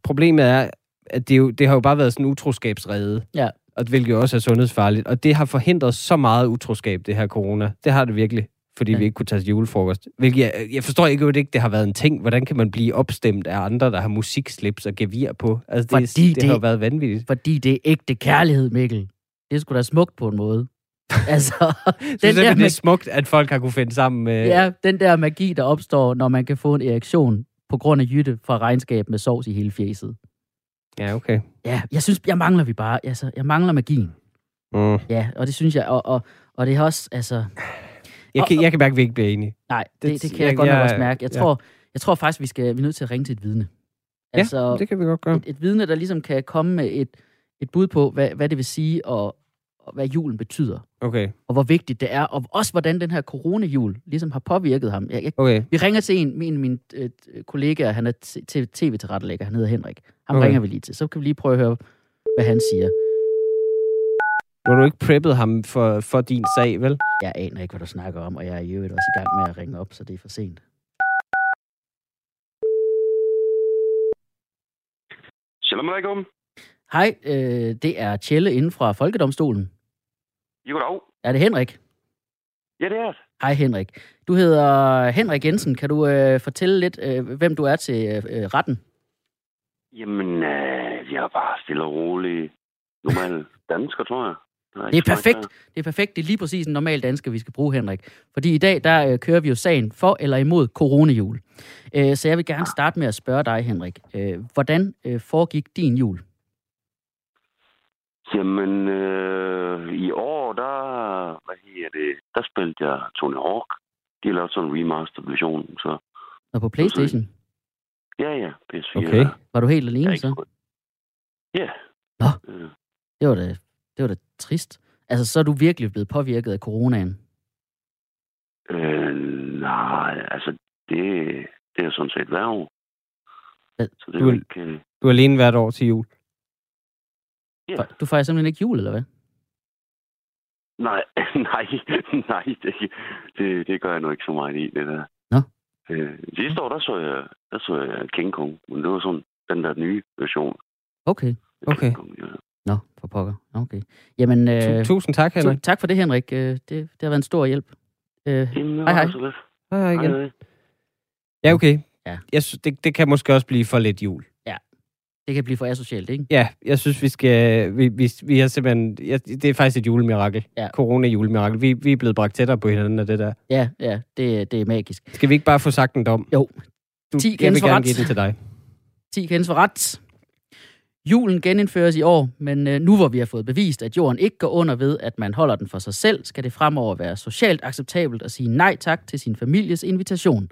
Problemet 0.02 0.44
er, 0.44 0.70
at 1.10 1.28
det, 1.28 1.36
jo, 1.38 1.50
det 1.50 1.66
har 1.66 1.74
jo 1.74 1.80
bare 1.80 1.98
været 1.98 2.12
sådan 2.12 2.26
en 2.26 2.30
utroskabsrede. 2.32 3.22
Ja. 3.34 3.48
Og 3.76 3.84
hvilket 3.88 4.10
jo 4.10 4.20
også 4.20 4.36
er 4.36 4.40
sundhedsfarligt. 4.40 5.06
Og 5.06 5.22
det 5.22 5.34
har 5.34 5.44
forhindret 5.44 5.94
så 5.94 6.16
meget 6.16 6.46
utroskab, 6.46 7.00
det 7.06 7.16
her 7.16 7.26
corona. 7.26 7.72
Det 7.84 7.92
har 7.92 8.04
det 8.04 8.16
virkelig, 8.16 8.48
fordi 8.78 8.92
Ja. 8.92 8.98
vi 8.98 9.04
ikke 9.04 9.14
kunne 9.14 9.26
tage 9.26 9.40
til 9.40 9.48
julefrokost. 9.48 10.08
Hvilket 10.18 10.40
jeg, 10.40 10.52
jeg 10.72 10.84
forstår 10.84 11.06
ikke, 11.06 11.24
at 11.26 11.34
det 11.34 11.40
ikke 11.40 11.50
det 11.52 11.60
har 11.60 11.68
været 11.68 11.84
en 11.86 11.94
ting. 11.94 12.20
Hvordan 12.20 12.44
kan 12.44 12.56
man 12.56 12.70
blive 12.70 12.94
opstemt 12.94 13.46
af 13.46 13.58
andre, 13.60 13.90
der 13.90 14.00
har 14.00 14.08
musikslips 14.08 14.86
og 14.86 14.94
gevir 14.94 15.32
på? 15.32 15.60
Altså, 15.68 15.98
det, 15.98 16.08
Fordi 16.10 16.28
det, 16.28 16.36
det 16.36 16.44
har 16.44 16.52
jo 16.52 16.58
været 16.58 16.80
vanvittigt. 16.80 17.26
Fordi 17.26 17.58
det 17.58 17.72
er 17.72 17.78
ægte 17.84 18.14
kærlighed, 18.14 18.70
Mikkel. 18.70 19.08
Det 19.50 19.60
skulle 19.60 19.76
da 19.76 19.82
smukt 19.82 20.16
på 20.16 20.28
en 20.28 20.36
måde. 20.36 20.66
altså, 21.28 21.54
Den 22.00 22.18
der, 22.22 22.32
det 22.32 22.46
er 22.46 22.54
mag- 22.54 22.70
smukt, 22.72 23.08
at 23.08 23.26
folk 23.26 23.50
har 23.50 23.58
kunne 23.58 23.72
finde 23.72 23.94
sammen 23.94 24.24
med... 24.24 24.46
ja, 24.46 24.70
den 24.84 25.00
der 25.00 25.16
magi, 25.16 25.52
der 25.52 25.62
opstår, 25.62 26.14
når 26.14 26.28
man 26.28 26.44
kan 26.44 26.56
få 26.56 26.74
en 26.74 26.82
erektion 26.82 27.44
på 27.68 27.76
grund 27.78 28.00
af 28.00 28.06
jytte 28.10 28.38
fra 28.44 28.58
regnskab 28.58 29.08
med 29.08 29.18
sovs 29.18 29.46
i 29.46 29.52
hele 29.52 29.70
fjeset. 29.70 30.14
Ja 30.98 31.14
okay. 31.14 31.40
Ja, 31.64 31.82
jeg 31.92 32.02
synes, 32.02 32.20
jeg 32.26 32.38
mangler 32.38 32.64
vi 32.64 32.72
bare. 32.72 33.00
Altså, 33.06 33.30
jeg 33.36 33.46
mangler 33.46 33.72
magien. 33.72 34.14
Mm. 34.72 34.98
Ja, 35.08 35.28
og 35.36 35.46
det 35.46 35.54
synes 35.54 35.74
jeg. 35.76 35.86
Og, 35.88 36.06
og, 36.06 36.20
og 36.54 36.66
det 36.66 36.76
er 36.76 36.82
også, 36.82 37.08
altså... 37.12 37.44
Jeg, 38.34 38.44
kan, 38.48 38.62
jeg 38.62 38.70
kan 38.72 38.78
mærke, 38.78 38.92
at 38.92 38.96
vi 38.96 39.02
ikke 39.02 39.14
bliver 39.14 39.28
enige. 39.28 39.56
Nej, 39.68 39.84
det, 40.02 40.10
det, 40.12 40.22
Det- 40.22 40.30
kan 40.30 40.40
jeg, 40.40 40.46
jeg- 40.48 40.56
godt 40.56 40.68
nok 40.68 40.82
også 40.82 40.96
mærke. 40.98 41.24
Jeg 41.24 41.34
ja. 41.34 41.40
tror, 41.40 41.60
jeg 41.94 42.00
tror 42.00 42.14
faktisk, 42.14 42.40
vi, 42.40 42.46
skal, 42.46 42.64
vi 42.76 42.80
er 42.80 42.82
nødt 42.82 42.96
til 42.96 43.04
at 43.04 43.10
ringe 43.10 43.24
til 43.24 43.32
et 43.32 43.42
vidne. 43.42 43.68
Ja, 44.34 44.38
Altså, 44.38 44.76
det 44.76 44.88
kan 44.88 44.98
vi 45.00 45.04
godt 45.04 45.20
gøre. 45.20 45.36
et, 45.36 45.42
et 45.46 45.62
vidne, 45.62 45.86
der 45.86 45.94
ligesom 45.94 46.20
kan 46.20 46.42
komme 46.42 46.74
med 46.74 46.88
et, 46.92 47.08
et 47.60 47.70
bud 47.70 47.86
på, 47.86 48.10
hvad, 48.10 48.30
hvad 48.30 48.48
det 48.48 48.58
vil 48.58 48.64
sige, 48.64 49.06
og, 49.06 49.36
og 49.78 49.94
hvad 49.94 50.06
julen 50.06 50.36
betyder. 50.36 50.78
Okay, 51.00 51.28
Og 51.48 51.52
hvor 51.52 51.62
vigtigt 51.62 52.00
det 52.00 52.12
er, 52.14 52.22
og 52.22 52.44
også 52.50 52.72
hvordan 52.72 53.00
den 53.00 53.10
her 53.10 53.22
coronajul 53.22 53.96
ligesom 54.06 54.30
har 54.30 54.38
påvirket 54.40 54.90
ham. 54.92 55.06
Jeg, 55.10 55.22
jeg, 55.22 55.32
okay. 55.36 55.62
vi 55.70 55.76
ringer 55.76 56.00
til 56.00 56.16
en, 56.18 56.42
en 56.42 56.54
af 56.54 56.60
mine 56.60 56.78
øh, 56.94 57.10
kollegaer, 57.46 57.92
han 57.92 58.06
er 58.06 58.12
tv-tilrettelægger, 58.72 59.44
han 59.44 59.54
hedder 59.54 59.68
Henrik. 59.68 60.00
Ham 60.28 60.36
Okay. 60.36 60.46
ringer 60.46 60.60
vi 60.60 60.66
lige 60.66 60.80
til. 60.80 60.94
Så 60.94 61.06
kan 61.06 61.20
vi 61.20 61.24
lige 61.24 61.34
prøve 61.34 61.54
at 61.54 61.60
høre, 61.60 61.76
hvad 62.36 62.46
han 62.46 62.60
siger. 62.70 62.88
Har 64.66 64.74
du 64.78 64.84
ikke 64.84 64.98
preppet 65.06 65.36
ham 65.36 65.64
for, 65.64 66.00
for 66.00 66.20
din 66.20 66.44
sag, 66.58 66.80
vel? 66.80 66.98
Jeg 67.22 67.32
aner 67.34 67.60
ikke, 67.62 67.72
hvad 67.72 67.80
du 67.80 67.86
snakker 67.86 68.20
om, 68.20 68.36
og 68.36 68.46
jeg 68.46 68.54
er 68.56 68.60
i 68.60 68.72
øvrigt 68.72 68.92
også 68.92 69.08
i 69.16 69.18
gang 69.18 69.28
med 69.38 69.50
at 69.50 69.58
ringe 69.58 69.80
op, 69.80 69.92
så 69.92 70.04
det 70.04 70.14
er 70.14 70.18
for 70.18 70.28
sent. 70.28 70.58
Salam 75.62 75.88
alaikum. 75.88 76.26
Hej, 76.92 77.14
øh, 77.24 77.74
det 77.82 78.00
er 78.00 78.16
Tjelle 78.16 78.52
inden 78.52 78.70
fra 78.70 78.92
Folkedomstolen. 78.92 79.70
Jo, 80.64 80.78
dag. 80.78 81.00
Er 81.24 81.32
det 81.32 81.40
Henrik? 81.40 81.78
Ja, 82.80 82.84
det 82.88 82.96
er 82.98 83.06
det. 83.06 83.16
Hej 83.42 83.52
Henrik. 83.54 83.88
Du 84.28 84.34
hedder 84.34 85.08
Henrik 85.10 85.44
Jensen. 85.44 85.74
Kan 85.74 85.88
du 85.88 86.06
øh, 86.06 86.40
fortælle 86.40 86.80
lidt, 86.80 86.98
øh, 87.02 87.36
hvem 87.36 87.56
du 87.56 87.64
er 87.64 87.76
til 87.76 88.06
øh, 88.30 88.44
retten? 88.46 88.80
Jamen, 89.98 90.42
øh, 90.42 91.12
jeg 91.12 91.24
er 91.24 91.28
bare 91.28 91.56
stille 91.62 91.84
og 91.84 91.92
rolig. 91.92 92.50
Normal 93.04 93.44
dansker, 93.68 94.04
tror 94.04 94.26
jeg. 94.26 94.34
Det 94.92 94.98
er 94.98 95.02
så 95.02 95.12
perfekt. 95.14 95.42
Det 95.74 95.78
er 95.78 95.82
perfekt. 95.82 96.16
Det 96.16 96.22
er 96.22 96.26
lige 96.26 96.38
præcis 96.38 96.66
en 96.66 96.72
normal 96.72 97.00
dansker, 97.02 97.30
vi 97.30 97.38
skal 97.38 97.52
bruge, 97.52 97.74
Henrik. 97.74 98.00
Fordi 98.34 98.54
i 98.54 98.58
dag, 98.58 98.84
der 98.84 99.12
øh, 99.12 99.18
kører 99.18 99.40
vi 99.40 99.48
jo 99.48 99.54
sagen 99.54 99.92
for 99.92 100.16
eller 100.20 100.36
imod 100.36 100.68
coronajul. 100.68 101.40
Øh, 101.94 102.16
så 102.16 102.28
jeg 102.28 102.36
vil 102.36 102.46
gerne 102.46 102.66
starte 102.66 102.98
med 102.98 103.06
at 103.06 103.14
spørge 103.14 103.44
dig, 103.44 103.64
Henrik. 103.64 103.98
Øh, 104.14 104.38
hvordan 104.54 104.94
øh, 105.06 105.20
foregik 105.20 105.76
din 105.76 105.96
jul? 105.96 106.18
Jamen, 108.34 108.88
øh, 108.88 109.94
i 109.94 110.10
år, 110.10 110.52
der, 110.52 110.74
hvad 111.46 111.56
hedder 111.64 111.88
det, 111.88 112.16
der 112.34 112.42
spillede 112.50 112.76
jeg 112.80 113.00
Tony 113.14 113.34
Hawk. 113.34 113.70
De 114.24 114.32
lavet 114.32 114.52
sådan 114.52 114.70
en 114.70 114.76
remastered 114.78 115.26
version, 115.26 115.76
så 115.78 115.98
Og 116.52 116.60
på 116.60 116.68
Playstation? 116.68 117.28
Ja, 118.18 118.30
ja, 118.44 118.52
PS4. 118.72 118.98
Okay. 118.98 119.24
Var 119.52 119.60
du 119.60 119.66
helt 119.66 119.88
alene 119.88 120.16
så? 120.16 120.44
Ja. 121.54 121.70
Nå. 122.20 122.26
Øh, 122.48 122.70
Det 123.20 123.28
var 123.28 123.34
da, 123.34 123.48
det 123.96 123.98
var 124.02 124.06
da 124.08 124.14
trist. 124.38 124.80
Altså, 125.08 125.24
så 125.26 125.38
er 125.40 125.44
du 125.44 125.52
virkelig 125.52 125.92
blevet 125.92 126.08
påvirket 126.08 126.52
af 126.52 126.58
coronaen. 126.58 127.12
Øh, 128.70 129.14
nej, 129.60 130.26
altså, 130.30 130.50
det, 130.88 130.98
det 131.76 131.84
er 131.84 131.90
sådan 131.90 132.10
set 132.10 132.28
hver 132.28 132.46
år. 132.46 132.68
Så 133.78 134.10
det 134.12 134.20
Du 134.20 134.28
er- 134.28 134.32
ikke... 134.34 134.60
øh, 134.60 134.80
Du 135.02 135.06
er 135.06 135.10
alene 135.12 135.36
hvert 135.36 135.54
år 135.54 135.70
til 135.70 135.86
jul. 135.86 136.06
Ja. 137.68 137.76
Du 138.00 138.06
fejrer 138.06 138.22
simpelthen 138.22 138.46
ikke 138.46 138.62
jul, 138.62 138.78
eller 138.78 138.90
hvad? 138.90 139.02
Nej, 140.78 141.04
nej, 141.50 141.64
nej, 142.28 142.44
det, 142.62 142.74
det, 143.38 143.66
det 143.66 143.80
gør 143.80 143.92
jeg 143.92 144.00
nu 144.00 144.10
ikke 144.10 144.24
så 144.24 144.32
meget 144.32 144.56
i, 144.56 144.70
det 144.70 144.86
der. 144.86 145.04
Øh, 145.90 146.18
sidste 146.36 146.62
år, 146.62 146.68
der 146.68 146.78
så 146.78 146.98
jeg, 146.98 147.24
der 147.50 147.58
så 147.58 147.82
jeg 147.82 148.08
King 148.12 148.32
Kong, 148.32 148.58
men 148.68 148.82
det 148.82 148.90
var 148.90 149.00
sådan 149.00 149.24
den 149.48 149.64
der 149.64 149.74
nye 149.74 150.02
version. 150.18 150.56
Okay. 151.06 151.34
af 151.66 151.72
Okay. 151.72 151.92
Kong, 151.92 152.14
ja. 152.18 152.24
Nå, 152.66 152.76
for 153.00 153.06
pokker. 153.06 153.34
Okay. 153.54 153.80
Jamen, 154.18 154.48
øh, 154.48 154.62
Tu- 154.62 154.84
Tusind 154.84 155.14
tak, 155.14 155.34
Henrik. 155.34 155.62
tak 155.62 155.80
for 155.80 155.86
det, 155.86 155.96
Henrik. 155.96 156.32
Øh, 156.32 156.38
det, 156.38 156.68
det 156.68 156.88
har 157.02 157.08
været 157.08 157.16
en 157.16 157.22
stor 157.22 157.46
hjælp. 157.46 157.66
Øh, 158.26 158.48
Jamen, 158.56 158.78
Hej, 158.78 158.92
hej. 158.92 159.10
Så 159.10 159.18
lidt. 159.18 159.34
Hej, 159.70 159.80
hej 159.80 159.90
igen. 159.92 160.10
Hej, 160.10 160.20
hej. 160.20 160.30
Ja, 161.44 161.52
okay. 161.52 161.78
Ja. 162.06 162.18
Jeg 162.32 162.42
synes, 162.42 162.60
det, 162.62 162.84
det 162.84 162.94
kan 162.94 163.08
måske 163.08 163.34
også 163.34 163.46
blive 163.46 163.64
for 163.64 163.78
lidt 163.78 164.02
jul. 164.02 164.24
Det 165.26 165.34
kan 165.34 165.44
blive 165.44 165.56
for 165.56 165.66
asocialt, 165.66 166.10
ikke? 166.10 166.26
Ja, 166.30 166.48
jeg 166.66 166.78
synes, 166.78 167.02
vi 167.02 167.08
skal... 167.08 167.76
Vi, 167.76 167.88
vi, 167.88 168.12
vi 168.22 168.38
har 168.38 168.48
simpelthen... 168.48 168.98
Ja, 169.06 169.16
det 169.16 169.44
er 169.44 169.54
faktisk 169.54 169.76
et 169.76 169.86
julemirakel. 169.86 170.46
Ja. 170.56 170.68
Corona-julemirakel. 170.68 171.60
Vi, 171.60 171.72
vi 171.72 171.92
er 171.92 171.96
blevet 171.96 172.16
bragt 172.16 172.34
tættere 172.34 172.58
på 172.58 172.68
hinanden 172.68 172.98
af 172.98 173.06
det 173.06 173.18
der. 173.18 173.32
Ja, 173.50 173.68
ja, 173.80 174.00
det, 174.16 174.52
det 174.52 174.60
er 174.60 174.64
magisk. 174.64 175.02
Skal 175.12 175.28
vi 175.28 175.34
ikke 175.34 175.44
bare 175.44 175.60
få 175.60 175.70
sagt 175.70 175.96
en 175.96 176.04
dom? 176.04 176.28
Jo. 176.32 176.48
Du, 177.12 177.18
10 177.18 177.36
jeg 177.40 177.52
vil 177.52 177.62
gerne 177.62 177.76
ret. 177.76 177.84
give 177.84 177.94
den 177.94 178.04
til 178.04 178.16
dig. 178.16 178.34
10 179.14 179.26
kendes 179.26 179.46
for 179.46 179.54
ret. 179.54 180.00
Julen 181.10 181.40
genindføres 181.40 181.96
i 181.96 182.02
år, 182.02 182.28
men 182.38 182.66
øh, 182.66 182.80
nu 182.80 182.96
hvor 182.96 183.08
vi 183.08 183.18
har 183.18 183.26
fået 183.26 183.46
bevist, 183.46 183.82
at 183.82 183.96
jorden 183.96 184.18
ikke 184.18 184.38
går 184.38 184.48
under 184.48 184.74
ved, 184.74 184.98
at 185.00 185.18
man 185.18 185.34
holder 185.34 185.56
den 185.56 185.68
for 185.68 185.78
sig 185.78 185.94
selv, 185.94 186.24
skal 186.24 186.44
det 186.44 186.52
fremover 186.52 186.94
være 186.94 187.16
socialt 187.16 187.60
acceptabelt 187.62 188.22
at 188.22 188.30
sige 188.30 188.48
nej 188.48 188.76
tak 188.76 189.06
til 189.06 189.18
sin 189.18 189.36
families 189.36 189.82
invitation. 189.82 190.48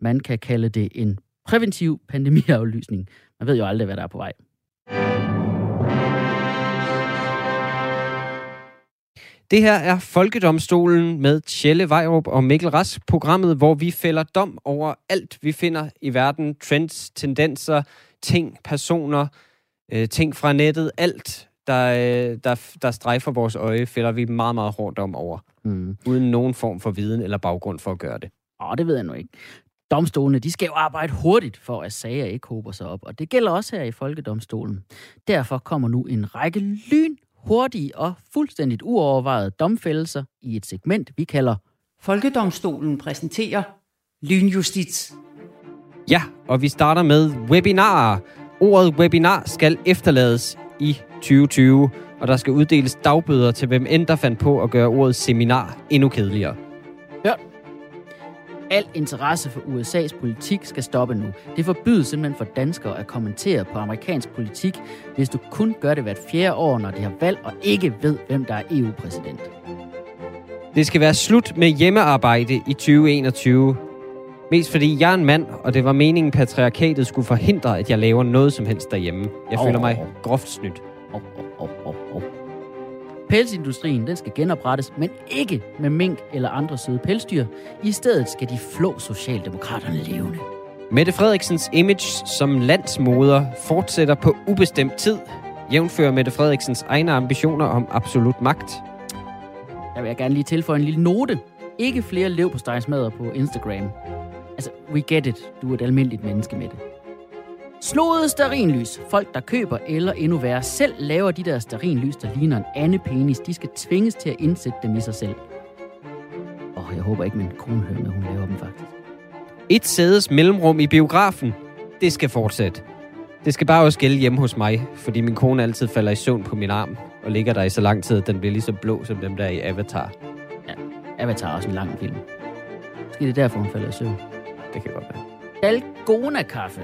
Man 0.00 0.20
kan 0.20 0.38
kalde 0.38 0.68
det 0.68 0.88
en 0.94 1.18
præventiv 1.46 2.00
pandemiaflysning. 2.08 3.08
Man 3.44 3.48
ved 3.48 3.56
jo 3.56 3.66
aldrig, 3.66 3.86
hvad 3.86 3.96
der 3.96 4.02
er 4.02 4.06
på 4.06 4.18
vej. 4.18 4.32
Det 9.50 9.62
her 9.62 9.72
er 9.72 9.98
Folkedomstolen 9.98 11.22
med 11.22 11.40
Tjelle 11.40 11.88
Vejrup 11.88 12.26
og 12.26 12.44
Mikkel 12.44 12.68
Rask, 12.68 13.06
programmet, 13.06 13.56
hvor 13.56 13.74
vi 13.74 13.90
fælder 13.90 14.22
dom 14.22 14.58
over 14.64 14.94
alt, 15.08 15.38
vi 15.42 15.52
finder 15.52 15.90
i 16.00 16.14
verden. 16.14 16.54
Trends, 16.54 17.10
tendenser, 17.10 17.82
ting, 18.22 18.58
personer, 18.64 19.26
øh, 19.92 20.08
ting 20.08 20.36
fra 20.36 20.52
nettet, 20.52 20.90
alt, 20.98 21.48
der, 21.66 21.90
øh, 21.92 22.38
der, 22.44 22.76
der 22.82 22.90
strejfer 22.90 23.32
vores 23.32 23.56
øje, 23.56 23.86
fælder 23.86 24.12
vi 24.12 24.24
meget, 24.24 24.54
meget 24.54 24.74
hårdt 24.74 24.96
dom 24.96 25.14
over. 25.14 25.38
Mm. 25.64 25.96
Uden 26.06 26.30
nogen 26.30 26.54
form 26.54 26.80
for 26.80 26.90
viden 26.90 27.22
eller 27.22 27.38
baggrund 27.38 27.78
for 27.78 27.90
at 27.90 27.98
gøre 27.98 28.18
det. 28.18 28.30
Åh, 28.62 28.74
det 28.78 28.86
ved 28.86 28.94
jeg 28.94 29.04
nu 29.04 29.12
ikke. 29.12 29.30
Domstolene, 29.90 30.38
de 30.38 30.50
skal 30.50 30.66
jo 30.66 30.72
arbejde 30.74 31.12
hurtigt 31.12 31.56
for, 31.56 31.82
at 31.82 31.92
sager 31.92 32.24
ikke 32.24 32.48
hober 32.48 32.72
sig 32.72 32.86
op, 32.86 33.00
og 33.02 33.18
det 33.18 33.28
gælder 33.28 33.50
også 33.50 33.76
her 33.76 33.82
i 33.82 33.92
Folkedomstolen. 33.92 34.84
Derfor 35.28 35.58
kommer 35.58 35.88
nu 35.88 36.02
en 36.02 36.34
række 36.34 36.60
lyn, 36.60 37.16
hurtige 37.36 37.98
og 37.98 38.12
fuldstændigt 38.32 38.82
uovervejede 38.82 39.50
domfældelser 39.50 40.24
i 40.42 40.56
et 40.56 40.66
segment, 40.66 41.10
vi 41.16 41.24
kalder 41.24 41.56
Folkedomstolen 42.00 42.98
præsenterer 42.98 43.62
Lynjustits. 44.22 45.14
Ja, 46.10 46.22
og 46.48 46.62
vi 46.62 46.68
starter 46.68 47.02
med 47.02 47.30
webinarer. 47.30 48.18
Ordet 48.60 48.94
webinar 48.94 49.42
skal 49.46 49.78
efterlades 49.86 50.58
i 50.80 50.98
2020, 51.14 51.90
og 52.20 52.28
der 52.28 52.36
skal 52.36 52.52
uddeles 52.52 52.98
dagbøder 53.04 53.52
til 53.52 53.68
hvem 53.68 53.86
end 53.88 54.06
der 54.06 54.16
fandt 54.16 54.38
på 54.38 54.62
at 54.62 54.70
gøre 54.70 54.86
ordet 54.86 55.16
seminar 55.16 55.78
endnu 55.90 56.08
kedeligere. 56.08 56.56
Al 58.70 58.84
interesse 58.94 59.50
for 59.50 59.60
USA's 59.60 60.20
politik 60.20 60.64
skal 60.64 60.82
stoppe 60.82 61.14
nu. 61.14 61.26
Det 61.56 61.64
forbydes 61.64 62.06
simpelthen 62.06 62.38
for 62.38 62.44
danskere 62.56 62.98
at 62.98 63.06
kommentere 63.06 63.64
på 63.64 63.78
amerikansk 63.78 64.28
politik, 64.28 64.78
hvis 65.16 65.28
du 65.28 65.38
kun 65.50 65.74
gør 65.80 65.94
det 65.94 66.02
hvert 66.02 66.18
fjerde 66.30 66.54
år, 66.54 66.78
når 66.78 66.90
de 66.90 67.00
har 67.02 67.12
valg, 67.20 67.38
og 67.44 67.52
ikke 67.62 67.94
ved, 68.02 68.18
hvem 68.28 68.44
der 68.44 68.54
er 68.54 68.62
EU-præsident. 68.70 69.40
Det 70.74 70.86
skal 70.86 71.00
være 71.00 71.14
slut 71.14 71.56
med 71.56 71.68
hjemmearbejde 71.68 72.54
i 72.54 72.72
2021. 72.72 73.76
Mest 74.50 74.70
fordi 74.70 75.00
jeg 75.00 75.10
er 75.10 75.14
en 75.14 75.24
mand, 75.24 75.46
og 75.64 75.74
det 75.74 75.84
var 75.84 75.92
meningen, 75.92 76.30
patriarkatet 76.30 77.06
skulle 77.06 77.26
forhindre, 77.26 77.78
at 77.78 77.90
jeg 77.90 77.98
laver 77.98 78.22
noget 78.22 78.52
som 78.52 78.66
helst 78.66 78.90
derhjemme. 78.90 79.28
Jeg 79.50 79.58
Åh. 79.58 79.66
føler 79.66 79.80
mig 79.80 80.04
groft 80.22 80.48
snydt. 80.48 80.82
Oh, 81.12 81.20
oh, 81.58 81.68
oh, 81.84 81.86
oh, 81.86 82.16
oh. 82.16 82.43
Pelsindustrien 83.34 84.06
den 84.06 84.16
skal 84.16 84.32
genoprettes, 84.34 84.92
men 84.98 85.10
ikke 85.28 85.62
med 85.78 85.90
mink 85.90 86.18
eller 86.32 86.48
andre 86.48 86.78
søde 86.78 86.98
pelsdyr. 86.98 87.46
I 87.82 87.92
stedet 87.92 88.28
skal 88.28 88.48
de 88.48 88.58
flå 88.76 88.98
Socialdemokraterne 88.98 89.96
levende. 89.96 90.38
Mette 90.90 91.12
Frederiksens 91.12 91.70
image 91.72 92.26
som 92.38 92.60
landsmoder 92.60 93.44
fortsætter 93.64 94.14
på 94.14 94.36
ubestemt 94.46 94.94
tid. 94.94 95.18
Jævnfører 95.72 96.12
Mette 96.12 96.30
Frederiksens 96.30 96.84
egne 96.88 97.12
ambitioner 97.12 97.66
om 97.66 97.88
absolut 97.90 98.40
magt. 98.40 98.72
Jeg 99.96 100.04
vil 100.04 100.16
gerne 100.16 100.34
lige 100.34 100.44
tilføje 100.44 100.78
en 100.78 100.84
lille 100.84 101.02
note. 101.02 101.38
Ikke 101.78 102.02
flere 102.02 102.28
lev 102.28 102.50
på 102.50 102.58
på 103.10 103.30
Instagram. 103.34 103.90
Altså, 104.52 104.70
we 104.92 105.00
get 105.00 105.26
it. 105.26 105.52
Du 105.62 105.70
er 105.70 105.74
et 105.74 105.82
almindeligt 105.82 106.24
menneske 106.24 106.56
med 106.56 106.68
det. 106.68 106.93
Slået 107.84 108.30
sterinlys. 108.30 109.00
Folk, 109.10 109.34
der 109.34 109.40
køber 109.40 109.78
eller 109.86 110.12
endnu 110.12 110.38
værre 110.38 110.62
selv 110.62 110.94
laver 110.98 111.30
de 111.30 111.42
der 111.42 111.58
sterinlys, 111.58 112.16
der 112.16 112.28
ligner 112.36 112.56
en 112.56 112.64
anden 112.74 113.00
penis, 113.00 113.38
de 113.38 113.54
skal 113.54 113.68
tvinges 113.76 114.14
til 114.14 114.30
at 114.30 114.36
indsætte 114.38 114.78
dem 114.82 114.96
i 114.96 115.00
sig 115.00 115.14
selv. 115.14 115.34
Åh, 116.76 116.88
oh, 116.88 116.96
jeg 116.96 117.02
håber 117.02 117.24
ikke, 117.24 117.36
min 117.36 117.50
kone 117.58 117.80
hører 117.80 118.00
med, 118.00 118.10
hun 118.10 118.24
laver 118.24 118.46
dem 118.46 118.58
faktisk. 118.58 118.90
Et 119.68 119.86
sædes 119.86 120.30
mellemrum 120.30 120.80
i 120.80 120.86
biografen. 120.86 121.54
Det 122.00 122.12
skal 122.12 122.28
fortsætte. 122.28 122.82
Det 123.44 123.54
skal 123.54 123.66
bare 123.66 123.84
også 123.84 123.98
gælde 123.98 124.16
hjemme 124.16 124.38
hos 124.38 124.56
mig, 124.56 124.88
fordi 124.94 125.20
min 125.20 125.34
kone 125.34 125.62
altid 125.62 125.88
falder 125.88 126.12
i 126.12 126.16
søvn 126.16 126.42
på 126.42 126.56
min 126.56 126.70
arm, 126.70 126.96
og 127.24 127.30
ligger 127.30 127.52
der 127.52 127.62
i 127.62 127.68
så 127.68 127.80
lang 127.80 128.04
tid, 128.04 128.16
at 128.16 128.26
den 128.26 128.40
bliver 128.40 128.52
lige 128.52 128.62
så 128.62 128.72
blå 128.72 129.04
som 129.04 129.16
dem 129.16 129.36
der 129.36 129.48
i 129.48 129.60
Avatar. 129.60 130.12
Avatar 131.18 131.50
er 131.50 131.56
også 131.56 131.68
en 131.68 131.74
lang 131.74 131.98
film. 132.00 132.16
Måske 133.06 133.24
det 133.24 133.28
er 133.28 133.42
derfor, 133.42 133.58
hun 133.58 133.68
falder 133.72 133.88
i 133.88 133.92
søvn. 133.92 134.16
Det 134.74 134.82
kan 134.82 134.92
godt 134.92 135.04
være. 135.14 135.22
Dalgona-kaffe. 135.62 136.80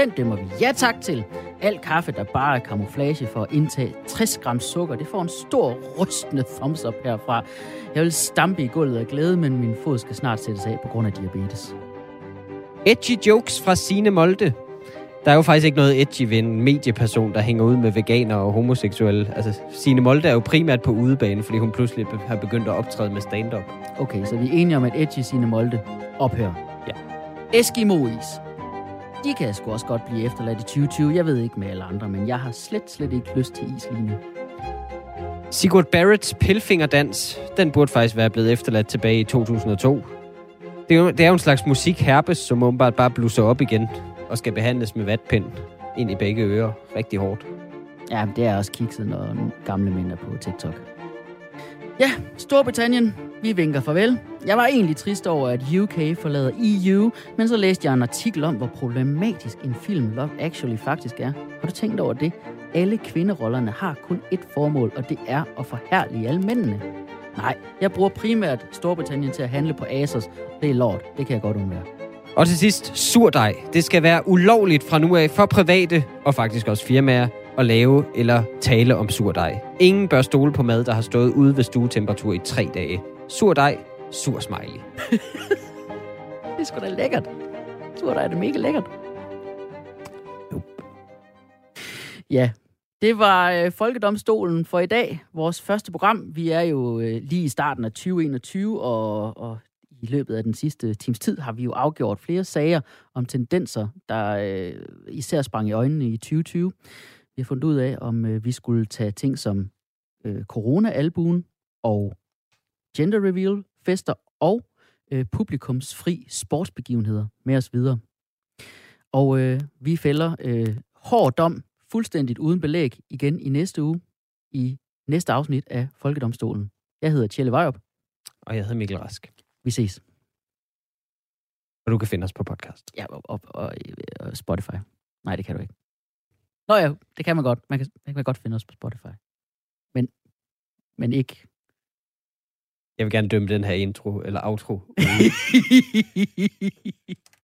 Den 0.00 0.10
dømmer 0.10 0.36
vi 0.36 0.42
ja 0.60 0.72
tak 0.76 0.94
til. 1.00 1.24
Al 1.62 1.78
kaffe, 1.78 2.12
der 2.12 2.24
bare 2.24 2.56
er 2.56 2.60
kamuflage 2.60 3.26
for 3.26 3.42
at 3.42 3.52
indtage 3.52 3.94
60 4.06 4.38
gram 4.38 4.60
sukker, 4.60 4.96
det 4.96 5.06
får 5.06 5.22
en 5.22 5.28
stor 5.48 5.78
rystende 6.00 6.44
thumbs 6.56 6.84
up 6.84 6.94
herfra. 7.04 7.44
Jeg 7.94 8.02
vil 8.02 8.12
stampe 8.12 8.62
i 8.62 8.66
gulvet 8.66 8.98
af 8.98 9.06
glæde, 9.06 9.36
men 9.36 9.60
min 9.60 9.74
fod 9.84 9.98
skal 9.98 10.16
snart 10.16 10.40
sættes 10.40 10.66
af 10.66 10.78
på 10.82 10.88
grund 10.88 11.06
af 11.06 11.12
diabetes. 11.12 11.74
Edgy 12.86 13.26
jokes 13.26 13.62
fra 13.62 13.74
Sine 13.74 14.10
Molde. 14.10 14.52
Der 15.24 15.30
er 15.30 15.34
jo 15.34 15.42
faktisk 15.42 15.64
ikke 15.64 15.76
noget 15.76 16.00
edgy 16.00 16.22
ved 16.28 16.38
en 16.38 16.60
medieperson, 16.60 17.32
der 17.32 17.40
hænger 17.40 17.64
ud 17.64 17.76
med 17.76 17.92
veganer 17.92 18.36
og 18.36 18.52
homoseksuelle. 18.52 19.32
Altså, 19.36 19.60
Sine 19.72 20.00
Molde 20.00 20.28
er 20.28 20.32
jo 20.32 20.40
primært 20.40 20.82
på 20.82 20.90
udebane, 20.90 21.42
fordi 21.42 21.58
hun 21.58 21.70
pludselig 21.70 22.06
har 22.26 22.36
begyndt 22.36 22.68
at 22.68 22.74
optræde 22.74 23.10
med 23.10 23.20
stand-up. 23.20 23.62
Okay, 23.98 24.24
så 24.24 24.36
vi 24.36 24.48
er 24.48 24.52
enige 24.52 24.76
om, 24.76 24.84
at 24.84 24.92
Edgy 24.94 25.20
sine 25.20 25.46
Molde 25.46 25.80
ophører. 26.18 26.54
Ja. 26.88 26.92
Eskimo-is. 27.58 28.49
De 29.24 29.34
kan 29.34 29.54
sgu 29.54 29.72
også 29.72 29.86
godt 29.86 30.04
blive 30.04 30.24
efterladt 30.24 30.60
i 30.60 30.62
2020. 30.62 31.14
Jeg 31.14 31.26
ved 31.26 31.36
ikke 31.36 31.60
med 31.60 31.70
alle 31.70 31.84
andre, 31.84 32.08
men 32.08 32.28
jeg 32.28 32.38
har 32.40 32.52
slet, 32.52 32.90
slet 32.90 33.12
ikke 33.12 33.30
lyst 33.36 33.54
til 33.54 33.76
is 33.76 33.88
lige 33.90 34.02
nu. 34.02 34.12
Sigurd 35.50 35.84
Barretts 35.84 36.34
Pilfingerdans, 36.40 37.40
den 37.56 37.70
burde 37.70 37.92
faktisk 37.92 38.16
være 38.16 38.30
blevet 38.30 38.52
efterladt 38.52 38.88
tilbage 38.88 39.20
i 39.20 39.24
2002. 39.24 40.02
Det 40.88 40.96
er 40.96 41.00
jo, 41.00 41.10
det 41.10 41.20
er 41.20 41.26
jo 41.26 41.32
en 41.32 41.38
slags 41.38 41.66
musikherpes, 41.66 42.38
som 42.38 42.62
åbenbart 42.62 42.94
bare 42.94 43.10
blusser 43.10 43.42
op 43.42 43.60
igen 43.60 43.88
og 44.30 44.38
skal 44.38 44.52
behandles 44.52 44.96
med 44.96 45.04
vatpind 45.04 45.44
ind 45.96 46.10
i 46.10 46.14
begge 46.14 46.42
ører. 46.42 46.72
Rigtig 46.96 47.18
hårdt. 47.18 47.46
Ja, 48.10 48.26
det 48.36 48.46
er 48.46 48.56
også 48.56 48.72
kikset, 48.72 49.06
når 49.06 49.36
gamle 49.64 49.90
mænd 49.90 50.12
er 50.12 50.16
på 50.16 50.36
TikTok. 50.40 50.99
Ja, 52.00 52.10
Storbritannien. 52.36 53.14
Vi 53.42 53.52
vinker 53.52 53.80
farvel. 53.80 54.18
Jeg 54.46 54.56
var 54.56 54.66
egentlig 54.66 54.96
trist 54.96 55.26
over, 55.26 55.48
at 55.48 55.60
UK 55.80 56.18
forlader 56.18 56.50
EU, 56.58 57.10
men 57.38 57.48
så 57.48 57.56
læste 57.56 57.86
jeg 57.86 57.94
en 57.94 58.02
artikel 58.02 58.44
om, 58.44 58.54
hvor 58.54 58.66
problematisk 58.66 59.58
en 59.64 59.74
film 59.74 60.12
Love 60.16 60.30
Actually 60.38 60.76
faktisk 60.76 61.20
er. 61.20 61.32
Har 61.60 61.68
du 61.68 61.72
tænkt 61.72 62.00
over 62.00 62.12
det? 62.12 62.32
Alle 62.74 62.98
kvinderollerne 62.98 63.70
har 63.70 63.96
kun 64.08 64.20
ét 64.34 64.54
formål, 64.54 64.92
og 64.96 65.08
det 65.08 65.18
er 65.26 65.42
at 65.58 65.66
forherlige 65.66 66.28
alle 66.28 66.40
mændene. 66.40 66.80
Nej, 67.36 67.56
jeg 67.80 67.92
bruger 67.92 68.08
primært 68.08 68.66
Storbritannien 68.72 69.32
til 69.32 69.42
at 69.42 69.48
handle 69.48 69.74
på 69.74 69.84
Asos. 69.90 70.24
Det 70.60 70.70
er 70.70 70.74
lort. 70.74 71.02
Det 71.16 71.26
kan 71.26 71.34
jeg 71.34 71.42
godt 71.42 71.56
undvære. 71.56 71.82
Og 72.36 72.46
til 72.46 72.58
sidst, 72.58 72.96
surdej. 72.96 73.54
Det 73.72 73.84
skal 73.84 74.02
være 74.02 74.28
ulovligt 74.28 74.84
fra 74.84 74.98
nu 74.98 75.16
af 75.16 75.30
for 75.30 75.46
private 75.46 76.04
og 76.24 76.34
faktisk 76.34 76.68
også 76.68 76.86
firmaer 76.86 77.28
at 77.60 77.66
lave 77.66 78.04
eller 78.14 78.42
tale 78.60 78.96
om 78.96 79.08
surdej. 79.08 79.60
Ingen 79.80 80.08
bør 80.08 80.22
stole 80.22 80.52
på 80.52 80.62
mad, 80.62 80.84
der 80.84 80.92
har 80.92 81.00
stået 81.02 81.32
ude 81.32 81.56
ved 81.56 81.64
stuetemperatur 81.64 82.32
i 82.32 82.38
tre 82.44 82.70
dage. 82.74 83.02
Surdej, 83.28 83.78
sur 84.10 84.40
smiley. 84.40 84.80
Det 86.56 86.60
er 86.60 86.64
sgu 86.64 86.80
da 86.80 86.88
lækkert. 86.88 87.28
Surdej 87.96 88.24
er 88.24 88.28
det 88.28 88.38
mega 88.38 88.58
lækkert. 88.58 88.84
Jo. 90.52 90.60
Ja, 92.30 92.50
Det 93.02 93.18
var 93.18 93.52
øh, 93.52 93.72
Folkedomstolen 93.72 94.64
for 94.64 94.78
i 94.80 94.86
dag, 94.86 95.20
vores 95.34 95.62
første 95.62 95.92
program. 95.92 96.36
Vi 96.36 96.50
er 96.50 96.60
jo 96.60 97.00
øh, 97.00 97.22
lige 97.22 97.44
i 97.44 97.48
starten 97.48 97.84
af 97.84 97.92
2021, 97.92 98.80
og, 98.80 99.36
og 99.36 99.58
i 100.02 100.06
løbet 100.06 100.34
af 100.34 100.44
den 100.44 100.54
sidste 100.54 100.94
times 100.94 101.18
tid 101.18 101.38
har 101.38 101.52
vi 101.52 101.62
jo 101.62 101.72
afgjort 101.72 102.20
flere 102.20 102.44
sager 102.44 102.80
om 103.14 103.26
tendenser, 103.26 103.88
der 104.08 104.36
øh, 104.36 104.72
især 105.08 105.42
sprang 105.42 105.68
i 105.68 105.72
øjnene 105.72 106.08
i 106.08 106.16
2020. 106.16 106.72
Vi 107.40 107.42
har 107.42 107.46
fundet 107.46 107.64
ud 107.64 107.76
af, 107.76 107.98
om 108.00 108.24
øh, 108.24 108.44
vi 108.44 108.52
skulle 108.52 108.84
tage 108.84 109.10
ting 109.10 109.38
som 109.38 109.70
øh, 110.24 110.44
corona-albuen 110.44 111.44
og 111.82 112.16
gender 112.96 113.18
reveal, 113.18 113.64
fester 113.82 114.14
og 114.40 114.66
øh, 115.12 115.26
publikumsfri 115.32 116.26
sportsbegivenheder 116.28 117.26
med 117.44 117.56
os 117.56 117.72
videre. 117.72 117.98
Og 119.12 119.40
øh, 119.40 119.60
vi 119.80 119.96
fælder 119.96 120.36
øh, 120.40 120.76
hård 120.94 121.32
dom 121.36 121.64
fuldstændigt 121.92 122.38
uden 122.38 122.60
belæg 122.60 123.00
igen 123.10 123.40
i 123.40 123.48
næste 123.48 123.82
uge 123.82 124.00
i 124.50 124.78
næste 125.08 125.32
afsnit 125.32 125.64
af 125.70 125.88
Folkedomstolen. 125.94 126.70
Jeg 127.02 127.12
hedder 127.12 127.26
Tjelle 127.26 127.52
Vejrup. 127.52 127.78
Og 128.40 128.56
jeg 128.56 128.64
hedder 128.64 128.76
Mikkel 128.76 128.98
Rask. 128.98 129.32
Vi 129.64 129.70
ses. 129.70 130.02
Og 131.86 131.92
du 131.92 131.98
kan 131.98 132.08
finde 132.08 132.24
os 132.24 132.32
på 132.32 132.44
podcast. 132.44 132.90
Ja, 132.96 133.06
og, 133.06 133.20
og, 133.24 133.40
og, 133.44 133.72
og 134.20 134.36
Spotify. 134.36 134.76
Nej, 135.24 135.36
det 135.36 135.44
kan 135.44 135.56
du 135.56 135.62
ikke. 135.62 135.79
Nå 136.70 136.76
ja, 136.76 136.94
det 137.16 137.24
kan 137.24 137.36
man 137.36 137.44
godt. 137.44 137.58
Man 137.70 137.78
kan, 137.78 137.88
man 138.06 138.14
kan 138.14 138.24
godt 138.24 138.38
finde 138.38 138.54
os 138.54 138.64
på 138.64 138.72
Spotify. 138.72 139.14
Men, 139.94 140.08
men 140.98 141.12
ikke. 141.12 141.46
Jeg 142.98 143.06
vil 143.06 143.10
gerne 143.10 143.28
dømme 143.28 143.48
den 143.48 143.64
her 143.64 143.72
intro, 143.72 144.20
eller 144.20 144.40
outro. 144.44 144.74